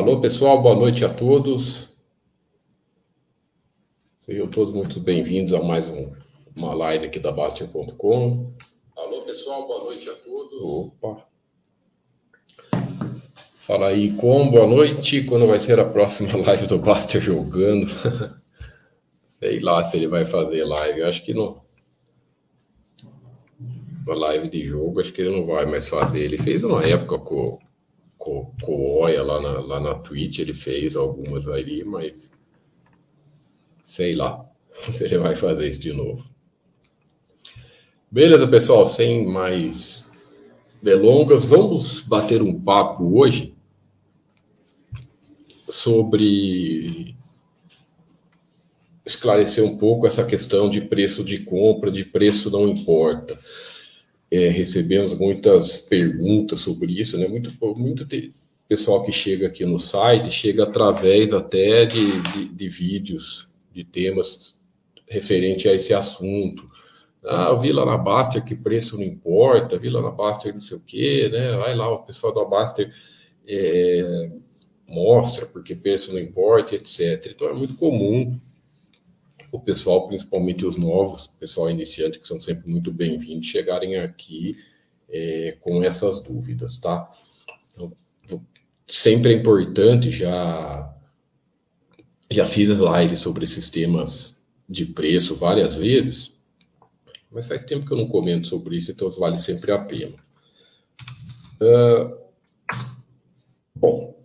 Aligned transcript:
Alô, 0.00 0.18
pessoal, 0.18 0.62
boa 0.62 0.74
noite 0.74 1.04
a 1.04 1.12
todos. 1.12 1.90
Sejam 4.24 4.48
todos 4.48 4.72
muito 4.72 4.98
bem-vindos 4.98 5.52
a 5.52 5.62
mais 5.62 5.90
um, 5.90 6.10
uma 6.56 6.74
live 6.74 7.04
aqui 7.04 7.18
da 7.18 7.30
Bastian.com. 7.30 8.50
Alô, 8.96 9.20
pessoal, 9.26 9.66
boa 9.68 9.84
noite 9.84 10.08
a 10.08 10.14
todos. 10.14 10.66
Opa. 10.66 11.26
Fala 13.56 13.88
aí, 13.88 14.14
com 14.14 14.50
boa 14.50 14.66
noite. 14.66 15.22
Quando 15.24 15.46
vai 15.46 15.60
ser 15.60 15.78
a 15.78 15.84
próxima 15.84 16.34
live 16.48 16.66
do 16.66 16.78
Bastian 16.78 17.20
jogando? 17.20 17.86
Sei 19.38 19.60
lá 19.60 19.84
se 19.84 19.98
ele 19.98 20.08
vai 20.08 20.24
fazer 20.24 20.64
live. 20.64 21.00
Eu 21.00 21.08
acho 21.08 21.22
que 21.22 21.34
não. 21.34 21.60
Uma 24.06 24.16
live 24.16 24.48
de 24.48 24.66
jogo, 24.66 25.02
acho 25.02 25.12
que 25.12 25.20
ele 25.20 25.38
não 25.38 25.44
vai 25.44 25.66
mais 25.66 25.86
fazer. 25.90 26.24
Ele 26.24 26.38
fez 26.38 26.64
uma 26.64 26.86
época 26.86 27.18
com 27.18 27.58
com, 28.20 28.52
com 28.62 28.72
o 28.72 29.00
Oia 29.00 29.22
lá 29.22 29.40
na, 29.40 29.60
lá 29.60 29.80
na 29.80 29.94
Twitch, 29.94 30.38
ele 30.38 30.52
fez 30.52 30.94
algumas 30.94 31.48
ali, 31.48 31.82
mas 31.82 32.30
sei 33.86 34.14
lá 34.14 34.46
se 34.92 35.02
ele 35.02 35.18
vai 35.18 35.34
fazer 35.34 35.68
isso 35.68 35.80
de 35.80 35.92
novo. 35.92 36.22
Beleza, 38.10 38.46
pessoal, 38.46 38.86
sem 38.86 39.26
mais 39.26 40.04
delongas, 40.82 41.46
vamos 41.46 42.02
bater 42.02 42.42
um 42.42 42.60
papo 42.60 43.18
hoje 43.18 43.54
sobre 45.68 47.16
esclarecer 49.06 49.64
um 49.64 49.78
pouco 49.78 50.06
essa 50.06 50.26
questão 50.26 50.68
de 50.68 50.82
preço 50.82 51.24
de 51.24 51.38
compra, 51.38 51.90
de 51.90 52.04
preço 52.04 52.50
não 52.50 52.68
importa 52.68 53.38
é, 54.30 54.48
recebemos 54.48 55.16
muitas 55.18 55.76
perguntas 55.78 56.60
sobre 56.60 56.98
isso, 57.00 57.18
né? 57.18 57.26
Muito, 57.26 57.52
muito 57.76 58.06
pessoal 58.68 59.02
que 59.02 59.10
chega 59.10 59.48
aqui 59.48 59.64
no 59.64 59.80
site 59.80 60.30
chega 60.30 60.62
através 60.62 61.34
até 61.34 61.84
de, 61.84 62.22
de, 62.22 62.48
de 62.48 62.68
vídeos, 62.68 63.48
de 63.72 63.82
temas 63.82 64.60
referente 65.08 65.68
a 65.68 65.74
esse 65.74 65.92
assunto. 65.92 66.70
Ah, 67.24 67.48
eu 67.50 67.56
vi 67.56 67.72
lá 67.72 67.84
na 67.84 67.98
Baster 67.98 68.44
que 68.44 68.54
preço 68.54 68.96
não 68.96 69.02
importa, 69.02 69.76
vi 69.76 69.90
lá 69.90 70.00
na 70.00 70.12
Baster 70.12 70.52
não 70.54 70.60
sei 70.60 70.76
o 70.76 70.82
quê, 70.86 71.28
né? 71.32 71.56
Vai 71.56 71.74
lá, 71.74 71.90
o 71.92 72.04
pessoal 72.04 72.32
da 72.32 72.44
Baster 72.44 72.94
é, 73.44 74.30
mostra 74.86 75.46
porque 75.46 75.74
preço 75.74 76.12
não 76.12 76.20
importa, 76.20 76.76
etc. 76.76 77.32
Então 77.34 77.48
é 77.48 77.52
muito 77.52 77.74
comum 77.74 78.38
o 79.52 79.58
pessoal, 79.58 80.06
principalmente 80.06 80.64
os 80.64 80.76
novos, 80.76 81.26
pessoal 81.26 81.70
iniciante, 81.70 82.18
que 82.18 82.26
são 82.26 82.40
sempre 82.40 82.70
muito 82.70 82.92
bem-vindos, 82.92 83.46
chegarem 83.46 83.96
aqui 83.96 84.56
é, 85.08 85.56
com 85.60 85.82
essas 85.82 86.22
dúvidas, 86.22 86.78
tá? 86.78 87.10
Então, 87.74 87.92
sempre 88.86 89.34
é 89.34 89.36
importante, 89.36 90.10
já, 90.10 90.94
já 92.30 92.46
fiz 92.46 92.70
lives 92.70 93.18
sobre 93.18 93.46
sistemas 93.46 94.40
de 94.68 94.86
preço 94.86 95.34
várias 95.34 95.74
vezes, 95.74 96.38
mas 97.30 97.48
faz 97.48 97.64
tempo 97.64 97.86
que 97.86 97.92
eu 97.92 97.98
não 97.98 98.08
comento 98.08 98.46
sobre 98.46 98.76
isso, 98.76 98.92
então 98.92 99.10
vale 99.10 99.38
sempre 99.38 99.72
a 99.72 99.78
pena. 99.78 100.16
Uh, 101.60 102.18
bom, 103.74 104.16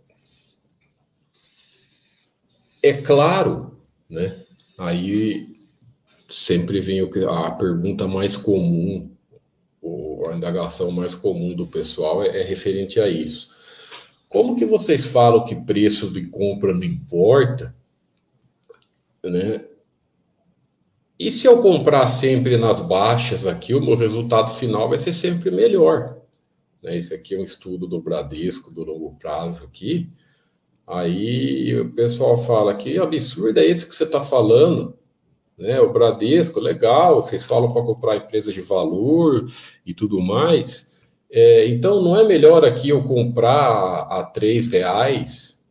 é 2.82 2.94
claro, 2.94 3.80
né? 4.08 4.45
Aí 4.78 5.56
sempre 6.30 6.80
vem 6.82 7.02
a 7.30 7.52
pergunta 7.52 8.08
mais 8.08 8.36
comum, 8.36 9.10
ou 9.82 10.30
a 10.30 10.36
indagação 10.36 10.92
mais 10.92 11.14
comum 11.14 11.54
do 11.54 11.68
pessoal 11.68 12.24
é, 12.24 12.42
é 12.42 12.44
referente 12.44 13.00
a 13.00 13.08
isso. 13.08 13.54
Como 14.28 14.56
que 14.56 14.66
vocês 14.66 15.06
falam 15.06 15.46
que 15.46 15.56
preço 15.56 16.12
de 16.12 16.26
compra 16.28 16.74
não 16.74 16.84
importa, 16.84 17.76
né? 19.24 19.66
E 21.18 21.32
se 21.32 21.48
eu 21.48 21.62
comprar 21.62 22.08
sempre 22.08 22.58
nas 22.58 22.82
baixas 22.82 23.48
aqui, 23.48 23.74
o 23.74 23.80
meu 23.80 23.96
resultado 23.96 24.52
final 24.52 24.90
vai 24.90 24.98
ser 24.98 25.14
sempre 25.14 25.50
melhor. 25.50 26.18
Né? 26.84 26.98
Esse 26.98 27.14
aqui 27.14 27.36
é 27.36 27.40
um 27.40 27.44
estudo 27.44 27.88
do 27.88 28.02
Bradesco, 28.02 28.70
do 28.70 28.84
longo 28.84 29.16
prazo 29.16 29.64
aqui. 29.64 30.10
Aí 30.88 31.80
o 31.80 31.90
pessoal 31.92 32.38
fala 32.38 32.76
que 32.76 32.98
absurdo 32.98 33.60
é 33.60 33.66
esse 33.66 33.88
que 33.88 33.96
você 33.96 34.04
está 34.04 34.22
falando, 34.22 34.96
né? 35.58 35.80
O 35.82 35.92
Bradesco, 35.92 36.60
legal, 36.60 37.24
vocês 37.24 37.46
falam 37.46 37.72
para 37.74 37.82
comprar 37.82 38.18
empresas 38.18 38.54
de 38.54 38.62
valor 38.62 39.50
e 39.86 39.94
tudo 39.94 40.22
mais. 40.22 40.96
É, 41.32 41.68
então 41.68 42.04
não 42.04 42.16
é 42.16 42.24
melhor 42.24 42.64
aqui 42.64 42.90
eu 42.90 43.04
comprar 43.04 44.08
a 44.10 44.24
três 44.24 44.68
reais, 44.68 45.64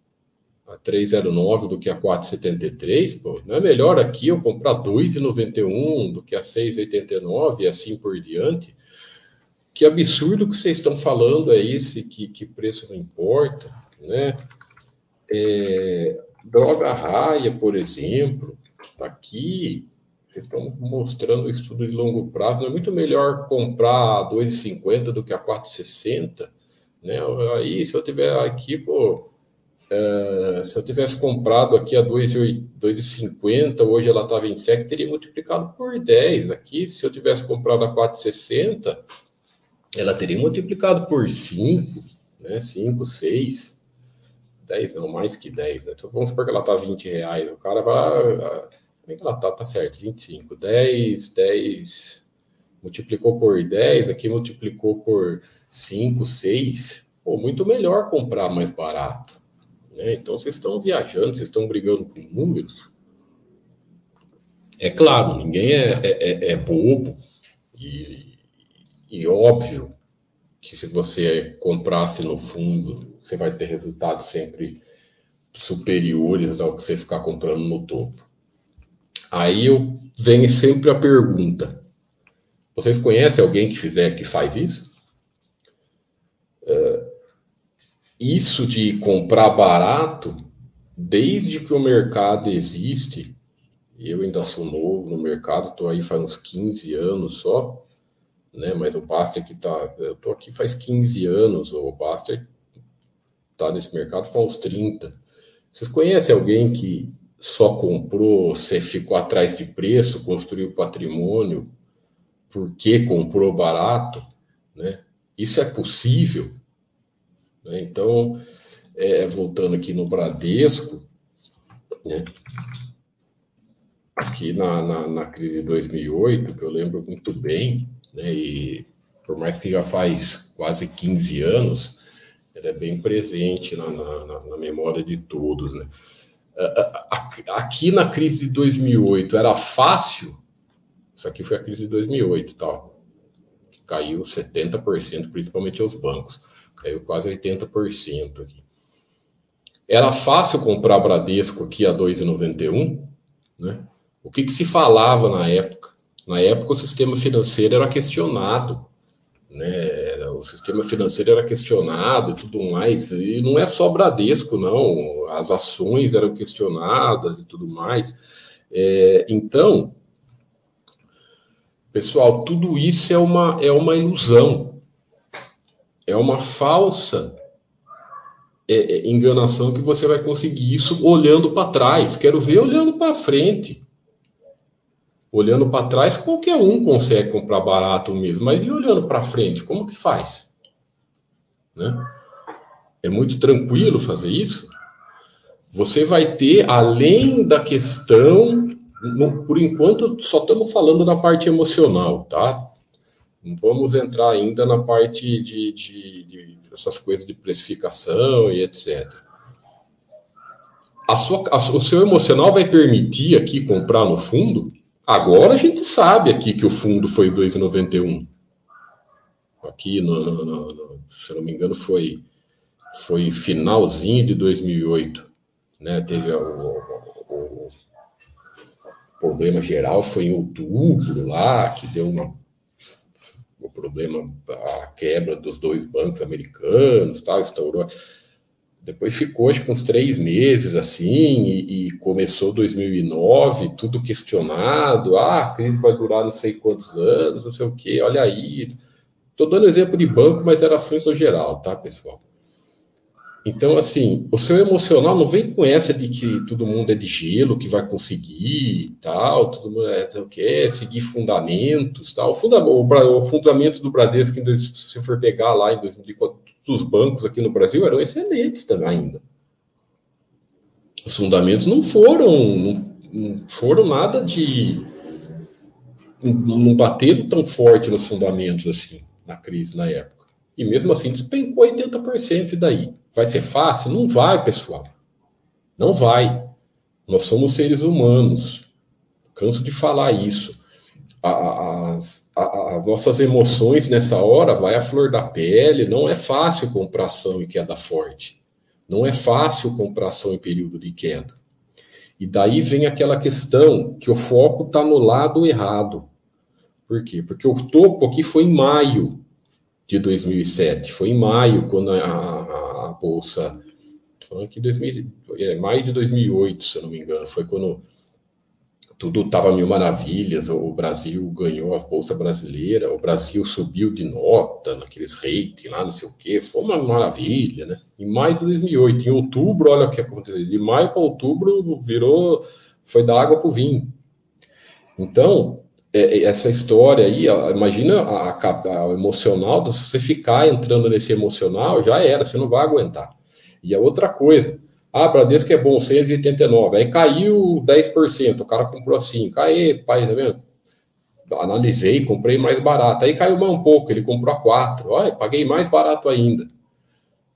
a 0.66 0.76
3,09 0.78 1.68
do 1.68 1.78
que 1.78 1.88
a 1.88 2.00
4,73, 2.00 3.22
pô? 3.22 3.40
Não 3.46 3.54
é 3.54 3.60
melhor 3.60 3.98
aqui 3.98 4.28
eu 4.28 4.40
comprar 4.40 4.82
2,91 4.82 6.12
do 6.12 6.22
que 6.22 6.34
a 6.34 6.40
6,89 6.40 7.60
e 7.60 7.66
assim 7.66 7.96
por 7.96 8.18
diante? 8.20 8.74
Que 9.72 9.84
absurdo 9.84 10.48
que 10.48 10.56
vocês 10.56 10.78
estão 10.78 10.96
falando 10.96 11.52
é 11.52 11.60
esse, 11.60 12.02
que, 12.04 12.28
que 12.28 12.46
preço 12.46 12.88
não 12.90 12.96
importa, 12.96 13.70
né? 14.00 14.36
É, 15.30 16.20
droga 16.44 16.92
raia, 16.92 17.56
por 17.56 17.76
exemplo, 17.76 18.56
está 18.82 19.06
aqui. 19.06 19.88
Vocês 20.26 20.44
estão 20.46 20.72
mostrando 20.80 21.48
estudo 21.48 21.86
de 21.86 21.94
longo 21.94 22.28
prazo. 22.30 22.64
é 22.64 22.70
muito 22.70 22.90
melhor 22.90 23.46
comprar 23.48 24.18
a 24.20 24.30
2,50 24.30 25.12
do 25.12 25.22
que 25.22 25.32
a 25.32 25.38
4,60. 25.38 26.48
Né? 27.02 27.20
Aí, 27.56 27.84
se 27.84 27.94
eu 27.94 28.02
tiver 28.02 28.36
aqui, 28.40 28.76
pô, 28.76 29.30
é, 29.90 30.62
se 30.64 30.76
eu 30.76 30.84
tivesse 30.84 31.20
comprado 31.20 31.76
aqui 31.76 31.94
a 31.94 32.02
2,50, 32.02 33.80
hoje 33.82 34.08
ela 34.08 34.24
está 34.24 34.38
27, 34.38 34.88
teria 34.88 35.06
multiplicado 35.06 35.72
por 35.74 35.98
10. 35.98 36.50
Aqui, 36.50 36.88
se 36.88 37.04
eu 37.04 37.10
tivesse 37.10 37.46
comprado 37.46 37.84
a 37.84 37.94
4,60, 37.94 38.98
ela 39.96 40.14
teria 40.14 40.38
multiplicado 40.38 41.06
por 41.06 41.28
5, 41.30 42.02
né? 42.40 42.60
5, 42.60 43.04
6. 43.04 43.73
10 44.66 44.94
não, 44.94 45.08
mais 45.08 45.36
que 45.36 45.50
10, 45.50 45.86
né? 45.86 45.92
Então 45.96 46.10
vamos 46.10 46.30
supor 46.30 46.44
que 46.44 46.50
ela 46.50 46.62
tá 46.62 46.74
20 46.74 47.08
reais, 47.08 47.50
o 47.50 47.56
cara 47.56 47.82
vai. 47.82 48.34
Ah, 48.36 48.68
como 49.02 49.12
é 49.12 49.16
que 49.16 49.22
ela 49.22 49.36
tá? 49.36 49.52
Tá 49.52 49.64
certo, 49.64 50.00
25. 50.00 50.56
10, 50.56 51.28
10. 51.34 52.24
Multiplicou 52.82 53.38
por 53.38 53.62
10, 53.62 54.08
aqui 54.08 54.28
multiplicou 54.28 55.00
por 55.00 55.42
5, 55.68 56.24
6. 56.24 57.12
Pô, 57.22 57.38
muito 57.38 57.64
melhor 57.64 58.10
comprar 58.10 58.50
mais 58.50 58.70
barato. 58.70 59.40
Né? 59.92 60.14
Então 60.14 60.38
vocês 60.38 60.56
estão 60.56 60.80
viajando, 60.80 61.34
vocês 61.34 61.48
estão 61.48 61.68
brigando 61.68 62.04
com 62.04 62.20
números. 62.20 62.90
É 64.78 64.90
claro, 64.90 65.38
ninguém 65.38 65.72
é, 65.72 65.92
é, 65.92 66.50
é, 66.50 66.52
é 66.52 66.56
bobo 66.56 67.16
e, 67.78 68.36
e 69.10 69.26
óbvio 69.26 69.94
que 70.60 70.74
se 70.74 70.86
você 70.88 71.56
comprasse 71.60 72.22
no 72.22 72.36
fundo 72.36 73.13
você 73.24 73.36
vai 73.38 73.56
ter 73.56 73.64
resultados 73.64 74.26
sempre 74.26 74.82
superiores 75.54 76.60
ao 76.60 76.76
que 76.76 76.84
você 76.84 76.96
ficar 76.96 77.20
comprando 77.20 77.64
no 77.64 77.86
topo. 77.86 78.22
Aí 79.30 79.66
eu 79.66 79.98
venho 80.16 80.48
sempre 80.50 80.90
a 80.90 80.98
pergunta: 80.98 81.82
vocês 82.76 82.98
conhecem 82.98 83.42
alguém 83.42 83.70
que 83.70 83.78
fizer 83.78 84.14
que 84.14 84.24
faz 84.24 84.56
isso? 84.56 84.94
Uh, 86.62 87.14
isso 88.20 88.66
de 88.66 88.98
comprar 88.98 89.50
barato, 89.50 90.36
desde 90.96 91.60
que 91.60 91.72
o 91.72 91.80
mercado 91.80 92.50
existe, 92.50 93.36
eu 93.98 94.20
ainda 94.20 94.42
sou 94.42 94.64
novo 94.64 95.08
no 95.08 95.22
mercado, 95.22 95.70
estou 95.70 95.88
aí 95.88 96.02
faz 96.02 96.20
uns 96.20 96.36
15 96.36 96.94
anos 96.94 97.38
só, 97.38 97.86
né? 98.52 98.74
Mas 98.74 98.94
o 98.94 99.04
Baster 99.04 99.44
que 99.44 99.54
tá, 99.54 99.94
eu 99.98 100.12
estou 100.12 100.32
aqui 100.32 100.52
faz 100.52 100.74
15 100.74 101.26
anos, 101.26 101.72
o 101.72 101.90
Baster 101.92 102.46
está 103.54 103.72
nesse 103.72 103.94
mercado 103.94 104.26
faz 104.26 104.44
uns 104.44 104.56
30. 104.58 105.14
Vocês 105.72 105.90
conhecem 105.90 106.34
alguém 106.34 106.72
que 106.72 107.12
só 107.38 107.76
comprou, 107.76 108.54
você 108.54 108.80
ficou 108.80 109.16
atrás 109.16 109.56
de 109.56 109.64
preço, 109.64 110.24
construiu 110.24 110.72
patrimônio, 110.72 111.70
porque 112.50 113.00
comprou 113.00 113.52
barato? 113.52 114.24
Né? 114.74 115.00
Isso 115.36 115.60
é 115.60 115.64
possível? 115.64 116.52
Né? 117.64 117.80
Então, 117.80 118.40
é, 118.96 119.26
voltando 119.26 119.74
aqui 119.74 119.92
no 119.92 120.06
Bradesco, 120.06 121.02
né? 122.04 122.24
aqui 124.14 124.52
na, 124.52 124.82
na, 124.82 125.08
na, 125.08 125.26
crise 125.26 125.60
de 125.60 125.66
2008, 125.66 126.54
que 126.54 126.62
eu 126.62 126.70
lembro 126.70 127.02
muito 127.02 127.32
bem, 127.32 127.88
né? 128.12 128.32
e 128.32 128.86
por 129.26 129.36
mais 129.36 129.58
que 129.58 129.70
já 129.70 129.82
faz 129.82 130.52
quase 130.56 130.86
15 130.86 131.42
anos, 131.42 132.03
ela 132.54 132.68
é 132.68 132.72
bem 132.72 133.00
presente 133.00 133.76
na, 133.76 133.88
na, 133.90 134.40
na 134.40 134.56
memória 134.56 135.02
de 135.02 135.16
todos. 135.16 135.74
Né? 135.74 135.88
Aqui 137.48 137.90
na 137.90 138.08
crise 138.08 138.46
de 138.46 138.52
2008 138.52 139.36
era 139.36 139.54
fácil, 139.54 140.36
isso 141.14 141.26
aqui 141.26 141.42
foi 141.42 141.56
a 141.56 141.62
crise 141.62 141.82
de 141.82 141.88
2008, 141.88 142.54
tal, 142.54 143.00
que 143.72 143.82
caiu 143.84 144.22
70%, 144.22 145.32
principalmente 145.32 145.82
os 145.82 145.94
bancos, 145.94 146.40
caiu 146.76 147.00
quase 147.00 147.28
80% 147.28 148.42
aqui. 148.42 148.62
Era 149.88 150.12
fácil 150.12 150.60
comprar 150.60 150.98
Bradesco 150.98 151.64
aqui 151.64 151.84
a 151.84 151.92
2,91, 151.92 153.06
né? 153.58 153.86
O 154.22 154.30
que, 154.30 154.44
que 154.44 154.52
se 154.52 154.64
falava 154.64 155.28
na 155.28 155.46
época? 155.46 155.90
Na 156.26 156.40
época 156.40 156.72
o 156.72 156.76
sistema 156.76 157.14
financeiro 157.16 157.74
era 157.74 157.88
questionado, 157.88 158.86
né? 159.50 160.13
O 160.44 160.46
sistema 160.46 160.84
financeiro 160.84 161.30
era 161.30 161.42
questionado 161.42 162.32
e 162.32 162.34
tudo 162.34 162.62
mais. 162.70 163.10
E 163.10 163.40
não 163.40 163.58
é 163.58 163.64
só 163.64 163.88
Bradesco, 163.88 164.58
não. 164.58 165.26
As 165.30 165.50
ações 165.50 166.14
eram 166.14 166.34
questionadas 166.34 167.38
e 167.38 167.46
tudo 167.46 167.66
mais. 167.66 168.14
É, 168.70 169.24
então, 169.26 169.94
pessoal, 171.90 172.44
tudo 172.44 172.76
isso 172.76 173.10
é 173.10 173.16
uma, 173.16 173.56
é 173.58 173.72
uma 173.72 173.96
ilusão. 173.96 174.82
É 176.06 176.14
uma 176.14 176.38
falsa 176.38 177.34
é, 178.68 178.74
é, 178.74 179.08
enganação 179.08 179.72
que 179.72 179.80
você 179.80 180.06
vai 180.06 180.22
conseguir 180.22 180.74
isso 180.74 181.02
olhando 181.06 181.52
para 181.52 181.70
trás. 181.70 182.16
Quero 182.16 182.38
ver 182.38 182.58
olhando 182.58 182.98
para 182.98 183.14
frente. 183.14 183.83
Olhando 185.34 185.68
para 185.68 185.88
trás, 185.88 186.16
qualquer 186.16 186.54
um 186.54 186.84
consegue 186.84 187.32
comprar 187.32 187.58
barato 187.58 188.14
mesmo, 188.14 188.44
mas 188.44 188.62
e 188.62 188.70
olhando 188.70 189.08
para 189.08 189.24
frente, 189.24 189.64
como 189.64 189.84
que 189.84 189.96
faz? 189.96 190.54
Né? 191.74 191.92
É 193.02 193.08
muito 193.08 193.40
tranquilo 193.40 193.98
fazer 193.98 194.30
isso? 194.30 194.68
Você 195.72 196.04
vai 196.04 196.36
ter, 196.36 196.70
além 196.70 197.48
da 197.48 197.58
questão, 197.58 198.68
no, 199.02 199.44
por 199.44 199.60
enquanto 199.60 200.22
só 200.22 200.38
estamos 200.38 200.72
falando 200.72 201.04
da 201.04 201.16
parte 201.16 201.48
emocional, 201.48 202.26
tá? 202.30 202.70
Não 203.42 203.56
vamos 203.56 203.96
entrar 203.96 204.30
ainda 204.30 204.64
na 204.64 204.84
parte 204.84 205.42
de, 205.42 205.72
de, 205.72 206.24
de 206.26 206.58
essas 206.72 206.96
coisas 206.96 207.26
de 207.26 207.34
precificação 207.34 208.52
e 208.52 208.62
etc. 208.62 209.12
A 211.10 211.16
sua, 211.16 211.42
a, 211.50 211.56
o 211.56 211.80
seu 211.80 212.02
emocional 212.02 212.52
vai 212.52 212.70
permitir 212.70 213.36
aqui 213.36 213.64
comprar 213.64 214.04
no 214.04 214.16
fundo? 214.16 214.72
Agora 215.06 215.54
a 215.54 215.56
gente 215.56 215.80
sabe 215.84 216.30
aqui 216.30 216.54
que 216.54 216.64
o 216.64 216.70
fundo 216.70 217.06
foi 217.06 217.30
2,91. 217.30 218.26
Aqui, 219.62 220.00
no, 220.00 220.24
no, 220.24 220.44
no, 220.44 221.00
se 221.10 221.30
eu 221.30 221.36
não 221.36 221.42
me 221.42 221.52
engano, 221.52 221.74
foi, 221.74 222.22
foi 223.06 223.30
finalzinho 223.30 224.26
de 224.26 224.34
2008. 224.34 225.30
Né? 225.80 226.00
Teve 226.00 226.30
o, 226.32 226.78
o, 227.28 227.68
o 227.68 227.68
problema 229.20 229.60
geral, 229.60 230.02
foi 230.02 230.26
em 230.26 230.32
outubro 230.32 231.26
lá, 231.26 231.70
que 231.70 231.86
deu 231.88 232.08
uma, 232.08 232.34
o 233.60 233.70
problema, 233.70 234.30
a 234.48 234.86
quebra 234.88 235.36
dos 235.36 235.58
dois 235.58 235.84
bancos 235.84 236.22
americanos, 236.22 237.20
tal, 237.20 237.40
estourou. 237.40 237.86
Depois 238.84 239.14
ficou, 239.14 239.48
acho 239.48 239.64
que 239.64 239.70
uns 239.70 239.82
três 239.82 240.18
meses 240.18 240.74
assim, 240.76 241.44
e, 241.44 241.86
e, 241.86 241.90
começou 241.98 242.52
2009, 242.52 243.70
tudo 243.78 244.02
questionado. 244.02 245.16
Ah, 245.16 245.44
a 245.44 245.54
crise 245.54 245.80
vai 245.80 245.96
durar 245.96 246.22
não 246.22 246.32
sei 246.32 246.52
quantos 246.52 246.90
anos, 246.94 247.46
não 247.46 247.52
sei 247.52 247.66
o 247.66 247.74
quê, 247.74 248.02
olha 248.02 248.20
aí. 248.20 248.68
Estou 249.30 249.48
dando 249.48 249.66
exemplo 249.66 249.96
de 249.96 250.06
banco, 250.06 250.44
mas 250.44 250.62
era 250.62 250.76
ações 250.76 251.04
no 251.04 251.14
geral, 251.14 251.62
tá, 251.62 251.74
pessoal? 251.74 252.20
Então, 253.46 253.76
assim, 253.76 254.28
o 254.30 254.38
seu 254.38 254.58
emocional 254.58 255.16
não 255.16 255.26
vem 255.26 255.52
com 255.52 255.64
essa 255.64 255.92
de 255.92 256.08
que 256.08 256.46
todo 256.46 256.66
mundo 256.66 256.92
é 256.92 256.94
de 256.94 257.06
gelo, 257.06 257.58
que 257.58 257.68
vai 257.68 257.86
conseguir 257.86 258.96
tal, 259.00 259.50
todo 259.50 259.70
mundo 259.70 259.86
é, 259.88 260.08
o 260.18 260.26
quê, 260.26 260.68
seguir 260.68 261.00
fundamentos 261.00 262.12
tal. 262.12 262.30
O, 262.30 262.34
funda 262.34 262.62
o, 262.62 263.18
o 263.18 263.22
fundamento 263.22 263.82
do 263.82 263.90
Bradesco, 263.90 264.40
se 264.56 265.02
for 265.02 265.18
pegar 265.18 265.54
lá 265.54 265.74
em 265.74 265.80
2004, 265.80 266.43
dos 266.66 266.82
bancos 266.82 267.24
aqui 267.24 267.40
no 267.40 267.50
Brasil 267.50 267.86
eram 267.86 268.00
excelentes 268.00 268.64
também 268.64 268.88
ainda. 268.88 269.22
Os 271.04 271.16
fundamentos 271.16 271.66
não 271.66 271.82
foram, 271.82 272.56
não, 272.56 272.96
não 273.12 273.48
foram 273.48 273.86
nada 273.86 274.24
de. 274.24 274.84
Não 276.22 276.74
bateram 276.74 277.28
tão 277.28 277.44
forte 277.44 277.90
nos 277.90 278.06
fundamentos 278.06 278.66
assim, 278.66 279.02
na 279.26 279.36
crise 279.36 279.76
na 279.76 279.86
época. 279.86 280.26
E 280.56 280.64
mesmo 280.64 280.92
assim 280.92 281.12
despencou 281.12 281.64
80% 281.64 282.56
daí. 282.56 282.94
Vai 283.14 283.26
ser 283.26 283.42
fácil? 283.42 283.90
Não 283.92 284.08
vai, 284.08 284.42
pessoal. 284.42 284.84
Não 285.76 285.92
vai. 285.92 286.48
Nós 287.06 287.24
somos 287.24 287.52
seres 287.52 287.82
humanos. 287.82 288.64
Canso 289.34 289.62
de 289.62 289.70
falar 289.70 290.12
isso 290.12 290.58
as, 291.24 292.30
as, 292.36 292.84
nossas 292.84 293.18
emoções 293.18 293.88
nessa 293.88 294.22
hora 294.22 294.54
vai 294.54 294.74
à 294.74 294.80
flor 294.80 295.10
da 295.10 295.22
pele. 295.22 295.88
Não 295.88 296.06
é 296.06 296.14
fácil 296.14 296.70
comprar 296.70 297.06
ação 297.06 297.40
em 297.40 297.46
queda 297.46 297.74
forte. 297.74 298.42
Não 298.86 299.06
é 299.06 299.12
fácil 299.12 299.74
comprar 299.74 300.08
ação 300.08 300.34
em 300.34 300.38
período 300.38 300.78
de 300.78 300.92
queda. 300.92 301.34
E 302.20 302.26
daí 302.26 302.60
vem 302.60 302.84
aquela 302.84 303.18
questão 303.18 303.94
que 303.94 304.10
o 304.10 304.14
foco 304.14 304.64
está 304.64 304.84
no 304.84 304.98
lado 304.98 305.46
errado. 305.46 306.04
Por 306.86 307.02
quê? 307.02 307.22
Porque 307.22 307.48
o 307.48 307.54
topo 307.54 308.04
aqui 308.06 308.22
foi 308.22 308.42
em 308.42 308.52
maio 308.52 309.24
de 309.86 309.98
2007. 309.98 310.92
Foi 310.92 311.08
em 311.08 311.18
maio 311.18 311.68
quando 311.68 311.90
a, 311.90 312.04
a, 312.04 312.88
a 312.88 312.98
bolsa. 313.00 313.62
Falando 314.28 314.44
aqui 314.44 314.60
2000, 314.60 315.10
é, 315.38 315.56
maio 315.56 315.82
de 315.82 315.92
2008, 315.92 316.64
se 316.64 316.76
eu 316.76 316.82
não 316.82 316.90
me 316.90 316.98
engano, 316.98 317.26
foi 317.26 317.44
quando 317.44 317.82
tudo 318.98 319.22
estava 319.22 319.54
mil 319.54 319.66
maravilhas, 319.66 320.48
o 320.48 320.72
Brasil 320.72 321.28
ganhou 321.30 321.74
a 321.74 321.78
Bolsa 321.78 322.14
Brasileira, 322.14 322.92
o 322.92 322.98
Brasil 322.98 323.44
subiu 323.44 323.92
de 323.92 324.04
nota 324.04 324.76
naqueles 324.76 325.14
ratings 325.14 325.70
lá, 325.70 325.84
não 325.84 325.90
sei 325.90 326.08
o 326.08 326.12
quê, 326.12 326.40
foi 326.40 326.62
uma 326.62 326.82
maravilha, 326.82 327.66
né? 327.66 327.76
Em 327.98 328.06
maio 328.06 328.38
de 328.38 328.44
2008, 328.44 329.08
em 329.08 329.10
outubro, 329.10 329.70
olha 329.70 329.86
o 329.86 329.90
que 329.90 330.00
aconteceu, 330.00 330.44
de 330.44 330.58
maio 330.58 330.90
para 330.92 331.00
outubro 331.00 331.80
virou, 331.80 332.46
foi 332.84 333.02
da 333.02 333.20
água 333.20 333.38
para 333.38 333.48
o 333.48 333.52
vinho. 333.52 333.92
Então, 334.98 335.60
é, 335.92 336.18
é, 336.18 336.24
essa 336.24 336.50
história 336.50 337.04
aí, 337.04 337.26
imagina 337.26 338.00
a, 338.00 338.30
a, 338.30 338.88
a 338.88 338.92
emocional, 338.92 339.64
se 339.72 339.84
você 339.84 340.00
ficar 340.00 340.48
entrando 340.48 340.88
nesse 340.88 341.12
emocional, 341.12 341.82
já 341.82 342.02
era, 342.02 342.24
você 342.24 342.36
não 342.36 342.48
vai 342.48 342.64
aguentar. 342.64 343.10
E 343.62 343.74
a 343.74 343.78
outra 343.78 344.08
coisa, 344.08 344.60
ah, 344.96 345.08
Bradesco 345.08 345.52
é 345.52 345.56
bom, 345.56 345.76
6,89. 345.78 346.76
Aí 346.76 346.88
caiu 346.88 347.60
10%, 347.66 348.40
o 348.40 348.44
cara 348.44 348.66
comprou 348.66 348.96
assim. 348.96 349.32
Aí, 349.36 349.82
pai, 349.82 350.06
tá 350.06 350.14
vendo? 350.14 350.40
Analisei, 351.40 352.04
comprei 352.04 352.38
mais 352.38 352.60
barato. 352.60 353.04
Aí 353.04 353.16
caiu 353.16 353.36
mais 353.36 353.50
um 353.50 353.60
pouco, 353.60 353.90
ele 353.90 354.02
comprou 354.02 354.32
a 354.32 354.40
4. 354.40 354.88
Olha, 354.88 355.10
paguei 355.10 355.44
mais 355.44 355.68
barato 355.68 356.08
ainda. 356.08 356.48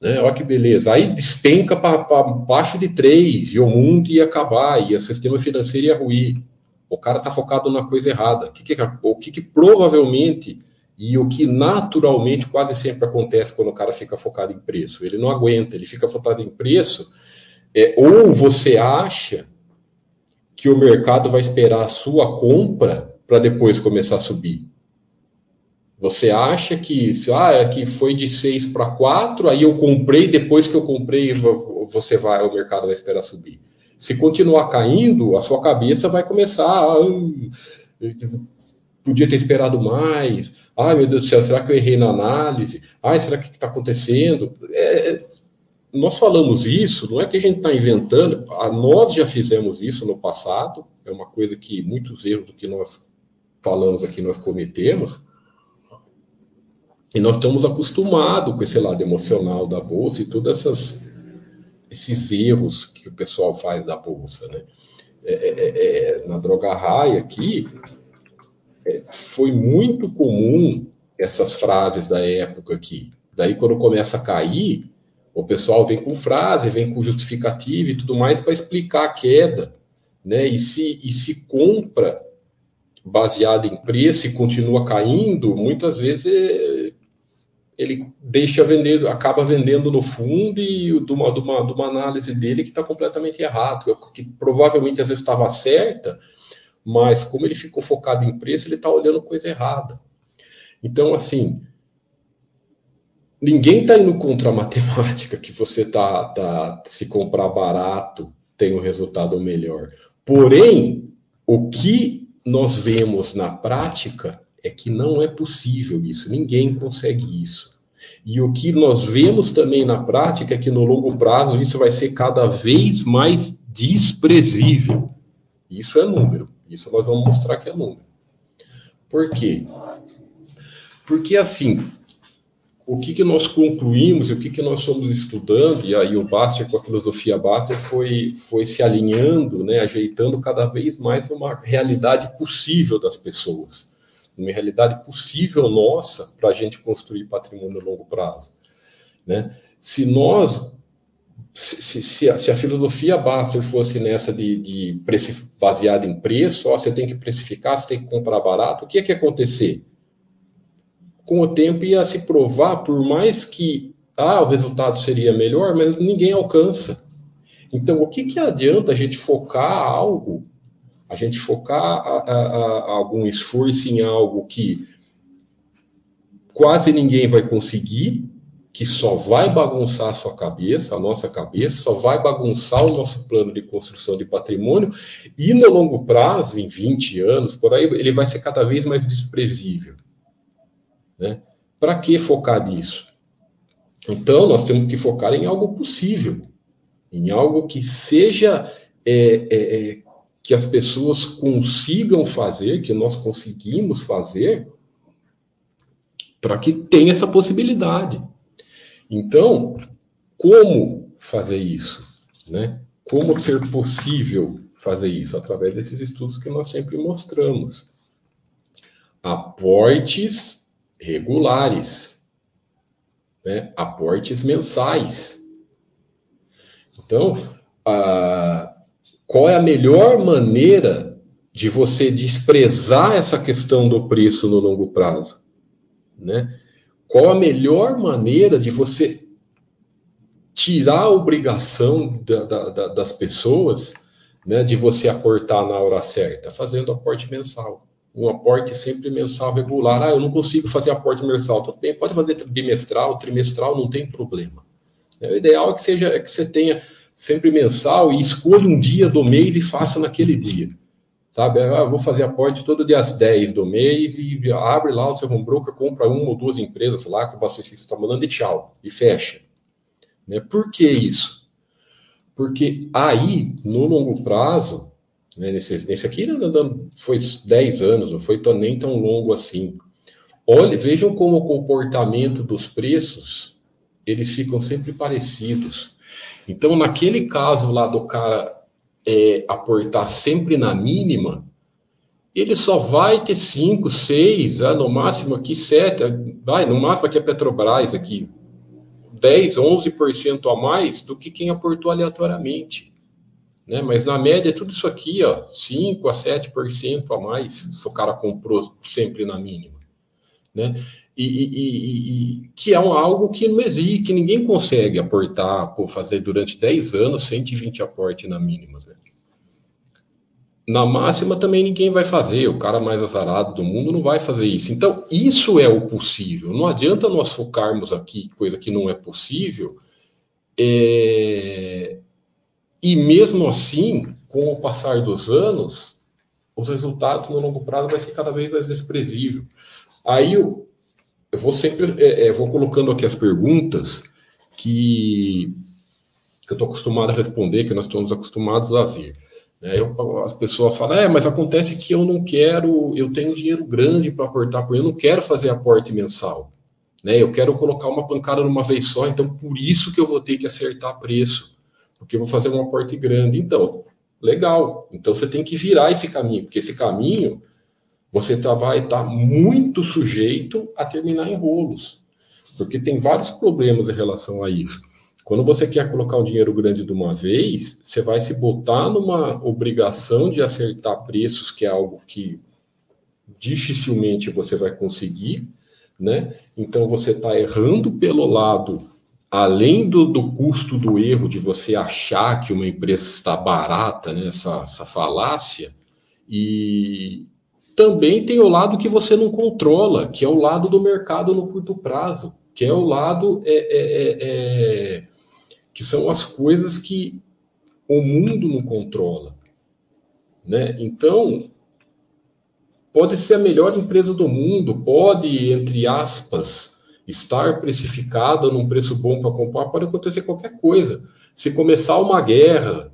Né? 0.00 0.20
Olha 0.20 0.32
que 0.32 0.44
beleza. 0.44 0.92
Aí 0.92 1.12
despenca 1.12 1.74
para 1.74 2.22
baixo 2.22 2.78
de 2.78 2.90
3 2.90 3.52
e 3.52 3.58
o 3.58 3.66
mundo 3.66 4.08
ia 4.08 4.22
acabar, 4.22 4.78
e 4.88 4.94
o 4.94 5.00
sistema 5.00 5.36
financeiro 5.36 5.88
ia 5.88 5.98
ruir. 5.98 6.36
O 6.88 6.96
cara 6.96 7.18
está 7.18 7.28
focado 7.28 7.72
na 7.72 7.82
coisa 7.82 8.10
errada. 8.10 8.46
O 8.46 8.52
que, 8.52 8.62
que, 8.62 8.76
o 9.02 9.16
que, 9.16 9.32
que 9.32 9.40
provavelmente 9.40 10.60
e 10.96 11.18
o 11.18 11.28
que 11.28 11.44
naturalmente 11.44 12.46
quase 12.46 12.76
sempre 12.76 13.08
acontece 13.08 13.52
quando 13.52 13.68
o 13.68 13.74
cara 13.74 13.90
fica 13.90 14.16
focado 14.16 14.52
em 14.52 14.60
preço? 14.60 15.04
Ele 15.04 15.18
não 15.18 15.28
aguenta, 15.28 15.74
ele 15.74 15.86
fica 15.86 16.06
focado 16.06 16.40
em 16.40 16.48
preço 16.48 17.12
é, 17.74 17.94
ou 17.96 18.32
você 18.32 18.76
acha 18.76 19.46
que 20.56 20.68
o 20.68 20.76
mercado 20.76 21.30
vai 21.30 21.40
esperar 21.40 21.84
a 21.84 21.88
sua 21.88 22.38
compra 22.38 23.14
para 23.26 23.38
depois 23.38 23.78
começar 23.78 24.16
a 24.16 24.20
subir. 24.20 24.68
Você 26.00 26.30
acha 26.30 26.76
que, 26.76 27.12
ah, 27.32 27.52
é 27.52 27.68
que 27.68 27.84
foi 27.84 28.14
de 28.14 28.28
6 28.28 28.68
para 28.68 28.90
4, 28.92 29.48
aí 29.48 29.62
eu 29.62 29.76
comprei, 29.76 30.28
depois 30.28 30.68
que 30.68 30.74
eu 30.74 30.82
comprei, 30.82 31.34
você 31.92 32.16
vai, 32.16 32.42
o 32.42 32.52
mercado 32.52 32.86
vai 32.86 32.92
esperar 32.92 33.22
subir. 33.22 33.60
Se 33.98 34.16
continuar 34.16 34.68
caindo, 34.68 35.36
a 35.36 35.40
sua 35.40 35.60
cabeça 35.60 36.08
vai 36.08 36.26
começar 36.26 36.64
a, 36.64 36.94
ah, 36.94 36.98
podia 39.02 39.28
ter 39.28 39.36
esperado 39.36 39.80
mais. 39.80 40.58
Ai, 40.76 40.94
meu 40.96 41.06
Deus 41.06 41.24
do 41.24 41.28
céu, 41.28 41.42
será 41.42 41.64
que 41.64 41.72
eu 41.72 41.76
errei 41.76 41.96
na 41.96 42.10
análise? 42.10 42.82
Ai, 43.02 43.18
será 43.18 43.38
que 43.38 43.48
está 43.50 43.66
acontecendo? 43.66 44.54
É, 44.70 45.24
nós 45.92 46.18
falamos 46.18 46.66
isso, 46.66 47.10
não 47.10 47.20
é 47.20 47.26
que 47.26 47.36
a 47.36 47.40
gente 47.40 47.58
está 47.58 47.72
inventando, 47.72 48.44
nós 48.72 49.14
já 49.14 49.24
fizemos 49.24 49.80
isso 49.80 50.06
no 50.06 50.18
passado, 50.18 50.84
é 51.04 51.10
uma 51.10 51.26
coisa 51.26 51.56
que 51.56 51.82
muitos 51.82 52.26
erros 52.26 52.46
do 52.46 52.52
que 52.52 52.68
nós 52.68 53.10
falamos 53.62 54.04
aqui 54.04 54.20
nós 54.20 54.36
cometemos, 54.38 55.18
e 57.14 57.20
nós 57.20 57.36
estamos 57.36 57.64
acostumados 57.64 58.54
com 58.54 58.62
esse 58.62 58.78
lado 58.78 59.02
emocional 59.02 59.66
da 59.66 59.80
bolsa 59.80 60.20
e 60.20 60.26
todos 60.26 61.02
esses 61.90 62.32
erros 62.32 62.84
que 62.84 63.08
o 63.08 63.12
pessoal 63.12 63.54
faz 63.54 63.82
da 63.82 63.96
bolsa. 63.96 64.46
Né? 64.48 64.62
É, 65.24 65.34
é, 65.34 65.68
é, 65.68 66.22
é 66.24 66.28
na 66.28 66.38
droga 66.38 66.74
raia 66.74 67.18
aqui, 67.18 67.66
é, 68.84 69.00
foi 69.00 69.52
muito 69.52 70.12
comum 70.12 70.86
essas 71.18 71.54
frases 71.54 72.08
da 72.08 72.20
época 72.20 72.74
aqui. 72.74 73.10
Daí, 73.32 73.54
quando 73.54 73.78
começa 73.78 74.18
a 74.18 74.22
cair, 74.22 74.90
o 75.38 75.44
pessoal 75.44 75.86
vem 75.86 76.02
com 76.02 76.16
frase, 76.16 76.68
vem 76.68 76.92
com 76.92 77.00
justificativa 77.00 77.92
e 77.92 77.94
tudo 77.94 78.16
mais 78.16 78.40
para 78.40 78.52
explicar 78.52 79.04
a 79.04 79.12
queda, 79.12 79.72
né? 80.24 80.44
E 80.44 80.58
se, 80.58 80.98
e 81.00 81.12
se 81.12 81.46
compra 81.46 82.20
baseada 83.04 83.64
em 83.64 83.76
preço 83.76 84.26
e 84.26 84.32
continua 84.32 84.84
caindo, 84.84 85.54
muitas 85.54 85.96
vezes 85.96 86.26
é, 86.26 86.92
ele 87.78 88.12
deixa 88.20 88.64
vender, 88.64 89.06
acaba 89.06 89.44
vendendo 89.44 89.92
no 89.92 90.02
fundo 90.02 90.60
e 90.60 90.98
de 90.98 91.12
uma, 91.12 91.32
de 91.32 91.38
uma, 91.38 91.64
de 91.64 91.72
uma 91.72 91.86
análise 91.86 92.34
dele 92.34 92.64
que 92.64 92.70
está 92.70 92.82
completamente 92.82 93.40
errado, 93.40 93.96
que 94.12 94.24
provavelmente 94.24 95.00
às 95.00 95.08
vezes 95.08 95.22
estava 95.22 95.48
certa, 95.48 96.18
mas 96.84 97.22
como 97.22 97.46
ele 97.46 97.54
ficou 97.54 97.80
focado 97.80 98.24
em 98.24 98.36
preço, 98.40 98.66
ele 98.66 98.74
está 98.74 98.90
olhando 98.90 99.22
coisa 99.22 99.48
errada. 99.48 100.00
Então, 100.82 101.14
assim, 101.14 101.62
ninguém 103.40 103.82
está 103.82 103.98
indo 103.98 104.14
contra 104.18 104.50
a 104.50 104.52
matemática 104.52 105.36
que 105.36 105.52
você 105.52 105.84
tá, 105.84 106.24
tá 106.30 106.82
se 106.86 107.06
comprar 107.06 107.48
barato 107.48 108.32
tem 108.56 108.74
um 108.74 108.80
resultado 108.80 109.40
melhor. 109.40 109.88
Porém, 110.24 111.12
o 111.46 111.70
que 111.70 112.28
nós 112.44 112.74
vemos 112.74 113.34
na 113.34 113.50
prática 113.50 114.40
é 114.62 114.68
que 114.68 114.90
não 114.90 115.22
é 115.22 115.28
possível 115.28 116.04
isso, 116.04 116.30
ninguém 116.30 116.74
consegue 116.74 117.42
isso. 117.42 117.78
E 118.24 118.40
o 118.40 118.52
que 118.52 118.72
nós 118.72 119.04
vemos 119.04 119.52
também 119.52 119.84
na 119.84 120.02
prática 120.02 120.54
é 120.54 120.58
que 120.58 120.70
no 120.70 120.84
longo 120.84 121.16
prazo 121.16 121.60
isso 121.60 121.78
vai 121.78 121.90
ser 121.90 122.10
cada 122.10 122.46
vez 122.46 123.02
mais 123.02 123.58
desprezível. 123.68 125.10
Isso 125.70 125.98
é 125.98 126.04
número. 126.04 126.48
Isso 126.68 126.90
nós 126.92 127.06
vamos 127.06 127.24
mostrar 127.24 127.56
que 127.58 127.68
é 127.68 127.72
número. 127.72 128.00
Por 129.08 129.30
quê? 129.30 129.66
Porque 131.06 131.36
assim, 131.36 131.82
o 132.88 132.98
que, 132.98 133.12
que 133.12 133.22
nós 133.22 133.46
concluímos 133.46 134.30
o 134.30 134.38
que, 134.38 134.48
que 134.48 134.62
nós 134.62 134.84
fomos 134.84 135.10
estudando, 135.10 135.84
e 135.84 135.94
aí 135.94 136.16
o 136.16 136.24
Baster 136.24 136.68
com 136.70 136.78
a 136.78 136.82
filosofia 136.82 137.36
Baster 137.36 137.76
foi, 137.76 138.32
foi 138.34 138.64
se 138.64 138.82
alinhando, 138.82 139.62
né, 139.62 139.80
ajeitando 139.80 140.40
cada 140.40 140.66
vez 140.66 140.98
mais 140.98 141.28
numa 141.28 141.54
realidade 141.62 142.36
possível 142.38 142.98
das 142.98 143.16
pessoas 143.16 143.96
uma 144.38 144.52
realidade 144.52 145.04
possível 145.04 145.68
nossa 145.68 146.32
para 146.38 146.50
a 146.50 146.52
gente 146.52 146.78
construir 146.78 147.24
patrimônio 147.24 147.80
a 147.80 147.84
longo 147.84 148.04
prazo. 148.04 148.52
Né? 149.26 149.54
Se 149.80 150.06
nós, 150.06 150.72
se, 151.52 152.00
se, 152.00 152.30
a, 152.30 152.36
se 152.36 152.50
a, 152.50 152.54
filosofia 152.54 153.18
Baster 153.18 153.62
fosse 153.62 153.98
nessa 153.98 154.32
de, 154.32 154.58
de 154.58 155.02
baseada 155.60 156.06
em 156.06 156.20
preço, 156.20 156.68
ó, 156.68 156.78
você 156.78 156.92
tem 156.92 157.06
que 157.06 157.16
precificar, 157.16 157.76
você 157.76 157.88
tem 157.88 158.00
que 158.00 158.06
comprar 158.06 158.40
barato, 158.40 158.84
o 158.84 158.88
que 158.88 158.98
é 158.98 159.02
que 159.02 159.12
ia 159.12 159.16
acontecer? 159.16 159.84
Com 161.28 161.40
o 161.40 161.48
tempo 161.48 161.84
ia 161.84 162.04
se 162.04 162.20
provar, 162.20 162.78
por 162.78 163.06
mais 163.06 163.44
que 163.44 163.94
ah, 164.16 164.42
o 164.42 164.48
resultado 164.48 164.98
seria 164.98 165.36
melhor, 165.36 165.76
mas 165.76 165.98
ninguém 165.98 166.32
alcança. 166.32 167.06
Então, 167.72 168.00
o 168.02 168.06
que, 168.08 168.24
que 168.24 168.38
adianta 168.38 168.92
a 168.92 168.94
gente 168.94 169.16
focar 169.16 169.70
algo 169.70 170.48
a 171.08 171.16
gente 171.16 171.38
focar 171.38 171.82
a, 171.82 172.18
a, 172.18 172.78
a 172.80 172.90
algum 172.92 173.24
esforço 173.24 173.88
em 173.88 174.02
algo 174.02 174.46
que 174.46 174.86
quase 176.52 176.92
ninguém 176.92 177.26
vai 177.26 177.48
conseguir, 177.48 178.28
que 178.72 178.84
só 178.84 179.14
vai 179.14 179.52
bagunçar 179.52 180.10
a 180.10 180.14
sua 180.14 180.36
cabeça, 180.36 180.94
a 180.94 181.00
nossa 181.00 181.28
cabeça, 181.28 181.78
só 181.78 181.94
vai 181.94 182.22
bagunçar 182.22 182.84
o 182.84 182.96
nosso 182.96 183.24
plano 183.24 183.52
de 183.52 183.62
construção 183.62 184.18
de 184.18 184.24
patrimônio, 184.24 184.90
e 185.36 185.54
no 185.54 185.70
longo 185.70 186.04
prazo, 186.04 186.60
em 186.60 186.68
20 186.68 187.20
anos, 187.20 187.56
por 187.56 187.72
aí, 187.72 187.84
ele 187.84 188.12
vai 188.12 188.26
ser 188.26 188.40
cada 188.40 188.62
vez 188.62 188.84
mais 188.84 189.06
desprezível. 189.06 189.94
Né? 191.18 191.42
Para 191.80 191.98
que 191.98 192.18
focar 192.18 192.66
nisso? 192.66 193.08
Então, 194.08 194.48
nós 194.48 194.64
temos 194.64 194.86
que 194.86 194.96
focar 194.96 195.34
em 195.34 195.44
algo 195.44 195.74
possível, 195.74 196.40
em 197.12 197.30
algo 197.30 197.66
que 197.66 197.82
seja 197.82 198.72
é, 199.04 199.46
é, 199.50 199.90
é 199.90 200.02
que 200.42 200.54
as 200.54 200.66
pessoas 200.66 201.24
consigam 201.24 202.24
fazer, 202.24 202.80
que 202.80 202.94
nós 202.94 203.16
conseguimos 203.16 204.02
fazer, 204.02 204.66
para 206.40 206.56
que 206.56 206.72
tenha 206.72 207.10
essa 207.10 207.26
possibilidade. 207.26 208.22
Então, 209.10 209.76
como 210.36 211.12
fazer 211.18 211.58
isso? 211.58 212.06
Né? 212.46 212.80
Como 213.10 213.38
ser 213.38 213.60
possível 213.70 214.60
fazer 214.76 215.08
isso? 215.08 215.36
Através 215.36 215.74
desses 215.74 216.00
estudos 216.00 216.38
que 216.38 216.48
nós 216.48 216.70
sempre 216.70 216.96
mostramos. 216.96 217.90
Aportes 219.22 220.57
regulares, 221.00 222.24
né? 223.44 223.72
aportes 223.76 224.42
mensais. 224.42 225.38
Então, 226.98 227.34
a 227.84 228.74
qual 229.28 229.46
é 229.46 229.56
a 229.56 229.62
melhor 229.62 230.18
maneira 230.24 231.20
de 231.52 231.68
você 231.68 232.10
desprezar 232.10 233.12
essa 233.12 233.38
questão 233.38 233.86
do 233.86 234.08
preço 234.08 234.48
no 234.48 234.58
longo 234.58 234.88
prazo? 234.88 235.38
Né? 236.18 236.58
Qual 237.06 237.30
a 237.30 237.34
melhor 237.34 237.98
maneira 237.98 238.58
de 238.58 238.70
você 238.70 239.22
tirar 240.54 241.02
a 241.02 241.10
obrigação 241.10 242.22
da, 242.24 242.44
da, 242.44 242.88
das 242.88 243.12
pessoas 243.12 243.92
né, 244.46 244.64
de 244.64 244.76
você 244.76 245.10
aportar 245.10 245.62
na 245.68 245.78
hora 245.78 246.02
certa? 246.02 246.50
Fazendo 246.50 246.90
aporte 246.90 247.30
mensal. 247.30 247.86
Um 248.14 248.28
aporte 248.28 248.74
sempre 248.74 249.10
mensal 249.10 249.52
regular. 249.52 250.02
Ah, 250.02 250.10
eu 250.10 250.20
não 250.20 250.30
consigo 250.30 250.68
fazer 250.68 250.90
aporte 250.90 251.24
mensal. 251.24 251.62
Tudo 251.62 251.78
bem, 251.78 251.94
pode 251.94 252.14
fazer 252.14 252.44
bimestral, 252.46 253.18
trimestral, 253.18 253.76
não 253.76 253.88
tem 253.88 254.06
problema. 254.06 254.64
O 255.20 255.36
ideal 255.36 255.70
é 255.70 255.74
que, 255.74 255.82
seja, 255.82 256.08
é 256.08 256.20
que 256.20 256.30
você 256.30 256.46
tenha 256.46 256.82
sempre 257.14 257.50
mensal, 257.50 258.12
e 258.12 258.20
escolha 258.20 258.68
um 258.68 258.78
dia 258.78 259.08
do 259.08 259.24
mês 259.24 259.56
e 259.56 259.60
faça 259.60 259.98
naquele 259.98 260.36
dia. 260.36 260.70
Sabe? 261.32 261.60
Ah, 261.60 261.82
vou 261.82 261.98
fazer 261.98 262.22
aporte 262.22 262.64
todo 262.64 262.86
dia 262.86 263.00
às 263.00 263.18
10 263.18 263.52
do 263.52 263.66
mês 263.66 264.16
e 264.18 264.40
abre 264.52 264.92
lá 264.92 265.10
o 265.10 265.16
seu 265.16 265.28
home 265.28 265.44
broker, 265.44 265.74
compra 265.74 266.08
uma 266.08 266.30
ou 266.30 266.36
duas 266.36 266.58
empresas 266.58 267.04
lá 267.04 267.26
que 267.26 267.36
o 267.36 267.38
bastante 267.38 267.74
está 267.74 267.98
mandando 267.98 268.24
e 268.24 268.28
tchau, 268.28 268.76
e 268.84 268.90
fecha. 268.90 269.40
Né? 270.26 270.40
Por 270.40 270.70
que 270.70 270.88
isso? 270.88 271.48
Porque 272.36 272.88
aí, 272.92 273.56
no 273.64 273.84
longo 273.86 274.22
prazo, 274.22 274.92
né, 275.38 275.52
nesse, 275.52 276.06
aqui 276.06 276.26
foi 276.96 277.18
10 277.46 277.82
anos, 277.82 278.10
não 278.10 278.18
foi 278.18 278.42
nem 278.56 278.78
tão 278.78 278.96
longo 278.96 279.32
assim. 279.32 279.78
Olhe, 280.46 280.76
vejam 280.76 281.14
como 281.14 281.36
o 281.36 281.46
comportamento 281.46 282.42
dos 282.42 282.66
preços, 282.66 283.56
eles 284.04 284.30
ficam 284.30 284.60
sempre 284.60 284.92
parecidos. 284.92 285.96
Então, 286.48 286.74
naquele 286.74 287.26
caso 287.26 287.70
lá 287.70 287.86
do 287.86 288.06
cara 288.06 288.56
é, 289.06 289.44
aportar 289.46 290.08
sempre 290.08 290.56
na 290.56 290.74
mínima, 290.74 291.46
ele 292.34 292.56
só 292.56 292.78
vai 292.78 293.22
ter 293.24 293.36
5, 293.36 293.90
6, 293.90 294.62
ah, 294.62 294.74
no 294.74 294.88
máximo 294.88 295.34
aqui 295.34 295.54
7, 295.54 296.02
vai, 296.44 296.66
no 296.66 296.80
máximo 296.80 297.06
aqui 297.06 297.18
a 297.18 297.22
Petrobras, 297.22 297.94
aqui 297.94 298.28
10, 299.12 299.56
11% 299.56 300.50
a 300.50 300.60
mais 300.60 301.02
do 301.02 301.16
que 301.16 301.30
quem 301.30 301.50
aportou 301.50 301.90
aleatoriamente. 301.90 302.92
Né? 303.68 303.82
Mas 303.82 304.04
na 304.04 304.18
média, 304.18 304.52
tudo 304.52 304.72
isso 304.72 304.86
aqui, 304.86 305.22
ó, 305.22 305.42
5 305.52 306.08
a 306.08 306.12
7% 306.12 307.04
a 307.10 307.20
mais, 307.20 307.52
se 307.52 307.86
o 307.86 307.92
cara 307.92 308.14
comprou 308.14 308.72
sempre 308.82 309.26
na 309.26 309.38
mínima. 309.38 309.78
Né? 310.54 310.82
E, 311.14 311.24
e, 311.24 312.12
e, 312.44 312.48
que 312.56 312.72
é 312.72 312.80
um, 312.80 312.92
algo 312.92 313.28
que 313.28 313.46
não 313.46 313.60
existe, 313.60 314.04
que 314.04 314.12
ninguém 314.14 314.46
consegue 314.46 314.98
aportar, 314.98 315.74
por 315.74 315.88
fazer 315.90 316.20
durante 316.20 316.56
10 316.56 316.94
anos 316.94 317.24
120 317.24 317.82
aportes 317.82 318.30
na 318.30 318.40
mínima. 318.40 318.78
Né? 318.86 318.94
Na 320.66 320.86
máxima 320.86 321.36
também 321.36 321.62
ninguém 321.62 321.90
vai 321.90 322.04
fazer, 322.04 322.48
o 322.48 322.58
cara 322.58 322.80
mais 322.80 323.02
azarado 323.02 323.54
do 323.54 323.62
mundo 323.62 323.92
não 323.92 324.00
vai 324.00 324.18
fazer 324.18 324.46
isso. 324.46 324.72
Então, 324.72 325.04
isso 325.10 325.60
é 325.60 325.68
o 325.68 325.82
possível. 325.82 326.54
Não 326.54 326.66
adianta 326.66 327.08
nós 327.08 327.32
focarmos 327.32 327.92
aqui, 327.92 328.30
coisa 328.30 328.56
que 328.56 328.70
não 328.70 328.88
é 328.88 328.94
possível, 328.94 329.76
é... 330.58 331.98
e 332.82 332.96
mesmo 332.96 333.48
assim, 333.48 334.06
com 334.28 334.52
o 334.52 334.60
passar 334.60 335.02
dos 335.02 335.28
anos, 335.28 335.96
os 336.54 336.68
resultados 336.68 337.28
no 337.30 337.40
longo 337.40 337.64
prazo 337.64 337.88
vai 337.88 338.00
ser 338.00 338.12
cada 338.12 338.30
vez 338.30 338.50
mais 338.50 338.66
desprezível. 338.66 339.44
Aí 340.06 340.32
eu 340.32 340.68
vou 341.36 341.52
sempre 341.52 341.94
é, 342.02 342.28
é, 342.28 342.32
vou 342.32 342.50
colocando 342.50 342.90
aqui 342.90 343.04
as 343.04 343.14
perguntas 343.14 344.02
que, 344.56 345.54
que 346.46 346.52
eu 346.52 346.54
estou 346.54 346.68
acostumado 346.68 347.10
a 347.10 347.14
responder, 347.14 347.64
que 347.64 347.74
nós 347.74 347.86
estamos 347.86 348.10
acostumados 348.10 348.74
a 348.74 348.84
ver. 348.84 349.16
Né? 349.60 349.78
Eu, 349.78 350.22
as 350.24 350.32
pessoas 350.32 350.76
falam, 350.76 350.96
é, 350.96 351.08
mas 351.08 351.26
acontece 351.26 351.76
que 351.76 351.92
eu 351.94 352.04
não 352.04 352.24
quero, 352.24 352.96
eu 352.96 353.12
tenho 353.12 353.34
dinheiro 353.34 353.64
grande 353.64 354.10
para 354.10 354.26
aportar, 354.26 354.66
eu 354.70 354.82
não 354.82 354.92
quero 354.92 355.20
fazer 355.20 355.50
aporte 355.50 355.92
mensal. 355.92 356.52
Né? 357.02 357.22
Eu 357.22 357.30
quero 357.32 357.54
colocar 357.54 357.88
uma 357.88 358.06
pancada 358.06 358.42
numa 358.42 358.62
vez 358.62 358.86
só, 358.86 359.06
então 359.06 359.28
por 359.28 359.56
isso 359.56 359.92
que 359.92 360.00
eu 360.00 360.06
vou 360.06 360.20
ter 360.20 360.38
que 360.38 360.46
acertar 360.46 360.98
preço, 360.98 361.57
porque 361.98 362.16
eu 362.16 362.20
vou 362.20 362.28
fazer 362.28 362.48
um 362.48 362.62
aporte 362.62 362.96
grande. 362.96 363.38
Então, 363.38 363.84
legal. 364.20 364.88
Então 364.92 365.14
você 365.14 365.26
tem 365.26 365.44
que 365.44 365.56
virar 365.56 365.90
esse 365.90 366.08
caminho, 366.08 366.44
porque 366.44 366.58
esse 366.58 366.74
caminho 366.74 367.42
você 368.12 368.40
tá, 368.40 368.54
vai 368.54 368.84
estar 368.84 369.04
tá 369.04 369.10
muito 369.10 369.84
sujeito 369.84 370.68
a 370.76 370.84
terminar 370.84 371.28
em 371.28 371.36
rolos, 371.36 372.00
porque 372.56 372.78
tem 372.78 372.96
vários 372.96 373.30
problemas 373.30 373.88
em 373.88 373.92
relação 373.92 374.42
a 374.42 374.50
isso. 374.50 374.80
Quando 375.24 375.44
você 375.44 375.66
quer 375.66 375.90
colocar 375.90 376.16
um 376.16 376.24
dinheiro 376.24 376.54
grande 376.54 376.84
de 376.84 376.92
uma 376.92 377.12
vez, 377.12 377.82
você 377.84 378.00
vai 378.00 378.18
se 378.18 378.32
botar 378.40 378.88
numa 378.88 379.44
obrigação 379.44 380.30
de 380.30 380.40
acertar 380.40 381.04
preços, 381.04 381.50
que 381.50 381.66
é 381.66 381.68
algo 381.68 382.00
que 382.06 382.40
dificilmente 383.38 384.30
você 384.30 384.56
vai 384.56 384.74
conseguir, 384.74 385.46
né? 386.00 386.34
Então 386.56 386.88
você 386.88 387.10
está 387.10 387.38
errando 387.38 387.92
pelo 387.92 388.24
lado, 388.24 388.88
além 389.30 389.88
do, 389.88 390.06
do 390.06 390.32
custo 390.32 390.78
do 390.78 390.98
erro 390.98 391.28
de 391.28 391.38
você 391.38 391.76
achar 391.76 392.40
que 392.40 392.52
uma 392.52 392.66
empresa 392.66 393.04
está 393.04 393.36
barata, 393.36 394.12
né? 394.12 394.28
essa, 394.28 394.62
essa 394.62 394.86
falácia, 394.86 395.74
e 396.28 397.26
também 397.76 398.24
tem 398.24 398.40
o 398.40 398.48
lado 398.48 398.78
que 398.78 398.88
você 398.88 399.16
não 399.16 399.30
controla, 399.30 400.08
que 400.08 400.24
é 400.24 400.28
o 400.28 400.40
lado 400.40 400.68
do 400.68 400.80
mercado 400.80 401.34
no 401.34 401.46
curto 401.48 401.76
prazo, 401.76 402.34
que 402.54 402.64
é 402.64 402.72
o 402.72 402.84
lado 402.84 403.40
é, 403.44 403.52
é, 403.52 403.82
é, 403.82 404.96
é 404.96 405.08
que 405.72 405.84
são 405.84 406.10
as 406.10 406.24
coisas 406.24 406.78
que 406.78 407.22
o 407.88 408.02
mundo 408.02 408.48
não 408.48 408.62
controla. 408.62 409.36
Né? 410.44 410.74
Então, 410.80 411.38
pode 412.92 413.16
ser 413.16 413.34
a 413.34 413.38
melhor 413.38 413.78
empresa 413.78 414.12
do 414.12 414.26
mundo, 414.26 414.74
pode, 414.74 415.52
entre 415.52 415.86
aspas, 415.86 416.77
estar 417.08 417.60
precificada 417.60 418.50
num 418.52 418.68
preço 418.68 418.94
bom 418.94 419.20
para 419.20 419.30
comprar, 419.30 419.70
pode 419.70 419.86
acontecer 419.86 420.22
qualquer 420.22 420.60
coisa. 420.60 421.02
Se 421.34 421.52
começar 421.52 421.98
uma 421.98 422.20
guerra, 422.20 422.92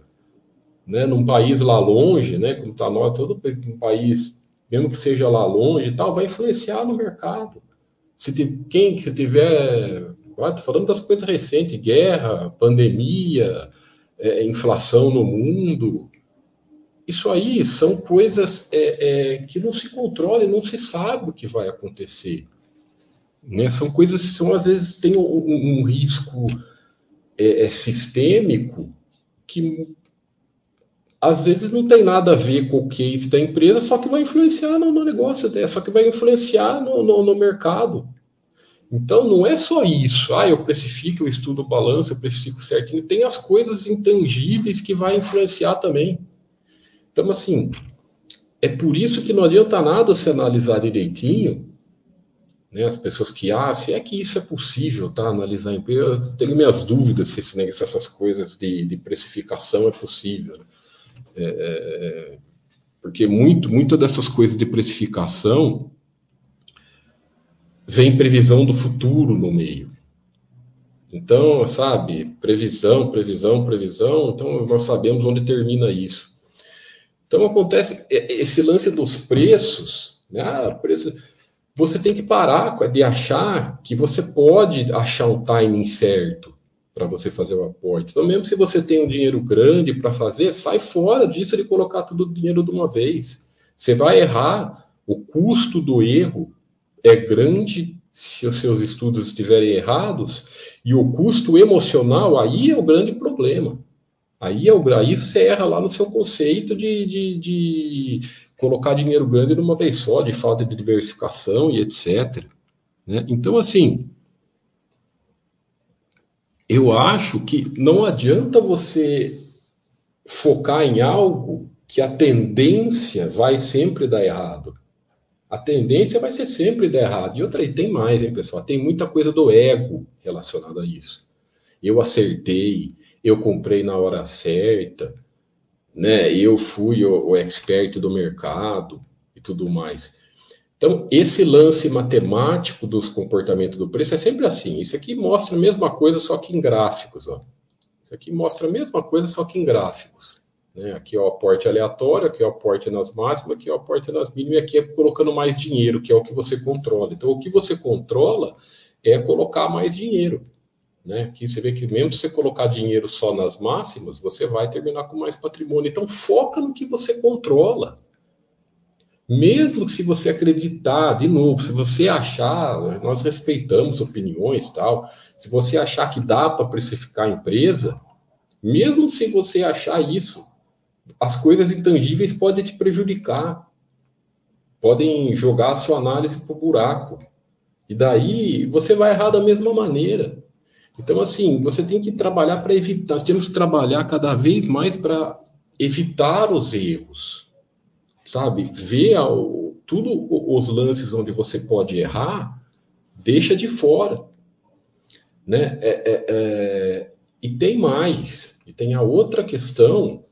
né, 0.86 1.04
num 1.04 1.26
país 1.26 1.60
lá 1.60 1.78
longe, 1.78 2.38
né, 2.38 2.54
como 2.54 2.72
está 2.72 2.88
nós, 2.88 3.16
todo 3.16 3.40
um 3.66 3.78
país, 3.78 4.40
mesmo 4.70 4.88
que 4.88 4.96
seja 4.96 5.28
lá 5.28 5.44
longe 5.44 5.88
e 5.88 5.96
tal, 5.96 6.14
vai 6.14 6.26
influenciar 6.26 6.84
no 6.84 6.96
mercado. 6.96 7.62
Se 8.16 8.32
te, 8.32 8.46
quem 8.70 8.98
se 9.00 9.12
tiver, 9.12 10.10
ah, 10.38 10.56
falando 10.56 10.86
das 10.86 11.00
coisas 11.00 11.28
recentes, 11.28 11.80
guerra, 11.80 12.50
pandemia, 12.50 13.70
é, 14.18 14.44
inflação 14.44 15.10
no 15.10 15.24
mundo, 15.24 16.08
isso 17.06 17.30
aí 17.30 17.64
são 17.64 17.96
coisas 17.96 18.68
é, 18.72 19.34
é, 19.34 19.38
que 19.42 19.58
não 19.58 19.72
se 19.72 19.90
controlam, 19.90 20.48
não 20.48 20.62
se 20.62 20.78
sabe 20.78 21.30
o 21.30 21.32
que 21.32 21.46
vai 21.46 21.68
acontecer. 21.68 22.46
Né? 23.46 23.68
São 23.70 23.90
coisas 23.90 24.22
que 24.22 24.28
são, 24.28 24.54
às 24.54 24.64
vezes 24.64 24.94
têm 24.94 25.16
um, 25.16 25.80
um 25.80 25.84
risco 25.84 26.46
é, 27.36 27.64
é, 27.64 27.68
sistêmico 27.68 28.92
que 29.46 29.94
às 31.20 31.42
vezes 31.42 31.70
não 31.70 31.88
tem 31.88 32.04
nada 32.04 32.32
a 32.32 32.36
ver 32.36 32.68
com 32.68 32.78
o 32.78 32.88
case 32.88 33.28
da 33.28 33.40
empresa, 33.40 33.80
só 33.80 33.96
que 33.96 34.08
vai 34.08 34.22
influenciar 34.22 34.78
no, 34.78 34.92
no 34.92 35.04
negócio 35.04 35.48
dela, 35.48 35.66
só 35.66 35.80
que 35.80 35.90
vai 35.90 36.06
influenciar 36.06 36.80
no, 36.82 37.02
no, 37.02 37.22
no, 37.22 37.34
mercado. 37.34 38.06
Então 38.92 39.26
não 39.26 39.46
é 39.46 39.56
só 39.56 39.82
isso, 39.82 40.34
ah, 40.34 40.48
eu 40.48 40.64
precifico, 40.64 41.24
eu 41.24 41.28
estudo 41.28 41.62
o 41.62 41.68
balanço, 41.68 42.12
eu 42.12 42.20
precifico 42.20 42.62
certinho, 42.62 43.02
tem 43.02 43.24
as 43.24 43.38
coisas 43.38 43.86
intangíveis 43.86 44.82
que 44.82 44.94
vai 44.94 45.16
influenciar 45.16 45.76
também. 45.76 46.18
Então, 47.10 47.30
assim, 47.30 47.70
é 48.60 48.68
por 48.68 48.96
isso 48.96 49.22
que 49.22 49.32
não 49.32 49.44
adianta 49.44 49.80
nada 49.80 50.14
você 50.14 50.30
analisar 50.30 50.80
direitinho, 50.80 51.73
né, 52.74 52.84
as 52.84 52.96
pessoas 52.96 53.30
que, 53.30 53.52
ah, 53.52 53.72
se 53.72 53.92
é 53.92 54.00
que 54.00 54.20
isso 54.20 54.36
é 54.36 54.40
possível, 54.40 55.08
tá, 55.08 55.28
analisar 55.28 55.70
a 55.70 55.74
empresa, 55.74 56.02
eu 56.02 56.36
tenho 56.36 56.56
minhas 56.56 56.82
dúvidas 56.82 57.28
se, 57.28 57.40
se 57.40 57.62
essas 57.62 58.08
coisas 58.08 58.58
de, 58.58 58.84
de 58.84 58.96
precificação 58.96 59.86
é 59.86 59.92
possível. 59.92 60.58
Né? 60.58 60.64
É, 61.36 61.44
é, 61.46 62.38
porque 63.00 63.28
muito, 63.28 63.68
muito 63.70 63.96
dessas 63.96 64.26
coisas 64.26 64.58
de 64.58 64.66
precificação 64.66 65.92
vem 67.86 68.16
previsão 68.16 68.64
do 68.64 68.74
futuro 68.74 69.38
no 69.38 69.52
meio. 69.52 69.92
Então, 71.12 71.64
sabe, 71.68 72.24
previsão, 72.40 73.12
previsão, 73.12 73.64
previsão, 73.64 74.30
então 74.30 74.66
nós 74.66 74.82
sabemos 74.82 75.24
onde 75.24 75.44
termina 75.44 75.92
isso. 75.92 76.34
Então 77.28 77.46
acontece 77.46 78.04
esse 78.10 78.62
lance 78.62 78.90
dos 78.90 79.16
preços, 79.16 80.24
né? 80.28 80.40
Ah, 80.40 80.74
preço, 80.74 81.14
você 81.76 81.98
tem 81.98 82.14
que 82.14 82.22
parar 82.22 82.76
de 82.88 83.02
achar 83.02 83.80
que 83.82 83.94
você 83.94 84.22
pode 84.22 84.92
achar 84.92 85.26
um 85.26 85.42
timing 85.42 85.86
certo 85.86 86.54
para 86.94 87.06
você 87.06 87.30
fazer 87.30 87.54
o 87.54 87.64
aporte. 87.64 88.12
Então, 88.12 88.24
mesmo 88.24 88.46
se 88.46 88.54
você 88.54 88.80
tem 88.80 89.04
um 89.04 89.08
dinheiro 89.08 89.40
grande 89.40 89.92
para 89.92 90.12
fazer, 90.12 90.52
sai 90.52 90.78
fora 90.78 91.26
disso 91.26 91.56
de 91.56 91.64
colocar 91.64 92.04
todo 92.04 92.22
o 92.22 92.32
dinheiro 92.32 92.62
de 92.62 92.70
uma 92.70 92.88
vez. 92.88 93.48
Você 93.76 93.94
vai 93.94 94.20
errar, 94.20 94.88
o 95.04 95.16
custo 95.16 95.80
do 95.80 96.00
erro 96.00 96.52
é 97.02 97.16
grande 97.16 97.96
se 98.12 98.46
os 98.46 98.60
seus 98.60 98.80
estudos 98.80 99.26
estiverem 99.26 99.70
errados, 99.70 100.46
e 100.84 100.94
o 100.94 101.10
custo 101.10 101.58
emocional 101.58 102.38
aí 102.38 102.70
é 102.70 102.76
o 102.76 102.82
grande 102.82 103.12
problema. 103.12 103.76
Aí, 104.38 104.68
é 104.68 104.72
o, 104.72 104.94
aí 104.94 105.16
você 105.16 105.46
erra 105.46 105.64
lá 105.64 105.80
no 105.80 105.88
seu 105.88 106.06
conceito 106.06 106.76
de, 106.76 107.06
de, 107.06 107.38
de 107.40 108.20
colocar 108.58 108.94
dinheiro 108.94 109.26
grande 109.26 109.54
numa 109.54 109.76
vez 109.76 109.96
só, 109.96 110.22
de 110.22 110.32
falta 110.32 110.64
de 110.64 110.76
diversificação 110.76 111.70
e 111.70 111.80
etc. 111.80 112.44
Né? 113.06 113.24
Então, 113.28 113.58
assim, 113.58 114.08
eu 116.68 116.92
acho 116.92 117.44
que 117.44 117.72
não 117.78 118.04
adianta 118.04 118.60
você 118.60 119.38
focar 120.26 120.82
em 120.82 121.00
algo 121.00 121.70
que 121.86 122.00
a 122.00 122.10
tendência 122.10 123.28
vai 123.28 123.58
sempre 123.58 124.06
dar 124.06 124.24
errado. 124.24 124.74
A 125.48 125.58
tendência 125.58 126.18
vai 126.18 126.32
ser 126.32 126.46
sempre 126.46 126.88
dar 126.88 127.02
errado. 127.02 127.38
E 127.38 127.42
outra 127.42 127.60
aí, 127.60 127.72
tem 127.72 127.90
mais, 127.90 128.22
hein, 128.22 128.32
pessoal? 128.32 128.64
Tem 128.64 128.82
muita 128.82 129.06
coisa 129.06 129.30
do 129.30 129.50
ego 129.50 130.06
relacionada 130.20 130.80
a 130.80 130.86
isso. 130.86 131.26
Eu 131.82 132.00
acertei, 132.00 132.94
eu 133.22 133.40
comprei 133.40 133.82
na 133.82 133.96
hora 133.96 134.24
certa, 134.24 135.14
né? 135.94 136.32
Eu 136.32 136.58
fui 136.58 137.04
o, 137.04 137.28
o 137.28 137.36
expert 137.36 137.98
do 137.98 138.10
mercado 138.10 139.00
e 139.36 139.40
tudo 139.40 139.68
mais. 139.68 140.18
Então, 140.76 141.08
esse 141.10 141.44
lance 141.44 141.88
matemático 141.88 142.86
dos 142.86 143.08
comportamentos 143.08 143.78
do 143.78 143.88
preço 143.88 144.14
é 144.14 144.18
sempre 144.18 144.44
assim. 144.44 144.80
Isso 144.80 144.96
aqui 144.96 145.14
mostra 145.14 145.56
a 145.56 145.58
mesma 145.58 145.94
coisa, 145.94 146.18
só 146.18 146.36
que 146.36 146.54
em 146.54 146.60
gráficos. 146.60 147.28
Ó. 147.28 147.42
Isso 148.04 148.14
aqui 148.14 148.32
mostra 148.32 148.68
a 148.68 148.70
mesma 148.70 149.02
coisa, 149.02 149.28
só 149.28 149.44
que 149.44 149.58
em 149.58 149.64
gráficos. 149.64 150.42
Né? 150.74 150.92
Aqui 150.92 151.16
é 151.16 151.20
o 151.20 151.26
aporte 151.26 151.68
aleatório, 151.68 152.26
aqui 152.26 152.42
é 152.42 152.46
o 152.46 152.50
aporte 152.50 152.90
nas 152.90 153.14
máximas, 153.14 153.56
aqui 153.56 153.70
é 153.70 153.72
o 153.72 153.76
aporte 153.76 154.10
nas 154.10 154.34
mínimas, 154.34 154.58
e 154.58 154.60
aqui 154.60 154.78
é 154.78 154.82
colocando 154.82 155.32
mais 155.32 155.56
dinheiro, 155.56 156.02
que 156.02 156.12
é 156.12 156.14
o 156.14 156.22
que 156.22 156.34
você 156.34 156.60
controla. 156.60 157.12
Então, 157.12 157.30
o 157.30 157.38
que 157.38 157.48
você 157.48 157.76
controla 157.76 158.56
é 159.02 159.18
colocar 159.18 159.68
mais 159.68 159.94
dinheiro. 159.94 160.44
Né? 161.04 161.30
Que 161.34 161.46
você 161.46 161.60
vê 161.60 161.72
que 161.72 161.86
mesmo 161.86 162.12
se 162.12 162.20
você 162.20 162.30
colocar 162.30 162.66
dinheiro 162.66 163.06
só 163.06 163.34
nas 163.34 163.60
máximas, 163.60 164.18
você 164.18 164.46
vai 164.46 164.70
terminar 164.70 165.04
com 165.04 165.18
mais 165.18 165.36
patrimônio. 165.36 165.90
Então 165.90 166.08
foca 166.08 166.60
no 166.60 166.72
que 166.72 166.86
você 166.86 167.20
controla. 167.20 168.00
Mesmo 169.28 169.88
se 169.88 170.02
você 170.02 170.30
acreditar, 170.30 171.14
de 171.14 171.26
novo, 171.26 171.62
se 171.62 171.72
você 171.72 172.08
achar, 172.08 172.78
nós 173.02 173.22
respeitamos 173.22 174.00
opiniões 174.00 174.70
tal, 174.70 175.08
se 175.38 175.48
você 175.48 175.78
achar 175.78 176.10
que 176.10 176.20
dá 176.20 176.50
para 176.50 176.66
precificar 176.66 177.26
a 177.26 177.30
empresa, 177.30 177.98
mesmo 178.62 179.08
se 179.08 179.28
você 179.28 179.62
achar 179.62 180.00
isso, 180.00 180.46
as 181.18 181.36
coisas 181.36 181.70
intangíveis 181.70 182.34
podem 182.34 182.64
te 182.64 182.74
prejudicar, 182.74 183.66
podem 184.78 185.34
jogar 185.34 185.72
a 185.72 185.76
sua 185.76 185.98
análise 185.98 186.40
para 186.40 186.54
o 186.54 186.58
buraco. 186.58 187.18
E 187.88 187.94
daí 187.94 188.66
você 188.66 188.94
vai 188.94 189.12
errar 189.12 189.30
da 189.30 189.42
mesma 189.42 189.72
maneira. 189.72 190.43
Então, 190.98 191.20
assim, 191.20 191.60
você 191.60 191.82
tem 191.82 192.00
que 192.00 192.12
trabalhar 192.12 192.62
para 192.62 192.74
evitar, 192.74 193.20
temos 193.20 193.48
que 193.48 193.54
trabalhar 193.54 194.04
cada 194.04 194.34
vez 194.34 194.66
mais 194.66 194.96
para 194.96 195.38
evitar 195.78 196.52
os 196.52 196.72
erros, 196.72 197.50
sabe? 198.24 198.70
Ver 198.72 199.16
ao, 199.16 199.74
tudo 199.84 200.26
os 200.30 200.68
lances 200.68 201.12
onde 201.12 201.32
você 201.32 201.60
pode 201.60 201.98
errar, 201.98 202.62
deixa 203.14 203.56
de 203.56 203.66
fora, 203.66 204.24
né? 205.44 205.78
É, 205.82 205.90
é, 205.90 206.24
é, 206.28 207.14
e 207.42 207.50
tem 207.56 207.76
mais, 207.76 208.58
e 208.64 208.72
tem 208.72 208.94
a 208.94 209.02
outra 209.02 209.42
questão 209.42 210.24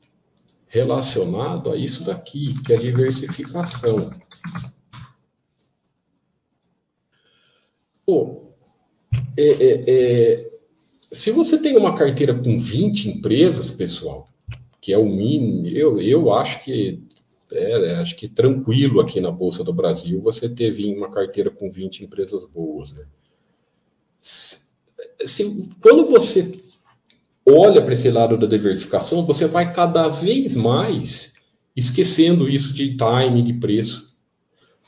relacionada 0.69 1.73
a 1.73 1.77
isso 1.77 2.05
daqui, 2.05 2.63
que 2.63 2.73
é 2.73 2.77
a 2.77 2.81
diversificação. 2.81 4.11
Pô, 8.07 8.55
é, 9.37 9.49
é, 9.49 9.85
é 9.87 10.52
se 11.13 11.31
você 11.31 11.59
tem 11.59 11.77
uma 11.77 11.95
carteira 11.95 12.35
com 12.35 12.59
20 12.59 13.11
empresas, 13.11 13.71
pessoal, 13.71 14.29
que 14.81 14.93
é 14.93 14.99
o 14.99 15.07
mínimo, 15.07 15.69
eu, 15.69 16.01
eu 16.01 16.33
acho 16.33 16.65
que 16.65 17.01
é, 17.53 17.93
é, 17.93 17.95
acho 17.97 18.17
que 18.17 18.29
tranquilo 18.29 19.01
aqui 19.01 19.21
na 19.21 19.31
Bolsa 19.31 19.63
do 19.63 19.75
Brasil 19.75 20.21
você 20.23 20.49
ter 20.49 20.73
uma 20.97 21.11
carteira 21.11 21.51
com 21.51 21.71
20 21.71 22.05
empresas 22.05 22.47
boas. 22.47 22.93
Né? 22.93 23.05
Se, 24.19 24.65
se, 25.27 25.69
quando 25.81 26.05
você 26.05 26.57
olha 27.47 27.83
para 27.83 27.93
esse 27.93 28.11
lado 28.11 28.39
da 28.39 28.47
diversificação, 28.47 29.27
você 29.27 29.47
vai 29.47 29.73
cada 29.73 30.09
vez 30.09 30.57
mais 30.57 31.33
esquecendo 31.77 32.49
isso 32.49 32.73
de 32.73 32.97
time, 32.97 33.43
de 33.43 33.53
preço. 33.55 34.13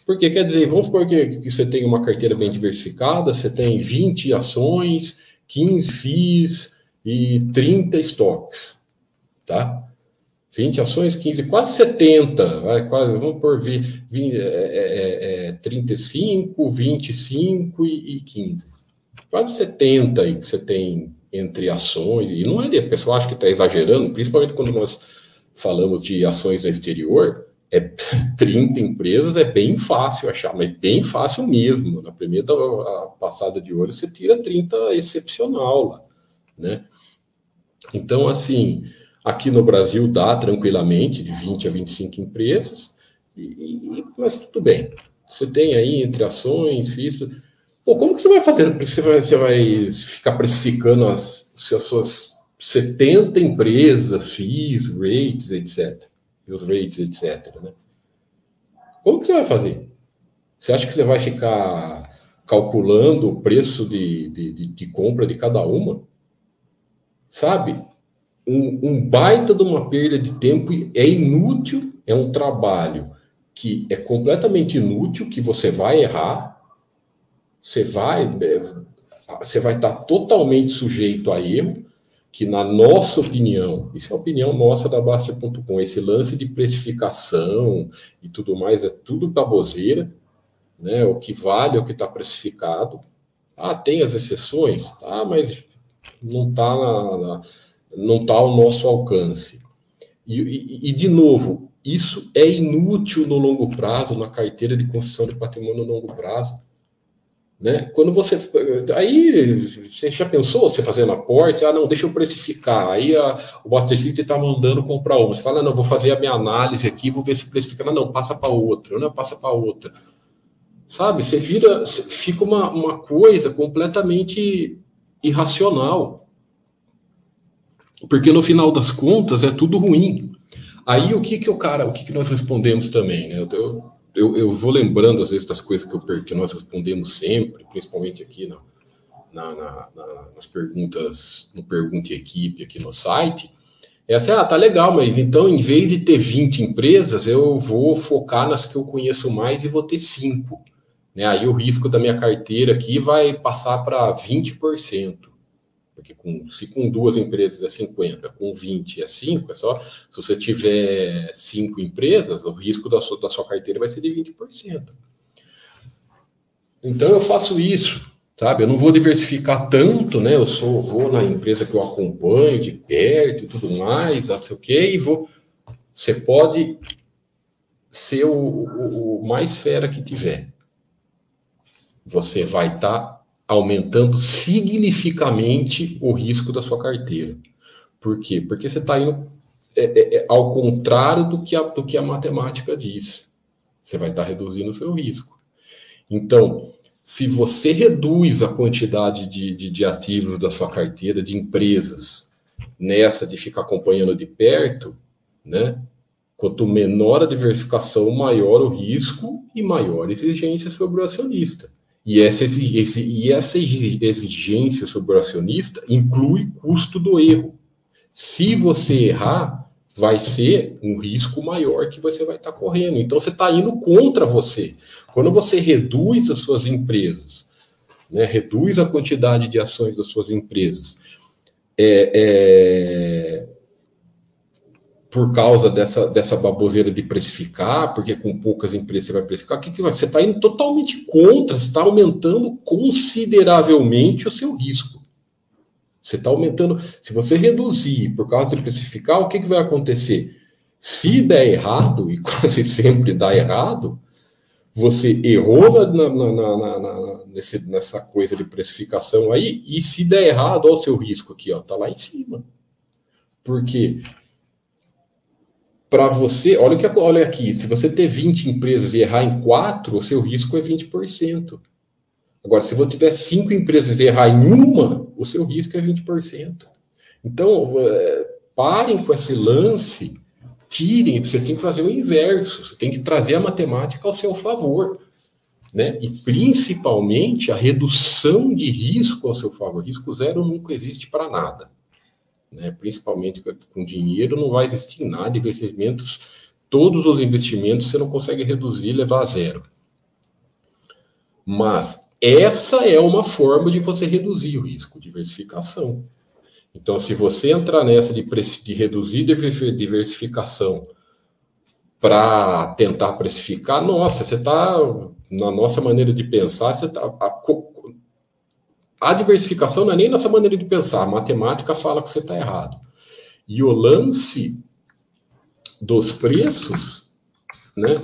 Porque 0.07 0.31
quer 0.31 0.45
dizer, 0.45 0.69
vamos 0.69 0.87
supor 0.87 1.07
que, 1.07 1.41
que 1.41 1.51
você 1.51 1.67
tem 1.67 1.85
uma 1.85 2.03
carteira 2.03 2.35
bem 2.35 2.51
diversificada, 2.51 3.33
você 3.33 3.51
tem 3.51 3.79
20 3.79 4.33
ações, 4.33 5.34
15 5.47 5.91
FIIs 5.91 6.77
e 7.05 7.41
30 7.53 7.99
estoques, 7.99 8.79
tá? 9.47 9.85
20 10.57 10.81
ações, 10.81 11.17
15, 11.17 11.45
quase 11.45 11.77
70, 11.77 12.61
vai, 12.61 12.89
quase, 12.89 13.13
vamos 13.13 13.41
por 13.41 13.61
20, 13.61 14.05
20, 14.09 14.37
é, 14.37 15.49
é, 15.49 15.53
35, 15.55 16.71
25 16.71 17.85
e, 17.85 18.17
e 18.17 18.21
15. 18.21 18.65
Quase 19.31 19.57
70 19.57 20.23
aí 20.23 20.37
que 20.37 20.47
você 20.47 20.59
tem 20.59 21.13
entre 21.33 21.69
ações, 21.69 22.31
e 22.31 22.45
não 22.45 22.63
é, 22.63 22.69
o 22.69 22.89
pessoal 22.89 23.17
acha 23.17 23.27
que 23.27 23.35
está 23.35 23.49
exagerando, 23.49 24.13
principalmente 24.13 24.55
quando 24.55 24.73
nós 24.73 25.01
falamos 25.55 26.05
de 26.05 26.25
ações 26.25 26.63
no 26.63 26.71
exterior, 26.71 27.47
é 27.77 27.81
30 28.37 28.81
empresas 28.81 29.37
é 29.37 29.45
bem 29.45 29.77
fácil 29.77 30.31
achar, 30.31 30.55
mas 30.55 30.71
bem 30.71 31.03
fácil 31.03 31.47
mesmo. 31.47 32.03
Na 32.03 32.13
primeira 32.13 32.47
passada 33.19 33.61
de 33.61 33.75
olho, 33.75 33.93
você 33.93 34.11
tira 34.11 34.43
30 34.43 34.95
excepcional 34.95 35.89
lá, 35.89 36.05
né? 36.59 36.85
Então, 37.93 38.29
assim, 38.29 38.85
Aqui 39.25 39.51
no 39.51 39.65
Brasil 39.65 40.07
dá 40.07 40.37
tranquilamente 40.37 41.23
de 41.23 41.33
20 41.33 41.67
a 41.67 41.71
25 41.71 42.21
empresas, 42.21 42.95
e, 43.35 43.43
e, 43.43 44.05
mas 44.19 44.37
tudo 44.37 44.61
bem. 44.61 44.91
Você 45.27 45.47
tem 45.47 45.75
aí 45.75 46.03
entre 46.03 46.23
ações, 46.23 46.91
FIIs. 46.91 47.21
Pô, 47.83 47.97
como 47.97 48.15
que 48.15 48.21
você 48.21 48.29
vai 48.29 48.43
fazer? 48.43 48.71
Você 48.79 49.01
vai, 49.01 49.23
você 49.23 49.37
vai 49.37 49.91
ficar 49.91 50.33
precificando 50.33 51.07
as, 51.07 51.51
as 51.57 51.83
suas 51.85 52.35
70 52.61 53.41
empresas, 53.41 54.33
FIIs, 54.33 54.89
rates, 54.89 55.51
etc. 55.51 56.07
E 56.47 56.53
os 56.53 56.63
rates, 56.63 56.99
etc. 56.99 57.55
Né? 57.63 57.73
Como 59.03 59.21
que 59.21 59.27
você 59.27 59.33
vai 59.33 59.45
fazer? 59.45 59.89
Você 60.59 60.73
acha 60.73 60.87
que 60.87 60.93
você 60.93 61.05
vai 61.05 61.19
ficar 61.19 62.11
calculando 62.47 63.29
o 63.29 63.41
preço 63.41 63.89
de, 63.89 64.31
de, 64.31 64.53
de, 64.53 64.67
de 64.67 64.87
compra 64.89 65.27
de 65.27 65.35
cada 65.37 65.65
uma? 65.67 66.03
Sabe? 67.29 67.85
um, 68.47 68.79
um 68.83 69.01
baita 69.09 69.55
de 69.55 69.63
uma 69.63 69.89
perda 69.89 70.19
de 70.19 70.39
tempo 70.39 70.73
é 70.95 71.07
inútil, 71.07 71.93
é 72.07 72.15
um 72.15 72.31
trabalho 72.31 73.11
que 73.55 73.87
é 73.89 73.97
completamente 73.97 74.77
inútil, 74.77 75.31
que 75.31 75.41
você 75.41 75.71
vai 75.71 76.03
errar, 76.03 76.61
você 77.63 77.85
vai, 77.85 78.25
é, 78.43 78.63
você 79.39 79.61
vai 79.61 79.77
estar 79.77 79.95
totalmente 80.05 80.73
sujeito 80.73 81.33
a 81.33 81.41
erro, 81.41 81.85
que 82.35 82.45
na 82.45 82.65
nossa 82.65 83.21
opinião, 83.21 83.93
isso 83.95 84.13
é 84.13 84.17
a 84.17 84.19
opinião 84.19 84.53
nossa 84.53 84.89
da 84.89 85.01
Bastia.com, 85.01 85.81
esse 85.81 86.01
lance 86.01 86.37
de 86.37 86.47
precificação 86.47 87.89
e 88.21 88.29
tudo 88.29 88.57
mais 88.57 88.83
é 88.83 88.91
tudo 88.91 89.29
baboseira, 89.29 90.13
né? 90.77 91.05
O 91.05 91.21
que 91.21 91.33
vale 91.33 91.77
é 91.77 91.81
o 91.81 91.85
que 91.85 91.93
está 91.93 92.09
precificado. 92.09 92.99
Ah, 93.57 93.73
tem 93.73 94.03
as 94.03 94.15
exceções, 94.15 94.91
tá, 94.99 95.25
mas 95.25 95.65
não 96.21 96.49
está 96.51 97.41
não 97.97 98.23
está 98.23 98.35
ao 98.35 98.57
nosso 98.57 98.89
alcance. 98.89 99.63
E, 100.27 100.41
e, 100.41 100.91
e, 100.91 100.93
de 100.93 101.09
novo, 101.09 101.71
isso 101.85 102.33
é 102.35 102.51
inútil 102.51 103.29
no 103.29 103.39
longo 103.39 103.71
prazo, 103.77 104.19
na 104.19 104.29
carteira 104.29 104.77
de 104.77 104.89
construção 104.89 105.29
de 105.29 105.37
patrimônio 105.37 105.85
no 105.85 105.93
longo 105.93 106.13
prazo. 106.17 106.61
Né? 107.65 107.91
Quando 107.95 108.13
você. 108.13 108.37
Aí, 108.95 109.63
você 109.91 110.11
já 110.11 110.29
pensou 110.29 110.69
você 110.69 110.83
fazendo 110.83 111.13
aporte? 111.13 111.65
Ah, 111.65 111.73
não, 111.73 111.87
deixa 111.87 112.05
eu 112.05 112.13
precificar. 112.13 112.91
Aí 112.91 113.17
a, 113.17 113.39
o 113.65 113.71
Buster 113.71 113.99
City 113.99 114.21
está 114.21 114.37
mandando 114.37 114.85
comprar 114.85 115.17
uma. 115.17 115.33
Você 115.33 115.41
fala, 115.41 115.63
não, 115.63 115.75
vou 115.75 115.83
fazer 115.83 116.11
a 116.11 116.21
minha 116.21 116.33
análise 116.33 116.87
aqui, 116.87 117.11
vou 117.11 117.25
ver 117.25 117.35
se 117.35 117.51
precifica. 117.51 117.83
Não, 117.83 117.95
não 117.95 118.13
passa 118.13 118.35
para 118.35 118.51
outra, 118.51 118.99
não, 118.99 119.11
passa 119.11 119.37
para 119.37 119.49
outra. 119.49 119.95
Sabe? 120.87 121.25
Você 121.25 121.39
vira. 121.39 121.87
Fica 121.87 122.45
uma, 122.45 122.71
uma 122.71 122.99
coisa 122.99 123.49
completamente 123.49 124.79
irracional. 125.23 126.29
Porque 128.11 128.31
no 128.31 128.43
final 128.43 128.73
das 128.73 128.93
contas 128.93 129.43
é 129.43 129.51
tudo 129.51 129.79
ruim. 129.79 130.33
Aí 130.85 131.15
o 131.15 131.23
que 131.23 131.39
que 131.39 131.49
o 131.49 131.57
cara, 131.57 131.87
o 131.87 131.95
que 131.95 132.05
que 132.05 132.13
nós 132.13 132.29
respondemos 132.29 132.91
também, 132.91 133.31
né? 133.31 133.49
Eu, 133.51 133.91
eu, 134.15 134.37
eu 134.37 134.51
vou 134.53 134.71
lembrando 134.71 135.23
às 135.23 135.31
vezes 135.31 135.47
das 135.47 135.61
coisas 135.61 135.89
que, 135.89 135.95
eu, 135.95 136.25
que 136.25 136.35
nós 136.35 136.53
respondemos 136.53 137.15
sempre, 137.15 137.65
principalmente 137.71 138.23
aqui 138.23 138.47
na, 138.47 138.59
na, 139.33 139.55
na, 139.55 139.89
na, 139.95 140.29
nas 140.37 140.47
perguntas, 140.47 141.51
no 141.55 141.63
Pergunte 141.65 142.15
Equipe 142.15 142.63
aqui 142.63 142.79
no 142.79 142.93
site. 142.93 143.51
É 144.07 144.15
assim, 144.15 144.31
ah, 144.31 144.45
tá 144.45 144.57
legal, 144.57 144.95
mas 144.95 145.19
então 145.19 145.49
em 145.49 145.61
vez 145.61 145.89
de 145.89 146.01
ter 146.01 146.19
20 146.19 146.63
empresas, 146.63 147.27
eu 147.27 147.59
vou 147.59 147.97
focar 147.97 148.49
nas 148.49 148.67
que 148.67 148.77
eu 148.77 148.85
conheço 148.85 149.31
mais 149.31 149.65
e 149.65 149.69
vou 149.69 149.83
ter 149.83 149.99
5. 149.99 150.61
Né? 151.15 151.25
Aí 151.25 151.49
o 151.49 151.53
risco 151.53 151.89
da 151.89 151.99
minha 151.99 152.17
carteira 152.17 152.75
aqui 152.75 152.99
vai 152.99 153.35
passar 153.35 153.79
para 153.79 154.13
20%. 154.13 155.34
Porque 156.05 156.15
com, 156.15 156.51
se 156.51 156.67
com 156.67 156.91
duas 156.91 157.17
empresas 157.17 157.63
é 157.63 157.69
50, 157.69 158.29
com 158.29 158.53
20 158.53 159.03
é 159.03 159.07
5, 159.07 159.51
é 159.51 159.55
só. 159.55 159.81
Se 159.81 160.17
você 160.17 160.37
tiver 160.37 161.31
cinco 161.33 161.81
empresas, 161.81 162.45
o 162.45 162.53
risco 162.53 162.91
da 162.91 163.01
sua, 163.01 163.19
da 163.19 163.31
sua 163.31 163.49
carteira 163.49 163.81
vai 163.81 163.89
ser 163.89 164.03
de 164.03 164.11
20%. 164.11 164.83
Então 166.83 167.09
eu 167.09 167.21
faço 167.21 167.59
isso, 167.59 168.07
sabe? 168.39 168.65
Eu 168.65 168.69
não 168.69 168.77
vou 168.77 168.93
diversificar 168.93 169.71
tanto, 169.71 170.21
né? 170.21 170.35
Eu 170.35 170.45
sou, 170.45 170.83
vou 170.83 171.11
na 171.11 171.25
empresa 171.25 171.65
que 171.65 171.73
eu 171.73 171.83
acompanho 171.83 172.61
de 172.61 172.73
perto 172.73 173.45
e 173.45 173.49
tudo 173.49 173.71
mais, 173.79 174.29
não 174.29 174.43
sei 174.43 174.55
o 174.55 174.61
quê, 174.61 174.91
e 174.95 174.99
vou. 174.99 175.27
Você 175.95 176.13
pode 176.21 176.79
ser 177.89 178.25
o, 178.25 178.35
o, 178.35 179.23
o 179.23 179.27
mais 179.27 179.57
fera 179.57 179.89
que 179.89 180.03
tiver. 180.03 180.53
Você 182.05 182.45
vai 182.45 182.75
estar 182.75 183.01
tá 183.01 183.14
aumentando 183.47 184.19
significativamente 184.19 185.99
o 186.01 186.13
risco 186.13 186.53
da 186.53 186.63
sua 186.63 186.79
carteira. 186.79 187.37
Por 188.01 188.21
quê? 188.21 188.41
Porque 188.41 188.69
você 188.69 188.79
está 188.79 188.99
indo 188.99 189.31
é, 189.77 189.85
é, 189.85 190.17
é, 190.17 190.27
ao 190.29 190.53
contrário 190.53 191.29
do 191.29 191.43
que, 191.45 191.57
a, 191.57 191.63
do 191.63 191.85
que 191.85 191.97
a 191.97 192.03
matemática 192.03 192.77
diz. 192.77 193.27
Você 193.83 193.99
vai 193.99 194.11
estar 194.11 194.23
tá 194.23 194.29
reduzindo 194.29 194.71
o 194.71 194.75
seu 194.75 194.93
risco. 194.93 195.39
Então, 196.11 196.73
se 197.03 197.27
você 197.27 197.73
reduz 197.73 198.43
a 198.43 198.49
quantidade 198.49 199.29
de, 199.29 199.55
de, 199.55 199.71
de 199.71 199.85
ativos 199.85 200.39
da 200.39 200.51
sua 200.51 200.71
carteira, 200.71 201.23
de 201.23 201.37
empresas, 201.37 202.41
nessa 202.79 203.27
de 203.27 203.37
ficar 203.37 203.63
acompanhando 203.63 204.15
de 204.15 204.27
perto, 204.27 204.97
né? 205.45 205.83
Quanto 206.37 206.67
menor 206.67 207.23
a 207.23 207.27
diversificação, 207.27 208.11
maior 208.11 208.61
o 208.61 208.69
risco 208.69 209.45
e 209.55 209.63
maior 209.63 210.09
a 210.09 210.13
exigência 210.13 210.71
sobre 210.71 211.01
o 211.01 211.05
acionista. 211.05 211.71
E 212.05 212.21
essa, 212.21 212.45
esse, 212.45 213.03
e 213.03 213.33
essa 213.33 213.59
exigência 213.59 214.87
sobre 214.87 215.17
o 215.17 215.19
acionista 215.19 215.83
inclui 215.89 216.51
custo 216.61 216.99
do 216.99 217.19
erro. 217.19 217.59
Se 218.13 218.55
você 218.55 219.07
errar, 219.07 219.71
vai 219.97 220.19
ser 220.19 220.77
um 220.83 220.99
risco 220.99 221.43
maior 221.43 221.89
que 221.89 222.01
você 222.01 222.25
vai 222.25 222.37
estar 222.37 222.53
correndo. 222.53 222.99
Então 222.99 223.19
você 223.19 223.31
está 223.31 223.51
indo 223.51 223.81
contra 223.81 224.27
você. 224.27 224.75
Quando 225.13 225.31
você 225.31 225.61
reduz 225.61 226.31
as 226.31 226.41
suas 226.41 226.67
empresas, 226.67 227.51
né, 228.11 228.25
reduz 228.25 228.79
a 228.79 228.87
quantidade 228.87 229.49
de 229.49 229.59
ações 229.59 229.97
das 229.97 230.09
suas 230.09 230.31
empresas, 230.31 230.99
é, 231.79 232.11
é, 232.15 233.49
por 235.15 235.33
causa 235.33 235.71
dessa, 235.71 236.09
dessa 236.09 236.37
baboseira 236.37 236.91
de 236.91 237.01
precificar, 237.01 237.95
porque 237.95 238.17
com 238.17 238.37
poucas 238.37 238.75
empresas 238.75 239.07
você 239.07 239.13
vai 239.13 239.23
precificar, 239.23 239.59
o 239.59 239.61
que, 239.61 239.71
que 239.71 239.81
vai? 239.81 239.93
Você 239.93 240.07
está 240.07 240.21
indo 240.21 240.41
totalmente 240.41 241.03
contra, 241.05 241.57
você 241.57 241.67
está 241.67 241.83
aumentando 241.83 242.57
consideravelmente 242.65 244.27
o 244.27 244.31
seu 244.33 244.57
risco. 244.57 245.01
Você 246.03 246.17
está 246.17 246.31
aumentando. 246.31 246.83
Se 247.01 247.13
você 247.13 247.37
reduzir 247.37 248.11
por 248.17 248.29
causa 248.29 248.57
de 248.57 248.63
precificar, 248.63 249.21
o 249.21 249.29
que, 249.29 249.39
que 249.39 249.47
vai 249.47 249.59
acontecer? 249.59 250.37
Se 250.81 251.23
der 251.23 251.47
errado, 251.47 252.11
e 252.11 252.19
quase 252.19 252.65
sempre 252.65 253.13
dá 253.13 253.33
errado, 253.37 253.97
você 254.75 255.21
errou 255.23 255.87
na, 255.87 256.09
na, 256.09 256.33
na, 256.33 256.79
na 256.81 257.25
nesse, 257.27 257.65
nessa 257.71 258.01
coisa 258.01 258.35
de 258.35 258.43
precificação 258.43 259.31
aí, 259.31 259.63
e 259.65 259.81
se 259.81 260.03
der 260.03 260.27
errado, 260.27 260.65
olha 260.65 260.75
o 260.75 260.83
seu 260.83 260.97
risco 260.97 261.35
aqui, 261.35 261.53
ó, 261.53 261.61
tá 261.61 261.77
lá 261.77 261.89
em 261.89 261.95
cima. 261.95 262.43
Porque 263.45 264.01
para 265.95 266.09
você, 266.09 266.57
olha, 266.57 266.77
que, 266.77 266.85
olha 266.99 267.23
aqui, 267.23 267.55
se 267.55 267.69
você 267.69 267.89
ter 267.89 268.09
20 268.09 268.51
empresas 268.51 268.95
e 268.95 268.99
errar 268.99 269.23
em 269.23 269.41
4, 269.41 269.97
o 269.97 270.03
seu 270.03 270.21
risco 270.21 270.57
é 270.57 270.61
20%. 270.61 271.61
Agora, 272.45 272.63
se 272.63 272.75
você 272.75 272.91
tiver 272.91 273.13
5 273.13 273.53
empresas 273.53 274.01
e 274.01 274.07
errar 274.07 274.29
em 274.29 274.53
uma, 274.53 275.07
o 275.17 275.25
seu 275.25 275.45
risco 275.45 275.77
é 275.77 275.81
20%. 275.81 276.67
Então, 277.25 277.75
é, 277.79 278.27
parem 278.57 279.05
com 279.05 279.15
esse 279.15 279.35
lance, 279.35 280.19
tirem, 280.69 281.21
vocês 281.21 281.45
têm 281.45 281.55
que 281.55 281.63
fazer 281.63 281.83
o 281.83 281.91
inverso, 281.91 282.65
você 282.65 282.75
tem 282.75 282.91
que 282.91 282.99
trazer 282.99 283.37
a 283.37 283.41
matemática 283.41 284.09
ao 284.09 284.13
seu 284.13 284.35
favor. 284.35 284.99
Né? 285.73 285.97
E 286.01 286.11
principalmente 286.11 287.53
a 287.53 287.57
redução 287.57 288.53
de 288.53 288.69
risco 288.69 289.29
ao 289.29 289.37
seu 289.37 289.53
favor. 289.53 289.85
Risco 289.85 290.13
zero 290.13 290.45
nunca 290.45 290.75
existe 290.75 291.09
para 291.09 291.31
nada 291.31 291.71
né, 292.55 292.71
principalmente 292.71 293.43
com 293.73 293.85
dinheiro, 293.85 294.37
não 294.37 294.51
vai 294.51 294.65
existir 294.65 295.05
nada. 295.05 295.37
Investimentos, 295.37 296.21
todos 296.71 297.05
os 297.07 297.21
investimentos 297.21 297.89
você 297.89 297.99
não 297.99 298.11
consegue 298.11 298.45
reduzir 298.45 298.93
levar 298.93 299.21
a 299.21 299.25
zero. 299.25 299.63
Mas 301.45 302.11
essa 302.21 302.89
é 302.89 302.99
uma 302.99 303.23
forma 303.23 303.71
de 303.71 303.79
você 303.79 304.07
reduzir 304.07 304.57
o 304.57 304.63
risco, 304.63 304.99
diversificação. 304.99 306.05
Então, 306.75 306.99
se 306.99 307.15
você 307.15 307.53
entrar 307.53 307.85
nessa 307.85 308.13
de, 308.13 308.23
de 308.23 308.75
reduzir 308.75 309.25
diversificação 309.25 310.89
para 312.01 312.75
tentar 312.75 313.13
precificar, 313.13 313.83
nossa, 313.83 314.25
você 314.25 314.35
está, 314.35 314.77
na 315.31 315.51
nossa 315.51 315.81
maneira 315.81 316.13
de 316.13 316.25
pensar, 316.25 316.73
você 316.73 316.87
está. 316.87 317.01
A, 317.01 317.31
a, 319.11 319.15
diversificação 319.15 319.85
não 319.85 319.93
é 319.93 319.97
nem 319.97 320.09
nossa 320.09 320.29
maneira 320.29 320.57
de 320.57 320.65
pensar, 320.65 321.03
a 321.03 321.07
matemática 321.07 321.75
fala 321.75 322.03
que 322.03 322.11
você 322.11 322.21
está 322.21 322.37
errado. 322.37 322.79
E 323.47 323.63
o 323.63 323.71
lance 323.71 324.63
dos 325.81 326.13
preços, 326.13 327.15
né, 327.77 327.95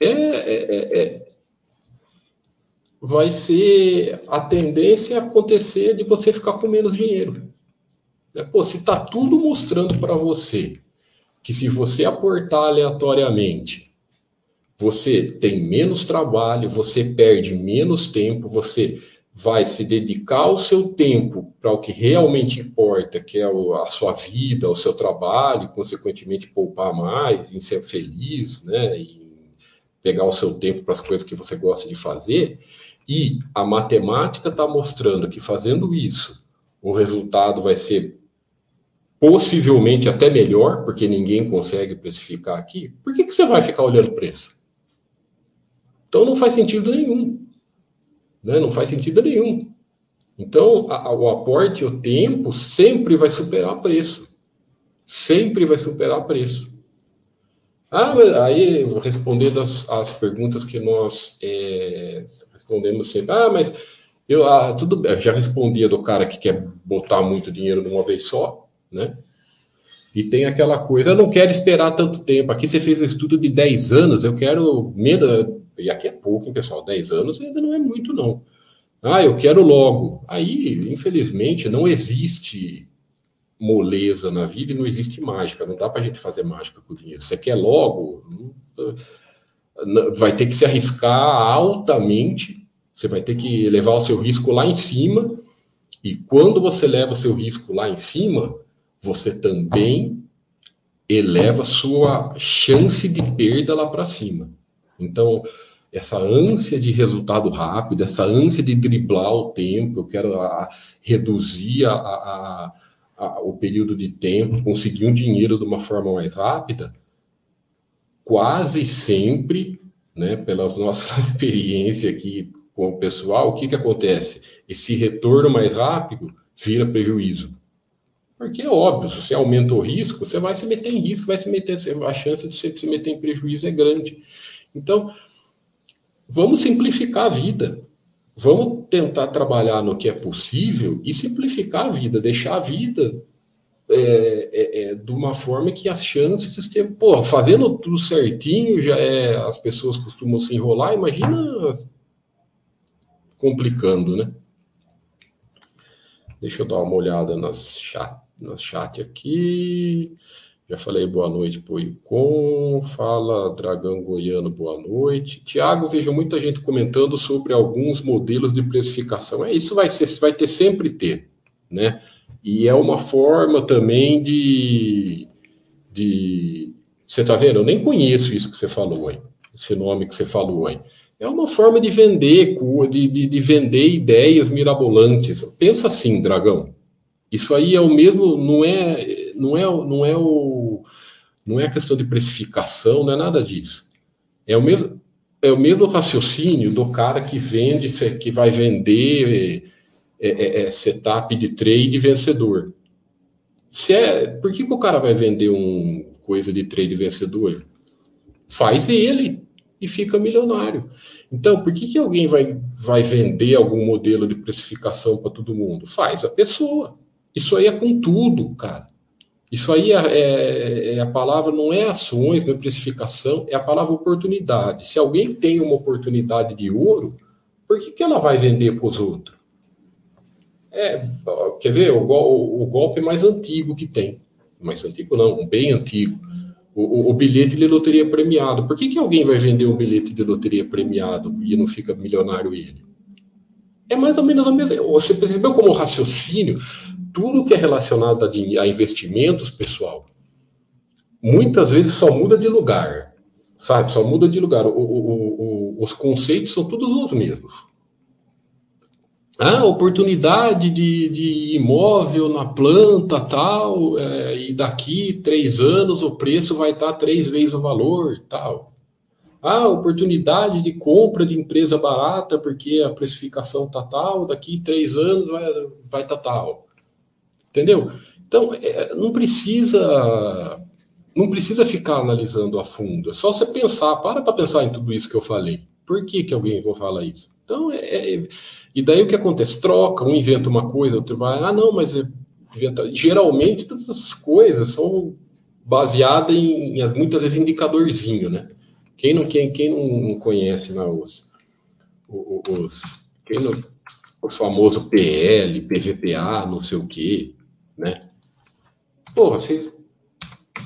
é, 0.00 0.10
é, 0.10 0.74
é, 0.74 1.02
é 1.02 1.32
vai 3.00 3.32
ser 3.32 4.22
a 4.28 4.40
tendência 4.40 5.18
acontecer 5.18 5.96
de 5.96 6.04
você 6.04 6.32
ficar 6.32 6.52
com 6.54 6.68
menos 6.68 6.94
dinheiro. 6.94 7.52
Né? 8.32 8.44
Pô, 8.44 8.62
se 8.62 8.76
está 8.76 9.00
tudo 9.00 9.40
mostrando 9.40 9.98
para 9.98 10.14
você 10.14 10.78
que 11.42 11.52
se 11.52 11.68
você 11.68 12.04
aportar 12.04 12.68
aleatoriamente, 12.68 13.92
você 14.78 15.32
tem 15.32 15.68
menos 15.68 16.04
trabalho, 16.04 16.68
você 16.68 17.04
perde 17.04 17.54
menos 17.54 18.12
tempo, 18.12 18.48
você 18.48 19.02
vai 19.34 19.64
se 19.64 19.84
dedicar 19.84 20.46
o 20.48 20.58
seu 20.58 20.88
tempo 20.88 21.54
para 21.60 21.72
o 21.72 21.78
que 21.78 21.90
realmente 21.90 22.60
importa, 22.60 23.18
que 23.18 23.38
é 23.38 23.44
a 23.44 23.86
sua 23.86 24.12
vida, 24.12 24.68
o 24.68 24.76
seu 24.76 24.92
trabalho, 24.92 25.70
consequentemente 25.70 26.48
poupar 26.48 26.92
mais, 26.92 27.52
em 27.52 27.60
ser 27.60 27.80
feliz, 27.80 28.64
né, 28.66 28.98
e 28.98 29.22
pegar 30.02 30.24
o 30.24 30.32
seu 30.32 30.54
tempo 30.54 30.82
para 30.82 30.92
as 30.92 31.00
coisas 31.00 31.26
que 31.26 31.34
você 31.34 31.56
gosta 31.56 31.88
de 31.88 31.94
fazer, 31.94 32.60
e 33.08 33.38
a 33.54 33.64
matemática 33.64 34.48
está 34.48 34.68
mostrando 34.68 35.28
que 35.28 35.40
fazendo 35.40 35.94
isso, 35.94 36.46
o 36.80 36.92
resultado 36.92 37.62
vai 37.62 37.76
ser 37.76 38.18
possivelmente 39.18 40.08
até 40.08 40.28
melhor, 40.28 40.84
porque 40.84 41.08
ninguém 41.08 41.48
consegue 41.48 41.94
precificar 41.94 42.58
aqui, 42.58 42.92
por 43.02 43.14
que, 43.14 43.24
que 43.24 43.32
você 43.32 43.46
vai 43.46 43.62
ficar 43.62 43.84
olhando 43.84 44.12
preço? 44.12 44.60
Então 46.08 46.26
não 46.26 46.36
faz 46.36 46.52
sentido 46.52 46.90
nenhum. 46.90 47.41
Né? 48.42 48.58
Não 48.58 48.70
faz 48.70 48.88
sentido 48.88 49.22
nenhum. 49.22 49.70
Então, 50.38 50.90
a, 50.90 51.12
o 51.12 51.28
aporte, 51.28 51.84
o 51.84 52.00
tempo, 52.00 52.52
sempre 52.52 53.16
vai 53.16 53.30
superar 53.30 53.80
preço. 53.80 54.28
Sempre 55.06 55.64
vai 55.64 55.78
superar 55.78 56.26
preço. 56.26 56.72
Ah, 57.90 58.14
aí, 58.44 58.84
respondendo 59.02 59.60
as, 59.60 59.86
as 59.90 60.14
perguntas 60.14 60.64
que 60.64 60.80
nós 60.80 61.36
é, 61.42 62.24
respondemos 62.52 63.12
sempre. 63.12 63.32
Ah, 63.34 63.50
mas 63.52 63.74
eu 64.26 64.46
ah, 64.46 64.72
tudo 64.72 64.96
bem, 64.96 65.20
já 65.20 65.32
respondia 65.32 65.88
do 65.88 66.02
cara 66.02 66.24
que 66.24 66.38
quer 66.38 66.66
botar 66.84 67.20
muito 67.20 67.52
dinheiro 67.52 67.82
numa 67.82 68.02
vez 68.02 68.24
só, 68.28 68.66
né? 68.90 69.12
E 70.14 70.24
tem 70.24 70.46
aquela 70.46 70.78
coisa, 70.78 71.10
eu 71.10 71.16
não 71.16 71.30
quero 71.30 71.50
esperar 71.50 71.90
tanto 71.92 72.20
tempo. 72.20 72.50
Aqui 72.52 72.66
você 72.66 72.80
fez 72.80 73.02
um 73.02 73.04
estudo 73.04 73.38
de 73.38 73.48
10 73.50 73.92
anos, 73.92 74.24
eu 74.24 74.34
quero 74.34 74.92
menos. 74.96 75.61
E 75.78 75.90
aqui 75.90 76.08
é 76.08 76.12
pouco, 76.12 76.46
hein, 76.46 76.52
pessoal? 76.52 76.84
10 76.84 77.12
anos 77.12 77.40
ainda 77.40 77.60
não 77.60 77.74
é 77.74 77.78
muito, 77.78 78.12
não. 78.12 78.42
Ah, 79.02 79.22
eu 79.22 79.36
quero 79.36 79.62
logo. 79.62 80.24
Aí, 80.28 80.90
infelizmente, 80.90 81.68
não 81.68 81.88
existe 81.88 82.88
moleza 83.58 84.30
na 84.30 84.44
vida 84.44 84.72
e 84.72 84.76
não 84.76 84.86
existe 84.86 85.20
mágica. 85.20 85.66
Não 85.66 85.76
dá 85.76 85.88
para 85.88 86.00
a 86.00 86.04
gente 86.04 86.18
fazer 86.18 86.42
mágica 86.44 86.80
com 86.80 86.92
o 86.92 86.96
dinheiro. 86.96 87.22
Você 87.22 87.36
quer 87.36 87.54
logo, 87.54 88.22
vai 90.16 90.36
ter 90.36 90.46
que 90.46 90.54
se 90.54 90.64
arriscar 90.64 91.12
altamente 91.12 92.62
você 92.94 93.08
vai 93.08 93.22
ter 93.22 93.34
que 93.34 93.68
levar 93.68 93.94
o 93.94 94.04
seu 94.04 94.20
risco 94.20 94.52
lá 94.52 94.66
em 94.66 94.74
cima, 94.74 95.38
e 96.04 96.14
quando 96.14 96.60
você 96.60 96.86
leva 96.86 97.12
o 97.12 97.16
seu 97.16 97.34
risco 97.34 97.72
lá 97.72 97.88
em 97.88 97.96
cima, 97.96 98.54
você 99.00 99.38
também 99.38 100.22
eleva 101.08 101.64
sua 101.64 102.34
chance 102.38 103.08
de 103.08 103.22
perda 103.32 103.74
lá 103.74 103.88
para 103.88 104.04
cima. 104.04 104.50
Então, 105.04 105.42
essa 105.92 106.18
ânsia 106.18 106.80
de 106.80 106.90
resultado 106.90 107.50
rápido, 107.50 108.02
essa 108.02 108.24
ânsia 108.24 108.62
de 108.62 108.74
driblar 108.74 109.32
o 109.32 109.50
tempo, 109.50 110.00
eu 110.00 110.04
quero 110.04 110.40
a, 110.40 110.68
reduzir 111.02 111.84
a, 111.84 111.92
a, 111.92 112.72
a, 113.16 113.40
o 113.40 113.56
período 113.58 113.94
de 113.94 114.08
tempo, 114.08 114.62
conseguir 114.62 115.06
um 115.06 115.12
dinheiro 115.12 115.58
de 115.58 115.64
uma 115.64 115.80
forma 115.80 116.14
mais 116.14 116.34
rápida, 116.34 116.94
quase 118.24 118.86
sempre, 118.86 119.80
né, 120.16 120.36
pelas 120.36 120.76
nossas 120.78 121.26
experiências 121.26 122.14
aqui 122.14 122.50
com 122.74 122.88
o 122.88 122.98
pessoal, 122.98 123.50
o 123.50 123.54
que, 123.54 123.68
que 123.68 123.74
acontece? 123.74 124.40
Esse 124.66 124.96
retorno 124.96 125.50
mais 125.50 125.74
rápido 125.74 126.34
vira 126.56 126.86
prejuízo. 126.86 127.54
Porque 128.38 128.62
é 128.62 128.68
óbvio, 128.68 129.08
se 129.08 129.20
você 129.20 129.34
aumenta 129.34 129.74
o 129.74 129.80
risco, 129.80 130.26
você 130.26 130.38
vai 130.38 130.54
se 130.54 130.66
meter 130.66 130.92
em 130.92 131.00
risco, 131.00 131.26
vai 131.26 131.38
se 131.38 131.48
meter, 131.48 131.76
a 132.04 132.12
chance 132.12 132.48
de 132.48 132.56
você 132.56 132.76
se 132.76 132.86
meter 132.88 133.10
em 133.10 133.20
prejuízo 133.20 133.68
é 133.68 133.70
grande. 133.70 134.22
Então, 134.74 135.14
vamos 136.28 136.60
simplificar 136.60 137.26
a 137.26 137.28
vida. 137.28 137.82
Vamos 138.34 138.86
tentar 138.88 139.28
trabalhar 139.28 139.82
no 139.82 139.96
que 139.96 140.08
é 140.08 140.12
possível 140.12 141.00
e 141.04 141.12
simplificar 141.12 141.86
a 141.86 141.90
vida, 141.90 142.20
deixar 142.20 142.56
a 142.56 142.60
vida 142.60 143.22
é, 143.90 144.50
é, 144.52 144.82
é, 144.82 144.94
de 144.94 145.12
uma 145.12 145.34
forma 145.34 145.70
que 145.70 145.88
as 145.88 146.04
chances 146.04 146.56
estejam. 146.56 146.92
Pô, 146.94 147.22
fazendo 147.22 147.76
tudo 147.78 147.98
certinho, 147.98 148.80
já 148.80 148.96
é, 148.96 149.36
as 149.36 149.58
pessoas 149.58 149.98
costumam 149.98 150.40
se 150.40 150.54
enrolar. 150.54 150.94
Imagina 150.94 151.72
complicando, 153.36 154.16
né? 154.16 154.32
Deixa 156.40 156.62
eu 156.62 156.66
dar 156.66 156.82
uma 156.82 156.94
olhada 156.94 157.36
nas 157.36 157.78
chat, 157.78 158.18
nas 158.40 158.62
chat 158.62 159.00
aqui. 159.00 160.16
Já 160.68 160.78
falei 160.78 161.06
boa 161.06 161.28
noite 161.28 161.60
pro. 161.60 162.80
Fala 162.96 163.54
Dragão 163.54 164.02
Goiano, 164.02 164.48
boa 164.48 164.80
noite. 164.80 165.42
Tiago, 165.44 165.86
vejo 165.86 166.12
muita 166.12 166.40
gente 166.40 166.60
comentando 166.60 167.18
sobre 167.18 167.52
alguns 167.52 168.00
modelos 168.00 168.52
de 168.52 168.62
precificação. 168.62 169.44
É 169.44 169.52
isso 169.52 169.74
vai 169.74 169.90
ser, 169.90 170.06
vai 170.20 170.32
ter 170.32 170.46
sempre 170.46 170.90
ter, 170.90 171.28
né? 171.70 172.00
E 172.42 172.66
é 172.66 172.74
uma 172.74 172.96
forma 172.96 173.62
também 173.62 174.22
de, 174.22 175.28
de 175.92 176.72
você 177.06 177.22
tá 177.22 177.36
vendo? 177.36 177.58
Eu 177.58 177.64
nem 177.64 177.84
conheço 177.84 178.34
isso 178.34 178.50
que 178.50 178.56
você 178.56 178.66
falou 178.66 179.08
aí, 179.08 179.18
esse 179.54 179.74
nome 179.74 180.06
que 180.06 180.14
você 180.14 180.24
falou 180.24 180.66
aí. 180.66 180.80
É 181.20 181.28
uma 181.28 181.46
forma 181.46 181.80
de 181.80 181.90
vender, 181.90 182.58
de, 182.88 183.08
de, 183.08 183.26
de 183.26 183.40
vender 183.40 183.88
ideias 183.88 184.48
mirabolantes. 184.48 185.42
Pensa 185.58 185.88
assim, 185.88 186.22
Dragão. 186.22 186.74
Isso 187.30 187.54
aí 187.54 187.74
é 187.74 187.80
o 187.80 187.88
mesmo, 187.88 188.36
não 188.36 188.64
é, 188.64 189.21
não 189.42 189.56
é, 189.56 189.62
não 189.62 190.06
é 190.06 190.16
o, 190.16 190.84
não 191.44 191.58
é 191.58 191.66
a 191.66 191.70
questão 191.70 191.96
de 191.96 192.04
precificação, 192.04 193.04
não 193.04 193.12
é 193.12 193.16
nada 193.16 193.42
disso. 193.42 193.88
É 194.46 194.56
o 194.56 194.62
mesmo, 194.62 195.00
é 195.42 195.50
o 195.50 195.58
mesmo 195.58 195.86
raciocínio 195.86 196.70
do 196.70 196.90
cara 196.90 197.20
que 197.20 197.38
vende, 197.38 197.90
que 198.18 198.30
vai 198.30 198.50
vender 198.50 199.72
é, 200.20 200.28
é, 200.28 200.62
é 200.62 200.70
setup 200.70 201.34
de 201.34 201.50
trade 201.50 201.98
vencedor. 201.98 202.72
Se 203.70 203.92
é, 203.92 204.28
por 204.28 204.52
que, 204.52 204.64
que 204.64 204.72
o 204.72 204.78
cara 204.78 204.98
vai 204.98 205.14
vender 205.14 205.50
um 205.50 206.12
coisa 206.22 206.52
de 206.52 206.64
trade 206.64 206.94
vencedor? 206.94 207.66
Faz 208.48 208.88
ele 208.88 209.42
e 209.80 209.88
fica 209.88 210.18
milionário. 210.18 210.90
Então, 211.30 211.64
por 211.64 211.72
que, 211.72 211.88
que 211.88 211.98
alguém 211.98 212.26
vai, 212.26 212.60
vai 212.76 213.02
vender 213.02 213.56
algum 213.56 213.84
modelo 213.84 214.28
de 214.28 214.36
precificação 214.36 215.16
para 215.16 215.30
todo 215.30 215.54
mundo? 215.54 215.86
Faz 215.86 216.24
a 216.24 216.28
pessoa. 216.28 216.98
Isso 217.34 217.56
aí 217.56 217.66
é 217.66 217.72
com 217.72 218.00
tudo, 218.00 218.54
cara. 218.54 218.86
Isso 219.52 219.70
aí 219.70 219.92
é, 219.92 219.96
é, 219.96 220.94
é, 220.94 221.00
a 221.00 221.06
palavra, 221.06 221.52
não 221.52 221.72
é 221.72 221.84
ações, 221.84 222.44
não 222.46 222.54
é 222.54 222.56
precificação, 222.56 223.44
é 223.48 223.54
a 223.54 223.60
palavra 223.60 223.92
oportunidade. 223.92 224.88
Se 224.88 224.98
alguém 224.98 225.34
tem 225.34 225.60
uma 225.60 225.74
oportunidade 225.74 226.54
de 226.54 226.70
ouro, 226.70 227.16
por 227.68 227.78
que, 227.78 227.90
que 227.90 228.02
ela 228.02 228.18
vai 228.18 228.38
vender 228.38 228.72
para 228.72 228.88
os 228.88 228.98
outros? 228.98 229.36
É, 230.72 231.06
quer 231.60 231.70
ver? 231.70 231.92
O, 231.92 232.00
o, 232.00 232.62
o 232.62 232.66
golpe 232.66 233.02
mais 233.02 233.22
antigo 233.22 233.76
que 233.76 233.86
tem. 233.86 234.22
Mais 234.58 234.82
antigo 234.86 235.16
não, 235.16 235.46
bem 235.46 235.72
antigo 235.72 236.18
o, 236.74 237.10
o, 237.10 237.14
bilhete 237.14 237.56
de 237.56 237.66
loteria 237.66 238.08
premiado. 238.08 238.66
Por 238.66 238.76
que, 238.76 238.88
que 238.88 238.98
alguém 238.98 239.24
vai 239.24 239.36
vender 239.38 239.66
um 239.66 239.76
bilhete 239.76 240.14
de 240.14 240.22
loteria 240.22 240.64
premiado 240.64 241.34
e 241.42 241.56
não 241.56 241.66
fica 241.66 241.94
milionário 241.94 242.54
ele? 242.54 242.82
É 243.88 243.96
mais 243.96 244.16
ou 244.16 244.24
menos 244.24 244.46
a 244.46 244.50
mesma. 244.50 244.82
Você 244.82 245.14
percebeu 245.14 245.52
como 245.52 245.72
raciocínio? 245.72 246.58
Tudo 247.12 247.44
que 247.44 247.54
é 247.54 247.56
relacionado 247.56 248.24
a, 248.24 248.66
investimentos, 248.66 249.50
pessoal, 249.50 250.06
muitas 251.22 251.70
vezes 251.70 251.94
só 251.94 252.10
muda 252.10 252.36
de 252.36 252.48
lugar. 252.48 253.12
Sabe? 253.58 253.92
Só 253.92 254.02
muda 254.02 254.28
de 254.28 254.40
lugar. 254.40 254.66
O, 254.66 254.70
o, 254.70 255.76
os 255.82 255.92
conceitos 255.92 256.52
são 256.52 256.64
todos 256.64 256.88
os 257.04 257.12
mesmos. 257.12 257.52
Ah, 259.38 259.64
oportunidade 259.64 260.70
de, 260.70 261.08
de 261.08 261.56
imóvel 261.56 262.28
na 262.28 262.46
planta 262.46 263.18
tal, 263.20 263.98
é, 263.98 264.36
e 264.36 264.52
daqui 264.52 265.14
três 265.14 265.58
anos 265.58 266.02
o 266.02 266.16
preço 266.16 266.56
vai 266.56 266.70
estar 266.70 266.92
três 266.92 267.28
vezes 267.28 267.54
o 267.54 267.60
valor 267.60 268.22
tal. 268.28 268.72
Ah, 269.40 269.66
oportunidade 269.66 270.62
de 270.62 270.74
compra 270.74 271.26
de 271.26 271.36
empresa 271.36 271.76
barata 271.78 272.38
porque 272.38 272.82
a 272.86 272.90
precificação 272.90 273.68
tá 273.68 273.82
tal, 273.82 274.26
daqui 274.26 274.60
três 274.60 274.96
anos 274.96 275.28
vai, 275.28 275.44
vai 275.86 276.06
tá 276.06 276.16
tal. 276.16 276.68
Entendeu? 277.52 277.90
Então, 278.26 278.54
é, 278.54 278.94
não 278.94 279.12
precisa 279.12 280.58
não 281.14 281.28
precisa 281.28 281.66
ficar 281.66 281.96
analisando 281.96 282.58
a 282.58 282.64
fundo. 282.64 283.10
É 283.10 283.14
só 283.14 283.30
você 283.30 283.44
pensar, 283.44 283.96
para 283.96 284.22
para 284.22 284.32
pensar 284.32 284.64
em 284.64 284.72
tudo 284.72 284.92
isso 284.94 285.10
que 285.10 285.14
eu 285.14 285.20
falei. 285.20 285.60
Por 285.86 286.06
que, 286.06 286.24
que 286.24 286.32
alguém 286.32 286.62
vai 286.62 286.74
falar 286.74 287.04
isso? 287.04 287.28
Então, 287.44 287.70
é, 287.70 288.14
é, 288.14 288.22
e 288.74 288.82
daí 288.82 289.02
o 289.02 289.08
que 289.08 289.14
acontece? 289.14 289.60
Troca, 289.60 290.02
um 290.04 290.14
inventa 290.14 290.48
uma 290.48 290.70
coisa, 290.70 290.96
outro 290.96 291.18
vai, 291.18 291.38
ah, 291.38 291.52
não, 291.52 291.72
mas 291.72 291.94
é, 291.94 292.04
inventa... 292.56 292.90
geralmente 292.94 293.66
todas 293.66 293.82
essas 293.82 294.14
coisas 294.14 294.70
são 294.70 295.14
baseadas 295.62 296.34
em, 296.34 296.82
muitas 296.96 297.22
vezes, 297.22 297.36
indicadorzinho, 297.36 298.30
né? 298.30 298.48
Quem 298.96 299.12
não, 299.12 299.24
quem, 299.24 299.52
quem 299.52 299.70
não 299.70 300.18
conhece 300.18 300.72
né, 300.72 300.82
os, 300.84 301.30
os, 302.08 302.82
quem 303.26 303.38
não, 303.40 303.52
os 304.22 304.36
famosos 304.36 304.84
PL, 304.84 305.60
PVPA, 305.62 306.46
não 306.46 306.62
sei 306.62 306.78
o 306.78 306.86
quê, 306.86 307.34
né? 307.76 308.00
Pô, 309.14 309.30
vocês, 309.30 309.72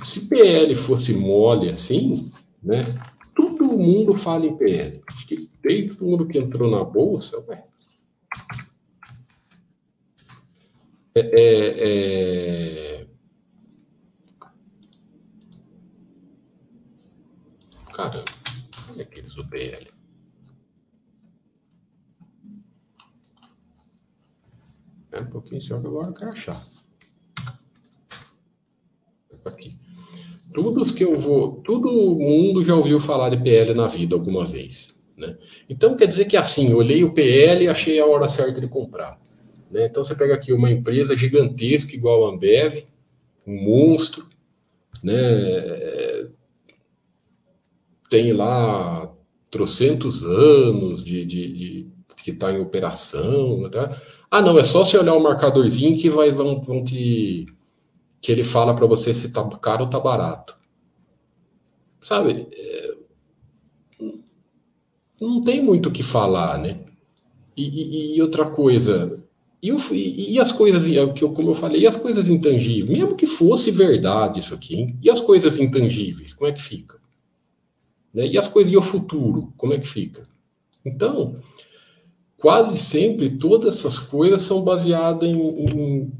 se 0.04 0.28
PL 0.28 0.74
fosse 0.76 1.14
mole 1.14 1.68
assim, 1.68 2.32
né? 2.62 2.86
Todo 3.34 3.64
mundo 3.64 4.16
fala 4.16 4.46
em 4.46 4.56
PL. 4.56 5.02
Acho 5.08 5.26
que 5.26 5.50
desde 5.60 5.96
todo 5.96 6.08
mundo 6.08 6.28
que 6.28 6.38
entrou 6.38 6.70
na 6.70 6.84
bolsa, 6.84 7.38
ué. 7.48 7.64
É, 11.14 11.20
é, 11.20 13.00
é... 13.02 13.06
Caramba, 17.92 18.24
olha 18.90 19.02
aqueles 19.02 19.34
do 19.34 19.48
PL. 19.48 19.90
É 25.12 25.20
um 25.20 25.26
pouquinho 25.30 25.62
só 25.62 25.80
que 25.80 25.86
agora 25.86 26.08
eu 26.08 26.14
quero 26.14 26.32
achar 26.32 26.75
aqui. 29.48 29.76
Todos 30.54 30.92
que 30.92 31.04
eu 31.04 31.18
vou, 31.18 31.60
todo 31.64 31.90
mundo 31.90 32.64
já 32.64 32.74
ouviu 32.74 32.98
falar 32.98 33.30
de 33.30 33.42
PL 33.42 33.74
na 33.74 33.86
vida 33.86 34.14
alguma 34.14 34.44
vez, 34.44 34.94
né? 35.16 35.36
Então 35.68 35.96
quer 35.96 36.06
dizer 36.06 36.26
que 36.26 36.36
assim, 36.36 36.72
olhei 36.72 37.04
o 37.04 37.12
PL 37.12 37.64
e 37.64 37.68
achei 37.68 38.00
a 38.00 38.06
hora 38.06 38.26
certa 38.26 38.60
de 38.60 38.68
comprar, 38.68 39.20
né? 39.70 39.86
Então 39.86 40.04
você 40.04 40.14
pega 40.14 40.34
aqui 40.34 40.52
uma 40.52 40.70
empresa 40.70 41.16
gigantesca 41.16 41.94
igual 41.94 42.24
a 42.24 42.30
Ambev, 42.30 42.84
um 43.46 43.62
monstro, 43.62 44.26
né? 45.02 46.30
Tem 48.08 48.32
lá 48.32 49.12
trocentos 49.50 50.22
anos 50.24 51.04
de, 51.04 51.24
de, 51.24 51.52
de 51.52 51.86
que 52.22 52.30
está 52.30 52.50
em 52.50 52.60
operação, 52.60 53.68
tá? 53.70 53.96
Ah, 54.30 54.42
não, 54.42 54.58
é 54.58 54.64
só 54.64 54.84
você 54.84 54.98
olhar 54.98 55.14
o 55.14 55.22
marcadorzinho 55.22 55.98
que 55.98 56.10
vai, 56.10 56.30
vão, 56.30 56.60
vão 56.60 56.82
te 56.82 57.46
que 58.20 58.32
ele 58.32 58.44
fala 58.44 58.74
para 58.74 58.86
você 58.86 59.12
se 59.14 59.32
tá 59.32 59.48
caro 59.58 59.84
ou 59.84 59.90
tá 59.90 60.00
barato. 60.00 60.56
Sabe? 62.02 62.48
É... 62.52 62.96
Não 65.20 65.40
tem 65.42 65.62
muito 65.62 65.88
o 65.88 65.92
que 65.92 66.02
falar, 66.02 66.58
né? 66.58 66.84
E, 67.56 67.64
e, 67.64 68.16
e 68.16 68.22
outra 68.22 68.44
coisa, 68.50 69.22
e, 69.62 69.72
o, 69.72 69.78
e, 69.92 70.38
as 70.38 70.52
coisas, 70.52 70.84
que 70.84 71.24
eu, 71.24 71.32
como 71.32 71.50
eu 71.50 71.54
falei, 71.54 71.82
e 71.82 71.86
as 71.86 71.96
coisas 71.96 72.28
intangíveis, 72.28 72.98
mesmo 72.98 73.16
que 73.16 73.26
fosse 73.26 73.70
verdade 73.70 74.38
isso 74.38 74.54
aqui, 74.54 74.76
hein? 74.76 74.98
e 75.02 75.10
as 75.10 75.20
coisas 75.20 75.58
intangíveis, 75.58 76.34
como 76.34 76.48
é 76.48 76.52
que 76.52 76.62
fica? 76.62 76.98
Né? 78.12 78.28
E 78.28 78.38
as 78.38 78.46
coisas, 78.46 78.72
e 78.72 78.76
o 78.76 78.82
futuro, 78.82 79.52
como 79.56 79.72
é 79.72 79.78
que 79.78 79.88
fica? 79.88 80.22
Então, 80.84 81.40
quase 82.36 82.78
sempre 82.78 83.38
todas 83.38 83.78
essas 83.78 83.98
coisas 83.98 84.42
são 84.42 84.62
baseadas 84.62 85.28
em, 85.28 85.36
em 85.36 86.12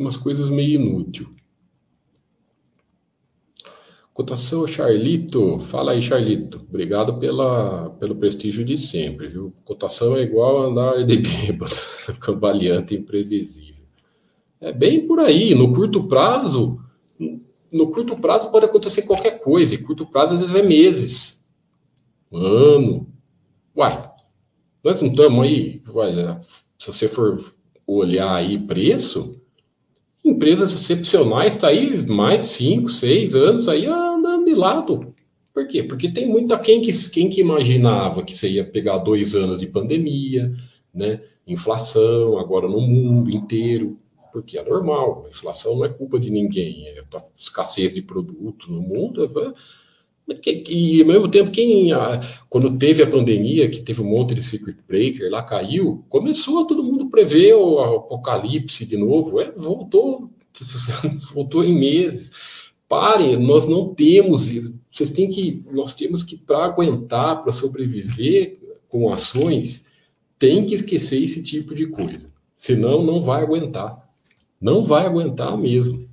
umas 0.00 0.16
coisas 0.16 0.48
meio 0.48 0.80
inútil. 0.80 1.28
Cotação 4.14 4.66
Charlito, 4.66 5.60
fala 5.60 5.92
aí 5.92 6.02
Charlito, 6.02 6.64
obrigado 6.68 7.18
pela, 7.18 7.90
pelo 7.90 8.16
prestígio 8.16 8.64
de 8.64 8.78
sempre, 8.78 9.28
viu? 9.28 9.52
Cotação 9.64 10.16
é 10.16 10.22
igual 10.22 10.70
andar 10.70 11.04
de 11.04 11.16
bêbado, 11.18 11.76
cambaleante 12.18 12.94
imprevisível. 12.94 13.84
É 14.60 14.72
bem 14.72 15.06
por 15.06 15.20
aí, 15.20 15.54
no 15.54 15.72
curto 15.72 16.04
prazo, 16.04 16.82
no 17.70 17.90
curto 17.90 18.16
prazo 18.16 18.50
pode 18.50 18.66
acontecer 18.66 19.02
qualquer 19.02 19.38
coisa, 19.38 19.74
e 19.74 19.78
curto 19.78 20.04
prazo 20.06 20.34
às 20.34 20.40
vezes 20.40 20.56
é 20.56 20.62
meses, 20.62 21.44
ano. 22.32 23.06
Uai, 23.74 24.10
nós 24.82 25.00
não 25.00 25.08
estamos 25.08 25.44
aí, 25.44 25.82
uai, 25.88 26.12
se 26.40 26.92
você 26.92 27.08
for 27.08 27.42
olhar 27.86 28.34
aí 28.34 28.58
preço, 28.58 29.39
Empresas 30.30 30.72
excepcionais 30.72 31.54
está 31.54 31.68
aí 31.68 32.06
mais 32.06 32.46
5, 32.46 32.88
6 32.88 33.34
anos 33.34 33.68
aí 33.68 33.86
andando 33.86 34.44
de 34.44 34.54
lado. 34.54 35.14
Por 35.52 35.66
quê? 35.66 35.82
Porque 35.82 36.10
tem 36.10 36.28
muita 36.28 36.58
quem 36.58 36.80
que, 36.80 36.92
quem 37.10 37.28
que 37.28 37.40
imaginava 37.40 38.22
que 38.22 38.32
você 38.32 38.48
ia 38.48 38.64
pegar 38.64 38.98
dois 38.98 39.34
anos 39.34 39.58
de 39.58 39.66
pandemia, 39.66 40.52
né? 40.94 41.20
Inflação 41.46 42.38
agora 42.38 42.68
no 42.68 42.80
mundo 42.80 43.30
inteiro, 43.30 43.98
porque 44.32 44.56
é 44.56 44.64
normal. 44.64 45.24
A 45.26 45.28
inflação 45.28 45.76
não 45.76 45.84
é 45.84 45.88
culpa 45.88 46.18
de 46.18 46.30
ninguém, 46.30 46.86
é 46.86 47.02
escassez 47.36 47.92
de 47.92 48.02
produto 48.02 48.70
no 48.70 48.80
mundo. 48.80 49.24
É 49.24 49.28
e 50.68 51.00
ao 51.00 51.06
mesmo 51.06 51.28
tempo, 51.30 51.50
quem 51.50 51.90
quando 52.48 52.76
teve 52.76 53.02
a 53.02 53.10
pandemia, 53.10 53.68
que 53.68 53.80
teve 53.80 54.00
um 54.00 54.08
monte 54.08 54.34
de 54.34 54.42
circuit 54.42 54.76
breaker 54.86 55.30
lá 55.30 55.42
caiu, 55.42 56.04
começou 56.08 56.66
todo 56.66 56.84
mundo 56.84 57.08
prever 57.08 57.54
o 57.54 57.80
apocalipse 57.80 58.86
de 58.86 58.96
novo, 58.96 59.40
é, 59.40 59.50
voltou, 59.52 60.30
voltou 61.34 61.64
em 61.64 61.78
meses. 61.78 62.32
Parem, 62.88 63.36
nós 63.36 63.68
não 63.68 63.94
temos, 63.94 64.50
vocês 64.92 65.12
têm 65.12 65.30
que, 65.30 65.62
nós 65.70 65.94
temos 65.94 66.24
que 66.24 66.36
para 66.36 66.64
aguentar, 66.64 67.42
para 67.42 67.52
sobreviver 67.52 68.58
com 68.88 69.12
ações, 69.12 69.86
tem 70.38 70.66
que 70.66 70.74
esquecer 70.74 71.22
esse 71.22 71.42
tipo 71.42 71.74
de 71.74 71.86
coisa. 71.86 72.32
Senão 72.56 73.04
não 73.04 73.22
vai 73.22 73.42
aguentar. 73.42 74.10
Não 74.60 74.84
vai 74.84 75.06
aguentar 75.06 75.56
mesmo. 75.56 76.09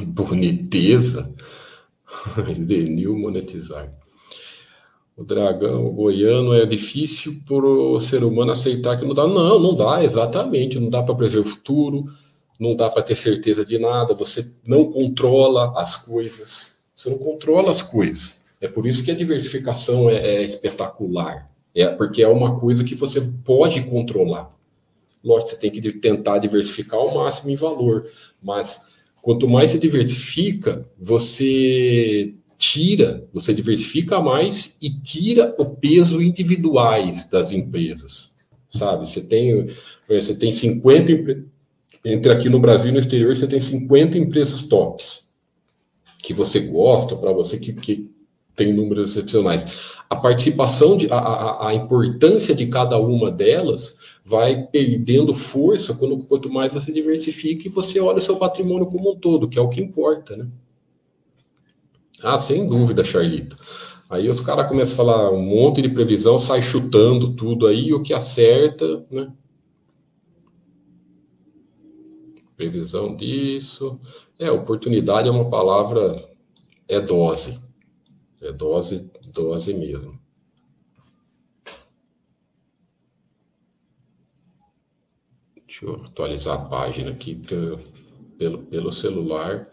Boniteza. 0.00 1.34
Denil 2.58 3.16
monetizar. 3.16 3.92
O 5.16 5.24
dragão 5.24 5.90
goiano 5.90 6.54
é 6.54 6.64
difícil 6.64 7.42
para 7.46 7.66
o 7.66 8.00
ser 8.00 8.22
humano 8.22 8.52
aceitar 8.52 8.96
que 8.98 9.04
não 9.04 9.14
dá. 9.14 9.26
Não, 9.26 9.58
não 9.58 9.74
dá, 9.74 10.04
exatamente. 10.04 10.78
Não 10.78 10.88
dá 10.88 11.02
para 11.02 11.14
prever 11.14 11.38
o 11.38 11.44
futuro, 11.44 12.06
não 12.58 12.76
dá 12.76 12.88
para 12.88 13.02
ter 13.02 13.16
certeza 13.16 13.64
de 13.64 13.78
nada. 13.78 14.14
Você 14.14 14.48
não 14.64 14.90
controla 14.90 15.80
as 15.80 15.96
coisas. 15.96 16.84
Você 16.94 17.10
não 17.10 17.18
controla 17.18 17.70
as 17.70 17.82
coisas. 17.82 18.42
É 18.60 18.68
por 18.68 18.86
isso 18.86 19.04
que 19.04 19.10
a 19.10 19.16
diversificação 19.16 20.08
é, 20.08 20.16
é 20.16 20.42
espetacular. 20.44 21.50
É 21.74 21.86
porque 21.88 22.22
é 22.22 22.28
uma 22.28 22.58
coisa 22.58 22.84
que 22.84 22.94
você 22.94 23.20
pode 23.44 23.82
controlar. 23.82 24.52
Lógico, 25.22 25.50
você 25.50 25.60
tem 25.60 25.70
que 25.70 25.92
tentar 25.92 26.38
diversificar 26.38 26.98
ao 26.98 27.14
máximo 27.14 27.50
em 27.50 27.56
valor, 27.56 28.06
mas 28.42 28.87
Quanto 29.28 29.46
mais 29.46 29.68
se 29.68 29.78
diversifica, 29.78 30.88
você 30.98 32.32
tira, 32.56 33.28
você 33.30 33.52
diversifica 33.52 34.22
mais 34.22 34.78
e 34.80 34.88
tira 34.88 35.54
o 35.58 35.66
peso 35.66 36.22
individuais 36.22 37.28
das 37.28 37.52
empresas, 37.52 38.32
sabe? 38.70 39.06
Você 39.06 39.20
tem, 39.20 39.66
você 40.08 40.34
tem 40.34 40.50
50 40.50 41.44
entre 42.06 42.32
aqui 42.32 42.48
no 42.48 42.58
Brasil 42.58 42.88
e 42.88 42.92
no 42.94 43.00
exterior, 43.00 43.36
você 43.36 43.46
tem 43.46 43.60
50 43.60 44.16
empresas 44.16 44.62
tops 44.62 45.34
que 46.22 46.32
você 46.32 46.60
gosta, 46.60 47.14
para 47.14 47.30
você 47.30 47.58
que, 47.58 47.74
que 47.74 48.10
tem 48.56 48.72
números 48.72 49.10
excepcionais. 49.10 49.66
A 50.08 50.16
participação, 50.16 50.96
de, 50.96 51.06
a, 51.12 51.18
a, 51.18 51.68
a 51.68 51.74
importância 51.74 52.54
de 52.54 52.66
cada 52.68 52.96
uma 52.96 53.30
delas 53.30 53.97
vai 54.28 54.66
perdendo 54.66 55.32
força 55.32 55.94
quando, 55.94 56.18
quanto 56.18 56.52
mais 56.52 56.72
você 56.72 56.92
diversifica 56.92 57.66
e 57.66 57.70
você 57.70 57.98
olha 57.98 58.18
o 58.18 58.20
seu 58.20 58.36
patrimônio 58.36 58.86
como 58.86 59.12
um 59.12 59.16
todo, 59.18 59.48
que 59.48 59.58
é 59.58 59.62
o 59.62 59.70
que 59.70 59.80
importa, 59.80 60.36
né? 60.36 60.46
Ah, 62.22 62.38
sem 62.38 62.68
dúvida, 62.68 63.02
Charlito. 63.02 63.56
Aí 64.10 64.28
os 64.28 64.40
caras 64.40 64.68
começam 64.68 64.92
a 64.92 64.96
falar 64.96 65.32
um 65.32 65.40
monte 65.40 65.80
de 65.80 65.88
previsão, 65.88 66.38
sai 66.38 66.60
chutando 66.60 67.34
tudo 67.34 67.66
aí, 67.66 67.94
o 67.94 68.02
que 68.02 68.12
acerta, 68.12 69.06
né? 69.10 69.32
Previsão 72.54 73.16
disso. 73.16 73.98
É, 74.38 74.50
oportunidade 74.50 75.28
é 75.28 75.30
uma 75.30 75.48
palavra, 75.48 76.28
é 76.86 77.00
dose. 77.00 77.58
É 78.42 78.52
dose, 78.52 79.10
dose 79.32 79.72
mesmo. 79.72 80.17
Deixa 85.80 85.84
eu 85.84 86.04
atualizar 86.06 86.60
a 86.60 86.64
página 86.64 87.10
aqui. 87.12 87.40
Pelo, 88.36 88.58
pelo 88.64 88.92
celular 88.92 89.68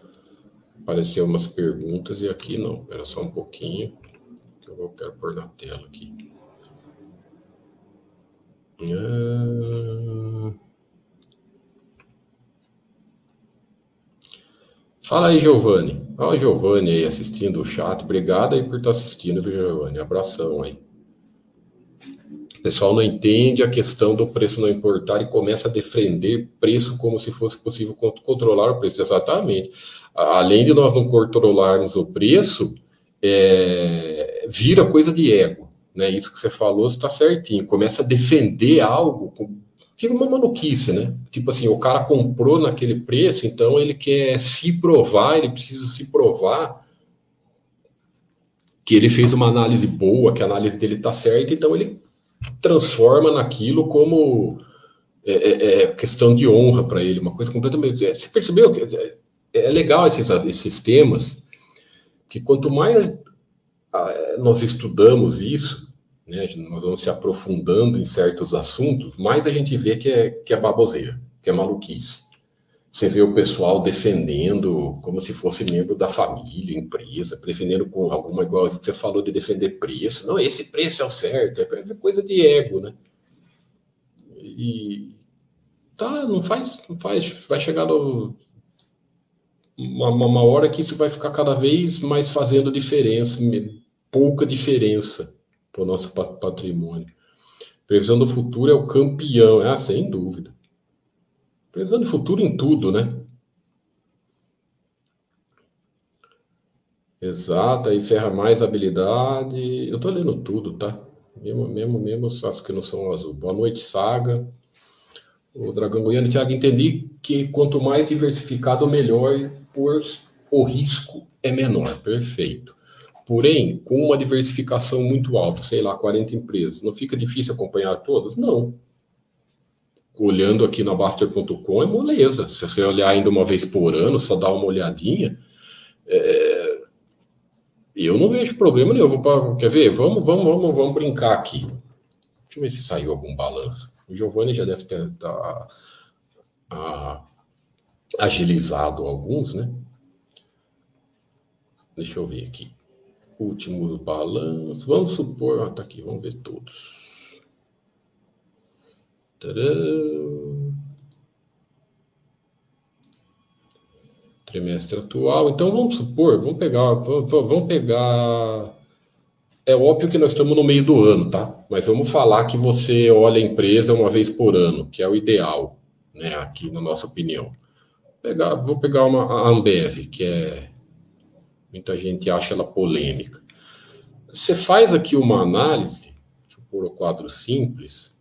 apareceu 0.82 1.26
umas 1.26 1.48
perguntas 1.48 2.22
e 2.22 2.30
aqui 2.30 2.58
não. 2.58 2.86
Era 2.92 3.06
só 3.06 3.24
um 3.24 3.32
pouquinho 3.32 3.98
que 4.62 4.70
eu 4.70 4.90
quero 4.90 5.14
pôr 5.14 5.34
na 5.34 5.48
tela 5.48 5.88
aqui. 5.88 6.32
Ah. 8.82 10.54
Fala 15.02 15.30
aí, 15.30 15.40
Giovanni. 15.40 16.06
Olha 16.18 16.38
o 16.38 16.40
Giovanni 16.40 16.92
aí 16.92 17.06
assistindo 17.06 17.62
o 17.62 17.66
chat. 17.66 18.04
Obrigado 18.04 18.54
aí 18.54 18.64
por 18.64 18.78
estar 18.78 18.92
assistindo, 18.92 19.42
viu, 19.42 19.54
Giovanni? 19.54 20.00
Abração 20.00 20.62
aí. 20.62 20.85
Pessoal 22.66 22.96
não 22.96 23.04
entende 23.04 23.62
a 23.62 23.70
questão 23.70 24.16
do 24.16 24.26
preço 24.26 24.60
não 24.60 24.68
importar 24.68 25.22
e 25.22 25.28
começa 25.28 25.68
a 25.68 25.72
defender 25.72 26.50
preço 26.60 26.98
como 26.98 27.20
se 27.20 27.30
fosse 27.30 27.56
possível 27.58 27.94
controlar 27.94 28.72
o 28.72 28.80
preço. 28.80 29.00
Exatamente. 29.04 29.70
Além 30.16 30.66
de 30.66 30.74
nós 30.74 30.92
não 30.96 31.08
controlarmos 31.08 31.96
o 31.96 32.08
preço, 32.08 32.74
é, 33.22 34.48
vira 34.50 34.84
coisa 34.84 35.14
de 35.14 35.32
ego. 35.32 35.70
Né? 35.94 36.10
Isso 36.10 36.34
que 36.34 36.40
você 36.40 36.50
falou 36.50 36.88
está 36.88 37.08
certinho. 37.08 37.68
Começa 37.68 38.02
a 38.02 38.06
defender 38.06 38.80
algo, 38.80 39.32
fica 39.96 40.16
uma 40.16 40.28
maluquice, 40.28 40.92
né? 40.92 41.14
Tipo 41.30 41.52
assim, 41.52 41.68
o 41.68 41.78
cara 41.78 42.06
comprou 42.06 42.58
naquele 42.58 42.96
preço, 43.02 43.46
então 43.46 43.80
ele 43.80 43.94
quer 43.94 44.40
se 44.40 44.74
provar, 44.74 45.38
ele 45.38 45.50
precisa 45.50 45.86
se 45.86 46.06
provar 46.06 46.84
que 48.84 48.96
ele 48.96 49.08
fez 49.08 49.34
uma 49.34 49.50
análise 49.50 49.86
boa, 49.86 50.34
que 50.34 50.42
a 50.42 50.48
análise 50.48 50.78
dele 50.78 50.96
está 50.96 51.14
certa, 51.14 51.54
então 51.54 51.76
ele 51.76 52.04
transforma 52.62 53.32
naquilo 53.32 53.88
como 53.88 54.60
é, 55.26 55.34
é, 55.34 55.84
é 55.84 55.88
questão 55.88 56.36
de 56.36 56.48
honra 56.48 56.88
para 56.88 57.04
ele, 57.04 57.20
uma 57.20 57.36
coisa 57.36 57.52
completamente. 57.52 58.06
É, 58.06 58.14
você 58.14 58.30
percebeu 58.30 58.72
que 58.72 58.82
é, 58.82 59.18
é 59.54 59.70
legal 59.70 60.06
esses, 60.06 60.30
esses 60.30 60.80
temas, 60.80 61.48
que 62.30 62.40
quanto 62.40 62.70
mais 62.70 63.14
nós 64.40 64.62
estudamos 64.62 65.40
isso, 65.40 65.88
né, 66.28 66.48
nós 66.70 66.82
vamos 66.82 67.02
se 67.02 67.10
aprofundando 67.10 67.98
em 67.98 68.04
certos 68.04 68.54
assuntos, 68.54 69.16
mais 69.16 69.48
a 69.48 69.52
gente 69.52 69.78
vê 69.78 69.96
que 69.96 70.10
é, 70.10 70.30
que 70.32 70.54
é 70.54 70.60
baboseira, 70.60 71.20
que 71.42 71.50
é 71.50 71.54
maluquice. 71.54 72.26
Você 72.96 73.10
vê 73.10 73.22
o 73.22 73.34
pessoal 73.34 73.84
defendendo 73.84 74.98
como 75.02 75.20
se 75.20 75.34
fosse 75.34 75.70
membro 75.70 75.98
da 75.98 76.08
família, 76.08 76.80
empresa, 76.80 77.36
defendendo 77.46 77.86
com 77.90 78.10
alguma, 78.10 78.44
igual 78.44 78.72
você 78.72 78.94
falou 78.94 79.22
de 79.22 79.34
defender 79.34 79.72
preço. 79.72 80.26
Não, 80.26 80.40
esse 80.40 80.72
preço 80.72 81.02
é 81.02 81.06
o 81.06 81.10
certo, 81.10 81.60
é 81.60 81.94
coisa 81.96 82.24
de 82.24 82.48
ego, 82.48 82.80
né? 82.80 82.94
E 84.38 85.14
tá, 85.98 86.26
não 86.26 86.42
faz, 86.42 86.82
não 86.88 86.98
faz, 86.98 87.28
vai 87.50 87.60
chegar 87.60 87.86
no, 87.86 88.34
uma, 89.78 90.08
uma 90.08 90.44
hora 90.44 90.70
que 90.70 90.80
isso 90.80 90.96
vai 90.96 91.10
ficar 91.10 91.32
cada 91.32 91.54
vez 91.54 92.00
mais 92.00 92.30
fazendo 92.30 92.72
diferença, 92.72 93.42
pouca 94.10 94.46
diferença 94.46 95.38
para 95.70 95.82
o 95.82 95.86
nosso 95.86 96.14
patrimônio. 96.14 97.14
Previsão 97.86 98.18
do 98.18 98.26
futuro 98.26 98.72
é 98.72 98.74
o 98.74 98.88
campeão, 98.88 99.60
ah, 99.60 99.76
sem 99.76 100.10
dúvida. 100.10 100.55
Previsão 101.76 102.00
de 102.00 102.06
futuro 102.06 102.42
em 102.42 102.56
tudo, 102.56 102.90
né? 102.90 103.14
Exato, 107.22 107.90
aí 107.90 108.00
ferra 108.00 108.30
mais 108.30 108.62
habilidade. 108.62 109.90
Eu 109.90 110.00
tô 110.00 110.08
lendo 110.10 110.38
tudo, 110.38 110.78
tá? 110.78 110.98
Mesmo, 111.36 111.68
mesmo, 111.68 112.00
mesmo 112.00 112.28
as 112.28 112.62
que 112.62 112.72
não 112.72 112.82
são 112.82 113.12
azul. 113.12 113.34
Boa 113.34 113.52
noite, 113.52 113.82
Saga. 113.82 114.48
O 115.54 115.74
Dragão 115.74 116.02
Goiano, 116.02 116.30
Thiago, 116.30 116.54
entendi 116.54 117.10
que 117.22 117.50
quanto 117.50 117.82
mais 117.82 118.08
diversificado, 118.08 118.88
melhor, 118.88 119.52
pois 119.74 120.30
o 120.50 120.64
risco 120.64 121.28
é 121.44 121.52
menor. 121.52 122.02
Perfeito. 122.02 122.74
Porém, 123.26 123.80
com 123.80 124.06
uma 124.06 124.18
diversificação 124.18 125.04
muito 125.04 125.38
alta, 125.38 125.62
sei 125.62 125.82
lá, 125.82 125.98
40 125.98 126.38
empresas, 126.38 126.82
não 126.82 126.94
fica 126.94 127.18
difícil 127.18 127.54
acompanhar 127.54 127.98
todas? 127.98 128.38
Não. 128.38 128.74
Olhando 130.18 130.64
aqui 130.64 130.84
na 130.84 130.96
Baster.com 130.96 131.84
é 131.84 131.86
moleza. 131.86 132.48
Se 132.48 132.68
você 132.68 132.84
olhar 132.84 133.10
ainda 133.10 133.30
uma 133.30 133.44
vez 133.44 133.66
por 133.66 133.94
ano, 133.94 134.20
só 134.20 134.36
dar 134.36 134.54
uma 134.54 134.66
olhadinha, 134.66 135.38
é... 136.08 136.82
eu 137.96 138.18
não 138.18 138.30
vejo 138.30 138.58
problema 138.58 138.94
nenhum. 138.94 139.08
Vou 139.08 139.22
pra... 139.22 139.56
Quer 139.56 139.70
ver? 139.70 139.90
Vamos, 139.90 140.24
vamos, 140.24 140.44
vamos, 140.44 140.76
vamos 140.76 140.94
brincar 140.94 141.34
aqui. 141.34 141.62
Deixa 141.62 142.58
eu 142.58 142.62
ver 142.62 142.70
se 142.70 142.84
saiu 142.84 143.12
algum 143.12 143.36
balanço. 143.36 143.94
O 144.08 144.16
Giovanni 144.16 144.54
já 144.54 144.64
deve 144.64 144.84
ter 144.86 145.12
tá, 145.16 145.68
a, 146.70 147.26
agilizado 148.20 149.04
alguns, 149.04 149.54
né? 149.54 149.70
Deixa 151.96 152.20
eu 152.20 152.28
ver 152.28 152.46
aqui. 152.46 152.72
Últimos 153.40 154.00
balanços. 154.02 154.86
Vamos 154.86 155.14
supor. 155.14 155.62
Ah, 155.62 155.70
tá 155.72 155.84
aqui, 155.84 156.02
vamos 156.02 156.22
ver 156.22 156.34
todos. 156.36 157.05
Trimestre 164.46 165.00
atual. 165.00 165.50
Então 165.50 165.72
vamos 165.72 165.98
supor, 165.98 166.40
vamos 166.40 166.58
pegar, 166.58 166.94
vamos 166.94 167.68
pegar. 167.68 168.74
É 169.66 169.76
óbvio 169.76 170.10
que 170.10 170.18
nós 170.18 170.32
estamos 170.32 170.56
no 170.56 170.64
meio 170.64 170.84
do 170.84 171.04
ano, 171.04 171.30
tá? 171.30 171.56
Mas 171.70 171.88
vamos 171.88 172.10
falar 172.10 172.46
que 172.46 172.56
você 172.56 173.10
olha 173.10 173.38
a 173.38 173.46
empresa 173.46 173.94
uma 173.94 174.10
vez 174.10 174.30
por 174.30 174.56
ano, 174.56 174.88
que 174.88 175.02
é 175.02 175.08
o 175.08 175.16
ideal, 175.16 175.80
né? 176.14 176.36
Aqui 176.36 176.70
na 176.70 176.80
nossa 176.80 177.08
opinião. 177.08 177.46
Vou 178.04 178.14
pegar, 178.22 178.56
vou 178.56 178.80
pegar 178.80 179.06
uma 179.06 179.24
a 179.24 179.50
Ambev, 179.50 180.08
que 180.08 180.24
é 180.24 180.70
Muita 181.76 181.98
gente 181.98 182.30
acha 182.30 182.54
ela 182.54 182.64
polêmica. 182.64 183.44
Você 184.30 184.56
faz 184.56 184.94
aqui 184.94 185.14
uma 185.18 185.42
análise, 185.42 186.04
deixa 186.48 186.58
eu 186.58 186.64
pôr 186.72 186.86
o 186.86 186.92
quadro 186.92 187.28
simples. 187.28 188.15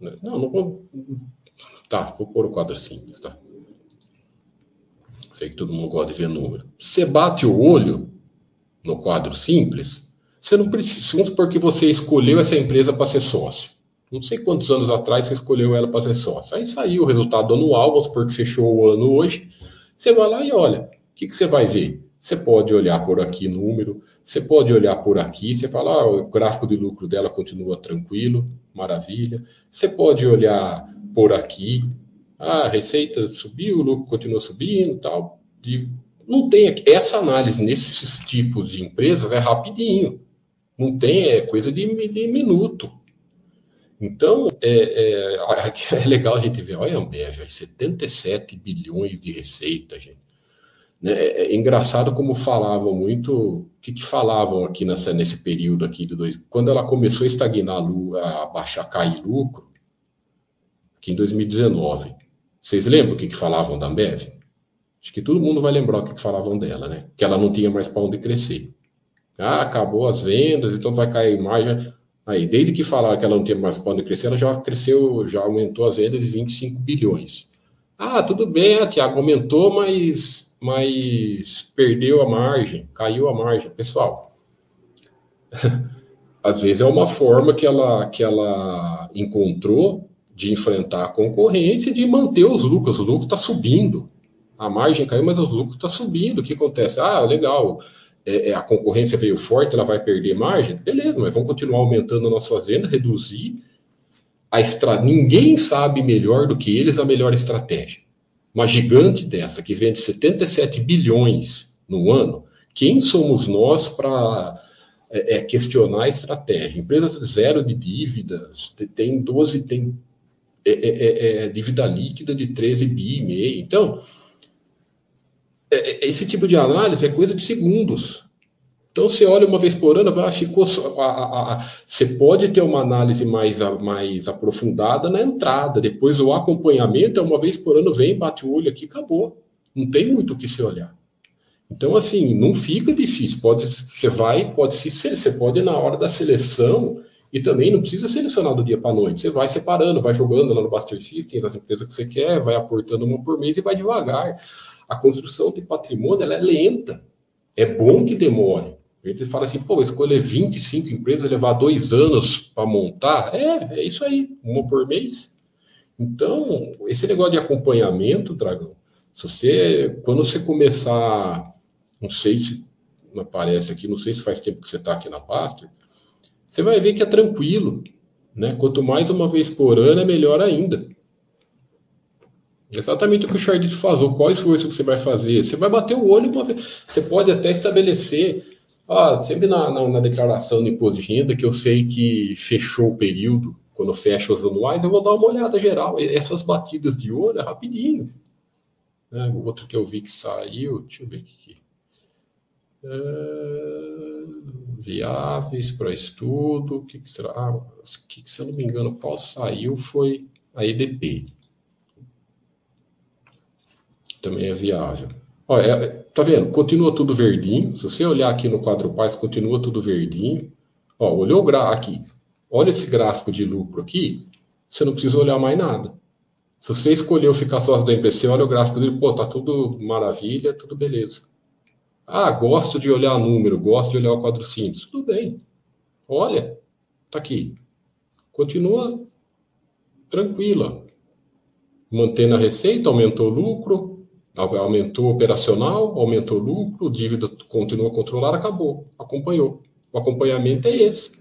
Né? 0.00 0.14
Não, 0.22 0.38
não 0.38 0.50
vou. 0.50 0.88
Tá, 1.88 2.14
vou 2.16 2.26
pôr 2.26 2.46
o 2.46 2.50
quadro 2.50 2.74
simples, 2.74 3.20
tá? 3.20 3.36
Sei 5.32 5.50
que 5.50 5.56
todo 5.56 5.72
mundo 5.72 5.88
gosta 5.88 6.12
de 6.12 6.18
ver 6.18 6.28
número. 6.28 6.68
Você 6.78 7.04
bate 7.04 7.46
o 7.46 7.60
olho 7.60 8.10
no 8.84 9.00
quadro 9.00 9.34
simples, 9.34 10.12
você 10.40 10.56
não 10.56 10.70
precisa. 10.70 11.12
Vamos 11.12 11.30
supor 11.30 11.48
que 11.48 11.58
você 11.58 11.90
escolheu 11.90 12.38
essa 12.38 12.56
empresa 12.56 12.92
para 12.92 13.06
ser 13.06 13.20
sócio. 13.20 13.70
Não 14.10 14.22
sei 14.22 14.38
quantos 14.38 14.70
anos 14.70 14.90
atrás 14.90 15.26
você 15.26 15.34
escolheu 15.34 15.76
ela 15.76 15.86
para 15.86 16.02
ser 16.02 16.14
sócio. 16.14 16.56
Aí 16.56 16.66
saiu 16.66 17.04
o 17.04 17.06
resultado 17.06 17.54
anual, 17.54 17.90
vamos 17.90 18.06
supor 18.06 18.26
que 18.26 18.34
fechou 18.34 18.74
o 18.74 18.88
ano 18.88 19.12
hoje. 19.12 19.50
Você 19.96 20.12
vai 20.12 20.28
lá 20.28 20.44
e 20.44 20.50
olha. 20.50 20.82
O 20.82 21.14
que, 21.14 21.28
que 21.28 21.36
você 21.36 21.46
vai 21.46 21.66
ver? 21.66 22.02
Você 22.18 22.36
pode 22.36 22.74
olhar 22.74 23.04
por 23.06 23.20
aqui 23.20 23.48
número, 23.48 24.02
você 24.30 24.40
pode 24.40 24.72
olhar 24.72 24.94
por 25.02 25.18
aqui, 25.18 25.56
você 25.56 25.68
fala, 25.68 25.90
ah, 25.90 26.06
o 26.06 26.28
gráfico 26.28 26.64
de 26.64 26.76
lucro 26.76 27.08
dela 27.08 27.28
continua 27.28 27.76
tranquilo, 27.76 28.48
maravilha. 28.72 29.42
Você 29.68 29.88
pode 29.88 30.24
olhar 30.24 30.86
por 31.12 31.32
aqui, 31.32 31.82
ah, 32.38 32.66
a 32.66 32.68
receita 32.68 33.28
subiu, 33.28 33.80
o 33.80 33.82
lucro 33.82 34.06
continua 34.06 34.38
subindo, 34.38 35.00
tal. 35.00 35.40
não 36.28 36.48
tem 36.48 36.72
essa 36.86 37.16
análise 37.16 37.60
nesses 37.60 38.20
tipos 38.20 38.70
de 38.70 38.84
empresas 38.84 39.32
é 39.32 39.38
rapidinho, 39.38 40.20
não 40.78 40.96
tem 40.96 41.24
é 41.24 41.40
coisa 41.40 41.72
de, 41.72 41.84
de 42.06 42.28
minuto. 42.28 42.88
Então, 44.00 44.46
é, 44.62 45.34
é, 45.34 45.38
é, 46.04 46.06
legal 46.06 46.36
a 46.36 46.40
gente 46.40 46.62
ver, 46.62 46.76
olha 46.76 46.96
a 46.96 47.00
Ambev, 47.00 47.50
77 47.50 48.56
bilhões 48.56 49.20
de 49.20 49.32
receita, 49.32 49.98
gente. 49.98 50.29
Né? 51.00 51.12
É, 51.12 51.52
é 51.52 51.56
engraçado 51.56 52.14
como 52.14 52.34
falavam 52.34 52.94
muito, 52.94 53.32
o 53.32 53.70
que, 53.80 53.92
que 53.92 54.02
falavam 54.02 54.64
aqui 54.64 54.84
nessa, 54.84 55.12
nesse 55.12 55.42
período 55.42 55.84
aqui 55.84 56.04
de 56.04 56.14
dois, 56.14 56.38
quando 56.48 56.70
ela 56.70 56.86
começou 56.86 57.24
a 57.24 57.26
estagnar, 57.26 57.82
a 58.22 58.46
baixar, 58.46 58.84
cair 58.84 59.22
lucro, 59.24 59.70
aqui 60.98 61.12
em 61.12 61.16
2019. 61.16 62.14
Vocês 62.60 62.84
lembram 62.84 63.14
o 63.14 63.16
que, 63.16 63.26
que 63.26 63.36
falavam 63.36 63.78
da 63.78 63.86
Ambev? 63.86 64.28
Acho 65.02 65.12
que 65.14 65.22
todo 65.22 65.40
mundo 65.40 65.62
vai 65.62 65.72
lembrar 65.72 66.00
o 66.00 66.04
que, 66.04 66.14
que 66.14 66.20
falavam 66.20 66.58
dela, 66.58 66.86
né? 66.86 67.06
Que 67.16 67.24
ela 67.24 67.38
não 67.38 67.50
tinha 67.50 67.70
mais 67.70 67.88
para 67.88 68.02
onde 68.02 68.18
crescer. 68.18 68.74
Ah, 69.38 69.62
acabou 69.62 70.06
as 70.06 70.20
vendas, 70.20 70.74
então 70.74 70.94
vai 70.94 71.10
cair 71.10 71.40
mais. 71.40 71.90
Aí, 72.26 72.46
desde 72.46 72.72
que 72.72 72.84
falaram 72.84 73.18
que 73.18 73.24
ela 73.24 73.34
não 73.34 73.42
tinha 73.42 73.56
mais 73.56 73.78
para 73.78 73.92
onde 73.92 74.02
crescer, 74.02 74.26
ela 74.26 74.36
já 74.36 74.54
cresceu, 74.60 75.26
já 75.26 75.40
aumentou 75.40 75.86
as 75.86 75.96
vendas 75.96 76.20
de 76.20 76.26
25 76.26 76.78
bilhões. 76.78 77.48
Ah, 77.96 78.22
tudo 78.22 78.46
bem, 78.46 78.78
a 78.78 78.86
Tiago 78.86 79.16
aumentou, 79.16 79.72
mas 79.74 80.49
mas 80.60 81.72
perdeu 81.74 82.20
a 82.20 82.28
margem, 82.28 82.86
caiu 82.94 83.28
a 83.28 83.34
margem. 83.34 83.70
Pessoal, 83.70 84.36
às 86.42 86.60
vezes 86.60 86.82
é 86.82 86.84
uma 86.84 87.06
forma 87.06 87.54
que 87.54 87.64
ela, 87.64 88.06
que 88.08 88.22
ela 88.22 89.08
encontrou 89.14 90.08
de 90.34 90.52
enfrentar 90.52 91.04
a 91.04 91.08
concorrência 91.08 91.90
e 91.90 91.94
de 91.94 92.06
manter 92.06 92.44
os 92.44 92.62
lucros. 92.62 92.98
O 92.98 93.02
lucro 93.02 93.24
está 93.24 93.38
subindo. 93.38 94.10
A 94.58 94.68
margem 94.68 95.06
caiu, 95.06 95.24
mas 95.24 95.38
o 95.38 95.44
lucro 95.44 95.76
está 95.76 95.88
subindo. 95.88 96.40
O 96.40 96.42
que 96.42 96.52
acontece? 96.52 97.00
Ah, 97.00 97.20
legal. 97.20 97.80
É, 98.26 98.50
é, 98.50 98.54
a 98.54 98.60
concorrência 98.60 99.16
veio 99.16 99.38
forte, 99.38 99.74
ela 99.74 99.84
vai 99.84 99.98
perder 99.98 100.34
margem? 100.34 100.76
Beleza, 100.76 101.18
mas 101.18 101.32
vamos 101.32 101.48
continuar 101.48 101.78
aumentando 101.78 102.26
a 102.26 102.30
nossa 102.30 102.50
fazenda, 102.50 102.86
reduzir. 102.86 103.62
A 104.50 104.60
estra... 104.60 105.00
Ninguém 105.00 105.56
sabe 105.56 106.02
melhor 106.02 106.46
do 106.46 106.56
que 106.56 106.76
eles 106.76 106.98
a 106.98 107.04
melhor 107.04 107.32
estratégia 107.32 108.02
uma 108.54 108.66
gigante 108.66 109.24
dessa, 109.24 109.62
que 109.62 109.74
vende 109.74 109.98
77 109.98 110.80
bilhões 110.80 111.76
no 111.88 112.10
ano, 112.10 112.44
quem 112.74 113.00
somos 113.00 113.46
nós 113.46 113.88
para 113.88 114.60
é, 115.10 115.36
é, 115.36 115.44
questionar 115.44 116.04
a 116.04 116.08
estratégia? 116.08 116.80
Empresas 116.80 117.14
zero 117.30 117.64
de 117.64 117.74
dívidas, 117.74 118.74
tem 118.94 119.20
12, 119.20 119.62
tem 119.62 119.96
é, 120.64 120.72
é, 120.72 120.88
é, 120.88 121.44
é, 121.44 121.48
dívida 121.48 121.86
líquida 121.86 122.34
de 122.34 122.48
13 122.48 122.86
bi 122.86 123.18
e 123.18 123.24
meio. 123.24 123.60
Então, 123.60 124.02
esse 125.70 126.26
tipo 126.26 126.48
de 126.48 126.56
análise 126.56 127.06
é 127.06 127.08
coisa 127.08 127.34
de 127.34 127.42
segundos. 127.42 128.24
Então 128.92 129.08
você 129.08 129.24
olha 129.24 129.46
uma 129.46 129.58
vez 129.58 129.74
por 129.74 129.96
ano, 129.96 130.18
ah, 130.20 130.30
ficou 130.32 130.64
a, 130.98 131.04
a, 131.04 131.54
a, 131.54 131.70
você 131.86 132.06
pode 132.06 132.48
ter 132.48 132.60
uma 132.60 132.80
análise 132.80 133.24
mais, 133.24 133.60
mais 133.80 134.26
aprofundada 134.26 135.08
na 135.08 135.22
entrada. 135.22 135.80
Depois 135.80 136.20
o 136.20 136.32
acompanhamento 136.32 137.20
é 137.20 137.22
uma 137.22 137.40
vez 137.40 137.56
por 137.56 137.76
ano, 137.76 137.94
vem, 137.94 138.18
bate 138.18 138.44
o 138.44 138.52
olho 138.52 138.68
aqui, 138.68 138.86
acabou. 138.86 139.40
Não 139.74 139.88
tem 139.88 140.12
muito 140.12 140.32
o 140.32 140.36
que 140.36 140.48
se 140.48 140.60
olhar. 140.60 140.92
Então, 141.70 141.94
assim, 141.94 142.34
não 142.34 142.52
fica 142.52 142.92
difícil. 142.92 143.38
Pode, 143.40 143.64
você 143.64 144.08
vai, 144.08 144.52
pode 144.54 144.74
se 144.74 144.90
você 144.90 145.32
pode 145.32 145.62
na 145.62 145.76
hora 145.76 145.96
da 145.96 146.08
seleção 146.08 147.00
e 147.32 147.40
também 147.40 147.70
não 147.70 147.80
precisa 147.80 148.08
selecionar 148.08 148.56
do 148.56 148.64
dia 148.64 148.76
para 148.76 148.92
noite. 148.92 149.20
Você 149.20 149.30
vai 149.30 149.46
separando, 149.46 150.00
vai 150.00 150.12
jogando 150.12 150.52
lá 150.52 150.60
no 150.60 150.68
Buster 150.68 151.00
System, 151.00 151.40
nas 151.40 151.54
empresas 151.54 151.86
que 151.86 151.94
você 151.94 152.06
quer, 152.06 152.40
vai 152.40 152.56
aportando 152.56 153.04
uma 153.04 153.22
por 153.22 153.38
mês 153.38 153.56
e 153.56 153.60
vai 153.60 153.76
devagar. 153.76 154.42
A 154.88 154.96
construção 154.96 155.52
de 155.52 155.62
patrimônio 155.62 156.24
ela 156.24 156.34
é 156.34 156.40
lenta. 156.40 157.04
É 157.56 157.64
bom 157.64 158.04
que 158.04 158.16
demore. 158.16 158.79
A 159.02 159.08
gente 159.08 159.24
fala 159.24 159.44
assim, 159.44 159.62
pô, 159.62 159.80
escolher 159.80 160.20
25 160.20 160.90
empresas, 160.90 161.30
levar 161.30 161.54
dois 161.54 161.92
anos 161.92 162.38
para 162.54 162.66
montar. 162.66 163.34
É, 163.34 163.80
é 163.80 163.84
isso 163.84 164.04
aí, 164.04 164.28
uma 164.42 164.66
por 164.66 164.86
mês. 164.86 165.34
Então, 165.98 166.72
esse 166.86 167.06
negócio 167.06 167.32
de 167.32 167.38
acompanhamento, 167.38 168.34
Dragão, 168.34 168.76
se 169.12 169.28
você, 169.28 170.00
quando 170.04 170.24
você 170.24 170.38
começar, 170.40 171.54
não 172.00 172.10
sei 172.10 172.38
se 172.38 172.66
aparece 173.18 173.72
aqui, 173.72 173.88
não 173.88 173.98
sei 173.98 174.14
se 174.14 174.20
faz 174.20 174.40
tempo 174.40 174.60
que 174.60 174.68
você 174.68 174.76
está 174.76 174.92
aqui 174.92 175.08
na 175.08 175.20
pasta, 175.20 175.70
você 176.48 176.62
vai 176.62 176.80
ver 176.80 176.94
que 176.94 177.02
é 177.02 177.06
tranquilo. 177.06 177.82
Né? 178.34 178.54
Quanto 178.56 178.82
mais 178.82 179.10
uma 179.10 179.28
vez 179.28 179.50
por 179.50 179.78
ano, 179.78 180.00
é 180.00 180.04
melhor 180.04 180.40
ainda. 180.40 180.88
Exatamente 182.70 183.26
o 183.26 183.28
que 183.28 183.36
o 183.36 183.38
Chardis 183.38 183.72
falou. 183.72 184.14
Qual 184.14 184.30
esforço 184.30 184.70
você 184.70 184.82
vai 184.82 184.96
fazer? 184.96 185.42
Você 185.42 185.56
vai 185.56 185.68
bater 185.68 185.96
o 185.96 186.08
olho 186.08 186.30
uma 186.30 186.44
vez. 186.44 186.82
Você 186.86 187.02
pode 187.02 187.30
até 187.30 187.50
estabelecer, 187.50 188.49
sempre 189.22 189.46
na, 189.46 189.70
na, 189.70 189.88
na 189.88 190.00
declaração 190.00 190.62
do 190.62 190.68
imposto 190.68 191.00
de 191.00 191.06
renda, 191.06 191.36
que 191.36 191.44
eu 191.44 191.52
sei 191.52 191.86
que 191.86 192.34
fechou 192.36 192.92
o 192.92 192.96
período, 192.96 193.56
quando 193.74 193.94
fecha 193.94 194.32
os 194.32 194.44
anuais, 194.44 194.84
eu 194.84 194.90
vou 194.90 195.02
dar 195.02 195.14
uma 195.14 195.28
olhada 195.28 195.58
geral. 195.58 195.98
Essas 195.98 196.42
batidas 196.42 196.96
de 196.96 197.12
olho 197.12 197.38
é 197.38 197.42
rapidinho. 197.42 198.08
Né? 199.10 199.28
O 199.28 199.44
outro 199.44 199.66
que 199.66 199.76
eu 199.76 199.84
vi 199.84 200.02
que 200.02 200.12
saiu, 200.12 200.80
deixa 200.80 201.02
eu 201.02 201.08
ver 201.08 201.18
aqui. 201.18 201.56
É, 202.82 204.24
viáveis 204.78 205.70
para 205.70 205.92
estudo, 205.92 206.76
o 206.78 206.84
que, 206.86 206.98
que 206.98 207.10
será? 207.10 207.30
Ah, 207.30 207.60
que, 208.08 208.22
se 208.28 208.40
eu 208.42 208.46
não 208.46 208.54
me 208.54 208.64
engano, 208.64 208.96
qual 208.96 209.18
saiu 209.18 209.76
foi 209.76 210.26
a 210.54 210.64
EDP 210.64 211.26
também 214.20 214.48
é 214.48 214.54
viável. 214.54 215.08
Olha, 215.48 215.72
é, 215.72 215.99
tá 216.14 216.22
vendo? 216.22 216.50
Continua 216.50 216.94
tudo 216.94 217.14
verdinho. 217.14 217.76
Se 217.76 217.84
você 217.84 218.04
olhar 218.04 218.30
aqui 218.30 218.48
no 218.48 218.60
quadro 218.60 218.94
Paz, 218.94 219.14
continua 219.14 219.60
tudo 219.60 219.82
verdinho. 219.82 220.52
Ó, 220.98 221.14
olhou 221.14 221.40
o 221.40 221.44
gráfico 221.44 221.72
aqui. 221.72 222.04
Olha 222.50 222.70
esse 222.70 222.90
gráfico 222.90 223.30
de 223.30 223.44
lucro 223.44 223.80
aqui. 223.80 224.28
Você 224.68 224.84
não 224.84 224.92
precisa 224.92 225.18
olhar 225.18 225.38
mais 225.38 225.56
nada. 225.56 225.94
Se 226.60 226.68
você 226.68 226.92
escolheu 226.92 227.32
ficar 227.32 227.60
sócio 227.60 227.86
da 227.86 228.10
você 228.10 228.26
olha 228.26 228.44
o 228.44 228.48
gráfico 228.48 228.78
dele, 228.78 228.98
pô, 228.98 229.14
tá 229.14 229.26
tudo 229.26 229.78
maravilha, 229.80 230.52
tudo 230.52 230.76
beleza. 230.76 231.22
Ah, 232.06 232.30
gosto 232.30 232.78
de 232.78 232.90
olhar 232.90 233.18
número, 233.18 233.58
gosto 233.58 233.92
de 233.92 233.96
olhar 233.96 234.12
o 234.12 234.20
quadro 234.20 234.44
simples. 234.44 234.84
Tudo 234.84 235.06
bem. 235.06 235.38
Olha, 236.06 236.58
tá 237.10 237.18
aqui. 237.18 237.54
Continua 238.32 239.00
tranquila. 240.10 240.84
Mantendo 241.90 242.34
a 242.34 242.38
receita, 242.38 242.88
aumentou 242.88 243.28
o 243.28 243.34
lucro, 243.34 243.89
Aumentou 244.40 245.10
operacional, 245.10 245.98
aumentou 245.98 246.38
lucro, 246.38 246.90
dívida 246.90 247.28
continua 247.48 247.90
controlada, 247.90 248.36
acabou. 248.36 248.86
Acompanhou. 248.98 249.62
O 249.92 249.98
acompanhamento 249.98 250.68
é 250.68 250.76
esse. 250.76 251.20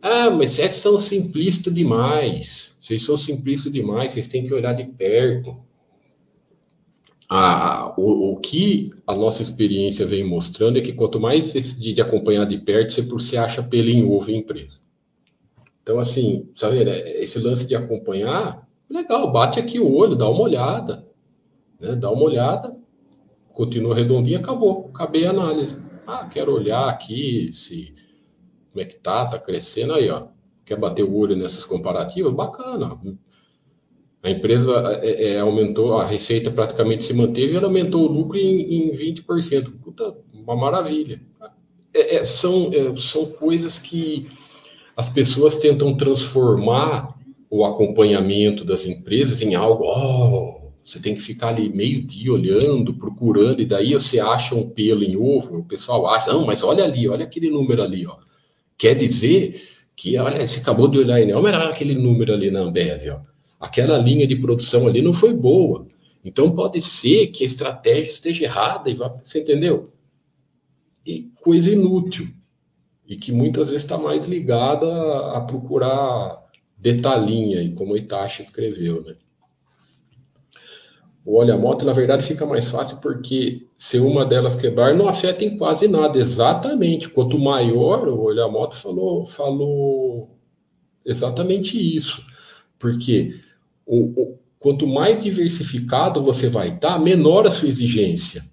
Ah, 0.00 0.30
mas 0.30 0.50
vocês 0.50 0.72
são 0.72 1.00
simplistas 1.00 1.74
demais. 1.74 2.76
Vocês 2.80 3.04
são 3.04 3.16
simplistas 3.16 3.72
demais, 3.72 4.12
vocês 4.12 4.28
têm 4.28 4.46
que 4.46 4.54
olhar 4.54 4.72
de 4.72 4.84
perto. 4.84 5.56
Ah, 7.28 7.92
o, 7.98 8.32
o, 8.32 8.36
que 8.36 8.92
a 9.04 9.14
nossa 9.14 9.42
experiência 9.42 10.06
vem 10.06 10.22
mostrando 10.22 10.78
é 10.78 10.80
que 10.80 10.92
quanto 10.92 11.18
mais 11.18 11.46
você 11.46 11.60
de, 11.60 11.92
de 11.92 12.00
acompanhar 12.00 12.44
de 12.44 12.56
perto, 12.58 12.92
você, 12.92 13.02
você 13.02 13.36
acha 13.36 13.62
pelo 13.62 13.90
em 13.90 14.04
ovo 14.04 14.30
em 14.30 14.38
empresa. 14.38 14.80
Então, 15.82 15.98
assim, 15.98 16.48
sabe, 16.56 16.84
né, 16.84 16.98
esse 17.20 17.38
lance 17.38 17.66
de 17.66 17.74
acompanhar, 17.74 18.68
legal, 18.88 19.32
bate 19.32 19.58
aqui 19.58 19.80
o 19.80 19.92
olho, 19.92 20.14
dá 20.14 20.28
uma 20.28 20.42
olhada. 20.42 21.05
Né? 21.80 21.94
Dá 21.96 22.10
uma 22.10 22.22
olhada, 22.22 22.76
continua 23.52 23.94
redondinho, 23.94 24.38
acabou. 24.38 24.90
Acabei 24.94 25.26
a 25.26 25.30
análise. 25.30 25.84
Ah, 26.06 26.28
quero 26.30 26.54
olhar 26.54 26.88
aqui 26.88 27.52
se 27.52 27.94
como 28.76 28.82
é 28.82 28.84
que 28.84 28.96
tá, 28.96 29.26
tá 29.26 29.38
crescendo 29.38 29.94
aí, 29.94 30.10
ó. 30.10 30.26
Quer 30.64 30.78
bater 30.78 31.02
o 31.02 31.16
olho 31.16 31.34
nessas 31.34 31.64
comparativas? 31.64 32.32
Bacana. 32.34 33.00
A 34.22 34.30
empresa 34.30 34.72
é, 35.02 35.32
é, 35.32 35.40
aumentou, 35.40 35.98
a 35.98 36.04
receita 36.04 36.50
praticamente 36.50 37.04
se 37.04 37.14
manteve 37.14 37.56
ela 37.56 37.68
aumentou 37.68 38.02
o 38.02 38.12
lucro 38.12 38.36
em, 38.36 38.90
em 38.90 38.96
20%. 38.96 39.72
Puta, 39.82 40.16
uma 40.34 40.54
maravilha. 40.54 41.22
É, 41.94 42.16
é 42.16 42.24
são, 42.24 42.70
é, 42.74 42.94
são 42.96 43.26
coisas 43.32 43.78
que 43.78 44.28
as 44.96 45.08
pessoas 45.08 45.56
tentam 45.56 45.96
transformar 45.96 47.16
o 47.48 47.64
acompanhamento 47.64 48.64
das 48.64 48.84
empresas 48.86 49.40
em 49.40 49.54
algo, 49.54 49.84
oh, 49.84 50.65
você 50.86 51.00
tem 51.00 51.16
que 51.16 51.20
ficar 51.20 51.48
ali 51.48 51.68
meio 51.68 52.00
dia 52.00 52.32
olhando, 52.32 52.94
procurando, 52.94 53.60
e 53.60 53.66
daí 53.66 53.92
você 53.94 54.20
acha 54.20 54.54
um 54.54 54.70
pelo 54.70 55.02
em 55.02 55.16
ovo, 55.16 55.58
o 55.58 55.64
pessoal 55.64 56.06
acha, 56.06 56.32
não, 56.32 56.46
mas 56.46 56.62
olha 56.62 56.84
ali, 56.84 57.08
olha 57.08 57.24
aquele 57.24 57.50
número 57.50 57.82
ali, 57.82 58.06
ó. 58.06 58.18
Quer 58.78 58.94
dizer 58.94 59.60
que, 59.96 60.16
olha, 60.16 60.46
você 60.46 60.60
acabou 60.60 60.86
de 60.86 60.98
olhar 60.98 61.16
aí, 61.16 61.26
né? 61.26 61.34
olha 61.34 61.58
aquele 61.58 61.96
número 61.96 62.32
ali 62.32 62.52
na 62.52 62.60
Ambev, 62.60 63.10
ó. 63.10 63.20
Aquela 63.58 63.98
linha 63.98 64.28
de 64.28 64.36
produção 64.36 64.86
ali 64.86 65.02
não 65.02 65.12
foi 65.12 65.34
boa. 65.34 65.88
Então 66.24 66.54
pode 66.54 66.80
ser 66.80 67.28
que 67.28 67.42
a 67.42 67.46
estratégia 67.48 68.08
esteja 68.08 68.44
errada 68.44 68.88
e 68.88 68.94
vá, 68.94 69.08
você 69.08 69.40
entendeu? 69.40 69.90
E 71.04 71.32
coisa 71.42 71.68
inútil. 71.68 72.28
E 73.08 73.16
que 73.16 73.32
muitas 73.32 73.70
vezes 73.70 73.82
está 73.82 73.98
mais 73.98 74.26
ligada 74.26 74.86
a, 74.86 75.38
a 75.38 75.40
procurar 75.40 76.44
detalhinha, 76.78 77.60
e 77.60 77.72
como 77.72 77.94
o 77.94 77.96
Itachi 77.96 78.42
escreveu, 78.42 79.02
né? 79.02 79.16
O 81.26 81.38
óleo 81.38 81.54
a 81.54 81.58
moto, 81.58 81.84
na 81.84 81.92
verdade, 81.92 82.24
fica 82.24 82.46
mais 82.46 82.70
fácil 82.70 83.00
porque 83.00 83.66
se 83.76 83.98
uma 83.98 84.24
delas 84.24 84.54
quebrar, 84.54 84.94
não 84.94 85.08
afeta 85.08 85.44
em 85.44 85.58
quase 85.58 85.88
nada. 85.88 86.16
Exatamente. 86.16 87.08
Quanto 87.08 87.36
maior, 87.36 88.06
o 88.06 88.26
óleo 88.26 88.44
a 88.44 88.48
moto 88.48 88.76
falou, 88.76 89.26
falou 89.26 90.38
exatamente 91.04 91.76
isso. 91.76 92.24
Porque 92.78 93.40
o, 93.84 94.22
o, 94.22 94.38
quanto 94.56 94.86
mais 94.86 95.20
diversificado 95.20 96.22
você 96.22 96.48
vai 96.48 96.76
estar, 96.76 96.96
menor 97.00 97.44
a 97.44 97.50
sua 97.50 97.68
exigência. 97.68 98.44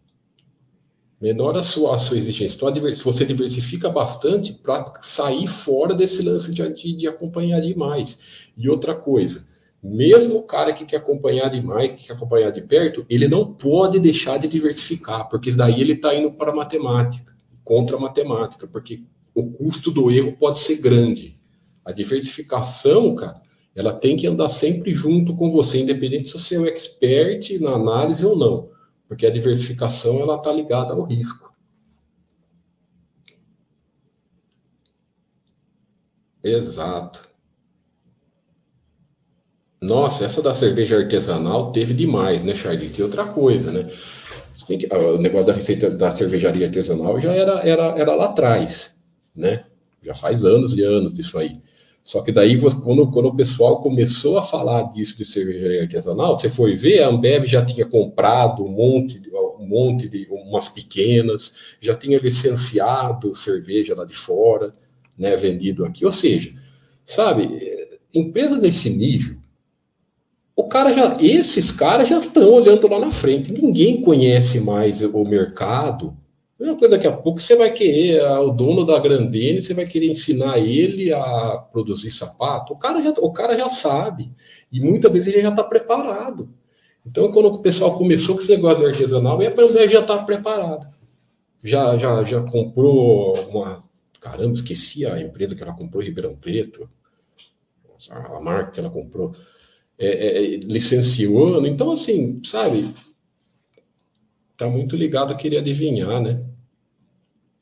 Menor 1.21 1.55
a 1.55 1.61
sua, 1.61 1.93
a 1.93 1.99
sua 1.99 2.17
exigência. 2.17 2.55
Então, 2.55 2.95
se 2.95 3.03
você 3.03 3.23
diversifica 3.23 3.87
bastante 3.87 4.51
para 4.51 4.95
sair 4.99 5.45
fora 5.45 5.93
desse 5.93 6.23
lance 6.23 6.51
de, 6.51 6.67
de, 6.73 6.97
de 6.97 7.07
acompanhar 7.07 7.61
demais. 7.61 8.19
E 8.57 8.67
outra 8.67 8.95
coisa, 8.95 9.47
mesmo 9.83 10.37
o 10.37 10.43
cara 10.43 10.71
que 10.71 10.85
quer 10.85 10.97
acompanhar 10.97 11.49
demais, 11.49 11.91
que 11.91 12.07
quer 12.07 12.13
acompanhar 12.13 12.51
de 12.51 12.61
perto, 12.61 13.05
ele 13.09 13.27
não 13.27 13.53
pode 13.53 13.99
deixar 13.99 14.37
de 14.37 14.47
diversificar, 14.47 15.27
porque 15.27 15.51
daí 15.51 15.81
ele 15.81 15.93
está 15.93 16.15
indo 16.15 16.31
para 16.31 16.51
a 16.51 16.55
matemática, 16.55 17.35
contra 17.65 17.97
a 17.97 17.99
matemática, 17.99 18.65
porque 18.65 19.03
o 19.35 19.51
custo 19.51 19.91
do 19.91 20.09
erro 20.09 20.37
pode 20.39 20.59
ser 20.59 20.77
grande. 20.77 21.35
A 21.83 21.91
diversificação, 21.91 23.13
cara, 23.13 23.41
ela 23.75 23.91
tem 23.91 24.15
que 24.15 24.25
andar 24.25 24.47
sempre 24.47 24.93
junto 24.93 25.35
com 25.35 25.51
você, 25.51 25.81
independente 25.81 26.29
se 26.29 26.39
você 26.39 26.55
é 26.55 26.59
um 26.59 26.65
expert 26.65 27.59
na 27.59 27.71
análise 27.71 28.25
ou 28.25 28.37
não, 28.37 28.69
porque 29.07 29.25
a 29.25 29.31
diversificação 29.31 30.21
ela 30.21 30.37
está 30.37 30.51
ligada 30.51 30.93
ao 30.93 31.03
risco. 31.03 31.51
Exato. 36.43 37.32
Nossa, 39.83 40.23
essa 40.23 40.41
da 40.41 40.53
cerveja 40.53 40.97
artesanal 40.97 41.73
teve 41.73 41.93
demais, 41.93 42.41
né, 42.41 42.55
Charlie? 42.55 42.89
E 42.97 43.03
outra 43.03 43.25
coisa, 43.25 43.69
né? 43.69 43.91
O 45.13 45.17
negócio 45.17 45.47
da 45.47 45.53
receita 45.53 45.89
da 45.89 46.09
cervejaria 46.09 46.67
artesanal 46.67 47.19
já 47.19 47.33
era, 47.33 47.59
era, 47.67 47.99
era 47.99 48.15
lá 48.15 48.25
atrás, 48.27 48.95
né? 49.35 49.65
Já 50.01 50.13
faz 50.13 50.45
anos 50.45 50.77
e 50.77 50.81
anos 50.81 51.13
disso 51.13 51.37
aí. 51.37 51.57
Só 52.01 52.21
que 52.21 52.31
daí, 52.31 52.57
quando, 52.59 53.11
quando 53.11 53.25
o 53.27 53.35
pessoal 53.35 53.81
começou 53.81 54.37
a 54.37 54.41
falar 54.41 54.83
disso 54.93 55.17
de 55.17 55.25
cervejaria 55.25 55.81
artesanal, 55.81 56.37
você 56.37 56.47
foi 56.47 56.75
ver, 56.75 57.03
a 57.03 57.09
Ambev 57.09 57.45
já 57.45 57.65
tinha 57.65 57.85
comprado 57.85 58.63
um 58.63 58.69
monte, 58.69 59.21
um 59.59 59.67
monte 59.67 60.07
de 60.07 60.27
umas 60.29 60.69
pequenas, 60.69 61.55
já 61.81 61.93
tinha 61.93 62.19
licenciado 62.19 63.35
cerveja 63.35 63.95
lá 63.95 64.05
de 64.05 64.15
fora, 64.15 64.73
né, 65.17 65.35
vendido 65.35 65.83
aqui. 65.83 66.05
Ou 66.05 66.11
seja, 66.11 66.53
sabe, 67.05 67.49
empresa 68.13 68.57
desse 68.57 68.89
nível, 68.89 69.42
o 70.55 70.67
cara 70.67 70.91
já, 70.91 71.17
esses 71.19 71.71
caras 71.71 72.07
já 72.07 72.17
estão 72.17 72.51
olhando 72.51 72.87
lá 72.87 72.99
na 72.99 73.11
frente. 73.11 73.51
Ninguém 73.51 74.01
conhece 74.01 74.59
mais 74.59 75.01
o 75.01 75.23
mercado. 75.25 76.15
É 76.59 76.65
uma 76.65 76.77
coisa 76.77 76.95
daqui 76.95 77.07
a 77.07 77.11
pouco 77.11 77.39
você 77.39 77.55
vai 77.55 77.71
querer, 77.71 78.23
o 78.23 78.51
dono 78.51 78.85
da 78.85 78.99
Grandene, 78.99 79.61
você 79.61 79.73
vai 79.73 79.85
querer 79.85 80.09
ensinar 80.09 80.59
ele 80.59 81.11
a 81.11 81.57
produzir 81.71 82.11
sapato. 82.11 82.73
O 82.73 82.77
cara 82.77 83.01
já, 83.01 83.09
o 83.19 83.33
cara 83.33 83.57
já 83.57 83.67
sabe. 83.69 84.31
E 84.71 84.79
muitas 84.79 85.11
vezes 85.11 85.33
ele 85.33 85.41
já 85.41 85.49
está 85.49 85.63
preparado. 85.63 86.49
Então, 87.05 87.31
quando 87.31 87.47
o 87.47 87.59
pessoal 87.59 87.97
começou 87.97 88.35
com 88.35 88.41
esse 88.41 88.55
negócio 88.55 88.83
de 88.83 88.89
artesanal, 88.89 89.41
ele 89.41 89.87
já 89.89 89.99
está 89.99 90.19
preparado. 90.19 90.87
Já, 91.63 91.97
já, 91.97 92.23
já 92.23 92.41
comprou 92.41 93.35
uma. 93.49 93.83
Caramba, 94.21 94.53
esqueci 94.53 95.05
a 95.05 95.19
empresa 95.19 95.55
que 95.55 95.63
ela 95.63 95.73
comprou, 95.73 96.01
Ribeirão 96.01 96.35
Preto. 96.35 96.89
A 98.09 98.39
marca 98.39 98.71
que 98.71 98.79
ela 98.79 98.89
comprou 98.89 99.33
é, 99.97 100.07
é, 100.07 100.55
é, 100.55 100.57
licenciando. 100.57 101.65
Então, 101.67 101.91
assim, 101.91 102.41
sabe, 102.43 102.93
tá 104.57 104.67
muito 104.67 104.95
ligado 104.95 105.31
a 105.31 105.35
querer 105.35 105.59
adivinhar, 105.59 106.21
né? 106.21 106.43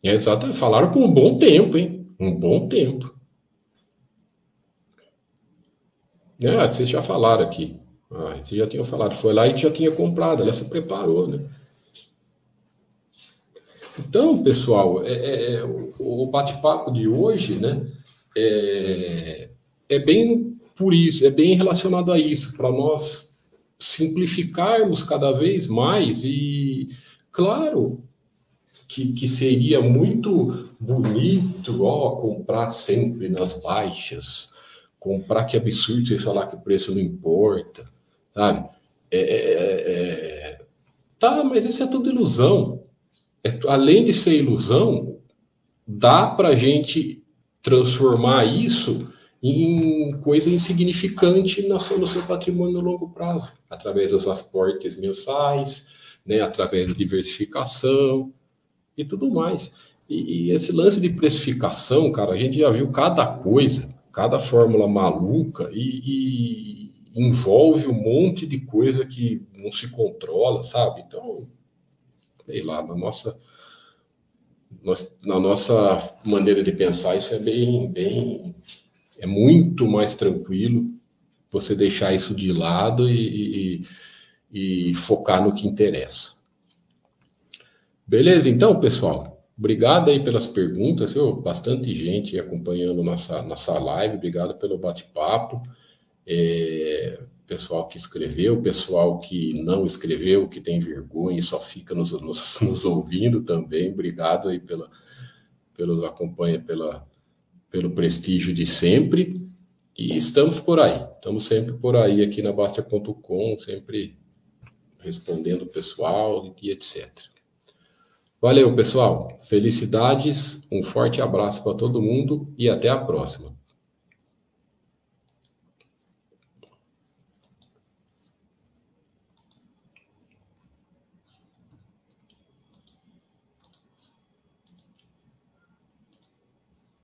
É 0.03 0.13
exato, 0.13 0.51
falaram 0.53 0.91
por 0.91 1.03
um 1.03 1.11
bom 1.11 1.37
tempo, 1.37 1.77
hein? 1.77 2.07
Um 2.19 2.33
bom 2.33 2.67
tempo. 2.67 3.13
É, 6.41 6.67
vocês 6.67 6.89
já 6.89 7.01
falaram 7.01 7.43
aqui. 7.43 7.79
Ah, 8.09 8.35
vocês 8.43 8.59
já 8.59 8.67
tinham 8.67 8.83
falado. 8.83 9.13
Foi 9.13 9.31
lá 9.31 9.47
e 9.47 9.57
já 9.57 9.71
tinha 9.71 9.91
comprado, 9.91 10.41
ela 10.41 10.53
se 10.53 10.69
preparou, 10.69 11.27
né? 11.27 11.39
Então, 13.99 14.41
pessoal, 14.41 15.05
é, 15.05 15.13
é, 15.13 15.53
é 15.55 15.63
o 15.63 16.25
bate-papo 16.27 16.91
de 16.91 17.07
hoje, 17.07 17.59
né? 17.59 17.85
É, 18.35 19.49
é 19.89 19.99
bem 19.99 20.50
por 20.75 20.93
isso, 20.93 21.25
é 21.25 21.29
bem 21.29 21.55
relacionado 21.55 22.11
a 22.11 22.19
isso, 22.19 22.55
para 22.55 22.71
nós 22.71 23.31
simplificarmos 23.79 25.03
cada 25.03 25.31
vez 25.31 25.67
mais 25.67 26.23
e, 26.23 26.89
claro, 27.31 28.03
que, 28.87 29.13
que 29.13 29.27
seria 29.27 29.81
muito 29.81 30.69
bonito, 30.79 31.83
ó, 31.83 32.17
comprar 32.17 32.69
sempre 32.69 33.27
nas 33.29 33.53
baixas, 33.61 34.49
comprar 34.99 35.45
que 35.45 35.57
absurdo 35.57 36.05
você 36.05 36.19
falar 36.19 36.47
que 36.47 36.55
o 36.55 36.61
preço 36.61 36.93
não 36.93 37.01
importa, 37.01 37.89
sabe? 38.33 38.69
É, 39.09 39.19
é, 39.19 39.53
é, 39.53 40.51
é 40.51 40.61
tá, 41.17 41.43
mas 41.43 41.65
isso 41.65 41.83
é 41.83 41.87
tudo 41.87 42.09
ilusão. 42.09 42.83
É, 43.43 43.57
além 43.67 44.05
de 44.05 44.13
ser 44.13 44.37
ilusão, 44.37 45.17
dá 45.87 46.27
para 46.27 46.55
gente 46.55 47.23
transformar 47.61 48.45
isso 48.45 49.07
em 49.41 50.11
coisa 50.19 50.49
insignificante 50.49 51.67
no 51.67 51.79
seu, 51.79 51.97
no 51.97 52.05
seu 52.05 52.21
patrimônio 52.23 52.73
no 52.73 52.81
longo 52.81 53.09
prazo, 53.09 53.51
através 53.69 54.11
dos 54.11 54.27
aportes 54.27 54.99
mensais, 54.99 55.87
né, 56.25 56.41
através 56.41 56.87
da 56.87 56.93
diversificação 56.93 58.31
e 58.95 59.03
tudo 59.03 59.31
mais. 59.31 59.73
E, 60.07 60.49
e, 60.49 60.51
esse 60.51 60.71
lance 60.71 61.01
de 61.01 61.09
precificação, 61.09 62.11
cara, 62.11 62.33
a 62.33 62.37
gente 62.37 62.59
já 62.59 62.69
viu 62.69 62.91
cada 62.91 63.25
coisa, 63.25 63.89
cada 64.11 64.37
fórmula 64.37 64.87
maluca 64.87 65.69
e, 65.73 66.01
e 66.03 66.91
envolve 67.15 67.87
um 67.87 67.93
monte 67.93 68.45
de 68.45 68.59
coisa 68.59 69.05
que 69.05 69.41
não 69.55 69.71
se 69.71 69.89
controla, 69.89 70.63
sabe? 70.63 71.01
Então, 71.01 71.47
sei 72.45 72.61
lá, 72.61 72.85
na 72.85 72.95
nossa 72.95 73.37
na 75.21 75.39
nossa 75.39 75.97
maneira 76.23 76.63
de 76.63 76.71
pensar, 76.71 77.15
isso 77.15 77.33
é 77.33 77.39
bem, 77.39 77.91
bem 77.91 78.55
é 79.21 79.27
muito 79.27 79.87
mais 79.87 80.15
tranquilo 80.15 80.91
você 81.47 81.75
deixar 81.75 82.11
isso 82.11 82.35
de 82.35 82.51
lado 82.51 83.07
e, 83.07 83.83
e, 84.51 84.89
e 84.89 84.95
focar 84.95 85.43
no 85.43 85.53
que 85.53 85.67
interessa. 85.67 86.31
Beleza, 88.05 88.49
então, 88.49 88.79
pessoal. 88.79 89.45
Obrigado 89.55 90.09
aí 90.09 90.23
pelas 90.23 90.47
perguntas, 90.47 91.13
viu? 91.13 91.35
Bastante 91.35 91.93
gente 91.93 92.39
acompanhando 92.39 93.03
nossa, 93.03 93.43
nossa 93.43 93.77
live. 93.77 94.15
Obrigado 94.15 94.55
pelo 94.55 94.79
bate-papo. 94.79 95.61
É, 96.25 97.21
pessoal 97.45 97.87
que 97.87 97.97
escreveu, 97.97 98.59
pessoal 98.59 99.19
que 99.19 99.53
não 99.61 99.85
escreveu, 99.85 100.49
que 100.49 100.59
tem 100.59 100.79
vergonha 100.79 101.37
e 101.37 101.43
só 101.43 101.61
fica 101.61 101.93
nos, 101.93 102.11
nos, 102.11 102.57
nos 102.61 102.85
ouvindo 102.85 103.43
também. 103.43 103.91
Obrigado 103.91 104.49
aí 104.49 104.59
pela, 104.59 104.89
pelos 105.75 106.03
acompanha, 106.03 106.59
pela, 106.59 107.07
pelo 107.71 107.91
prestígio 107.91 108.53
de 108.53 108.65
sempre. 108.65 109.41
E 109.97 110.15
estamos 110.17 110.59
por 110.59 110.79
aí, 110.79 111.03
estamos 111.15 111.45
sempre 111.45 111.73
por 111.73 111.95
aí 111.95 112.21
aqui 112.21 112.41
na 112.41 112.51
Bastia.com, 112.51 113.57
sempre 113.57 114.17
respondendo 114.99 115.63
o 115.63 115.67
pessoal 115.67 116.55
e 116.61 116.69
etc. 116.69 117.09
Valeu, 118.41 118.75
pessoal. 118.75 119.39
Felicidades, 119.43 120.67
um 120.71 120.83
forte 120.83 121.21
abraço 121.21 121.63
para 121.63 121.77
todo 121.77 122.01
mundo 122.01 122.53
e 122.57 122.69
até 122.69 122.89
a 122.89 122.97
próxima. 122.97 123.50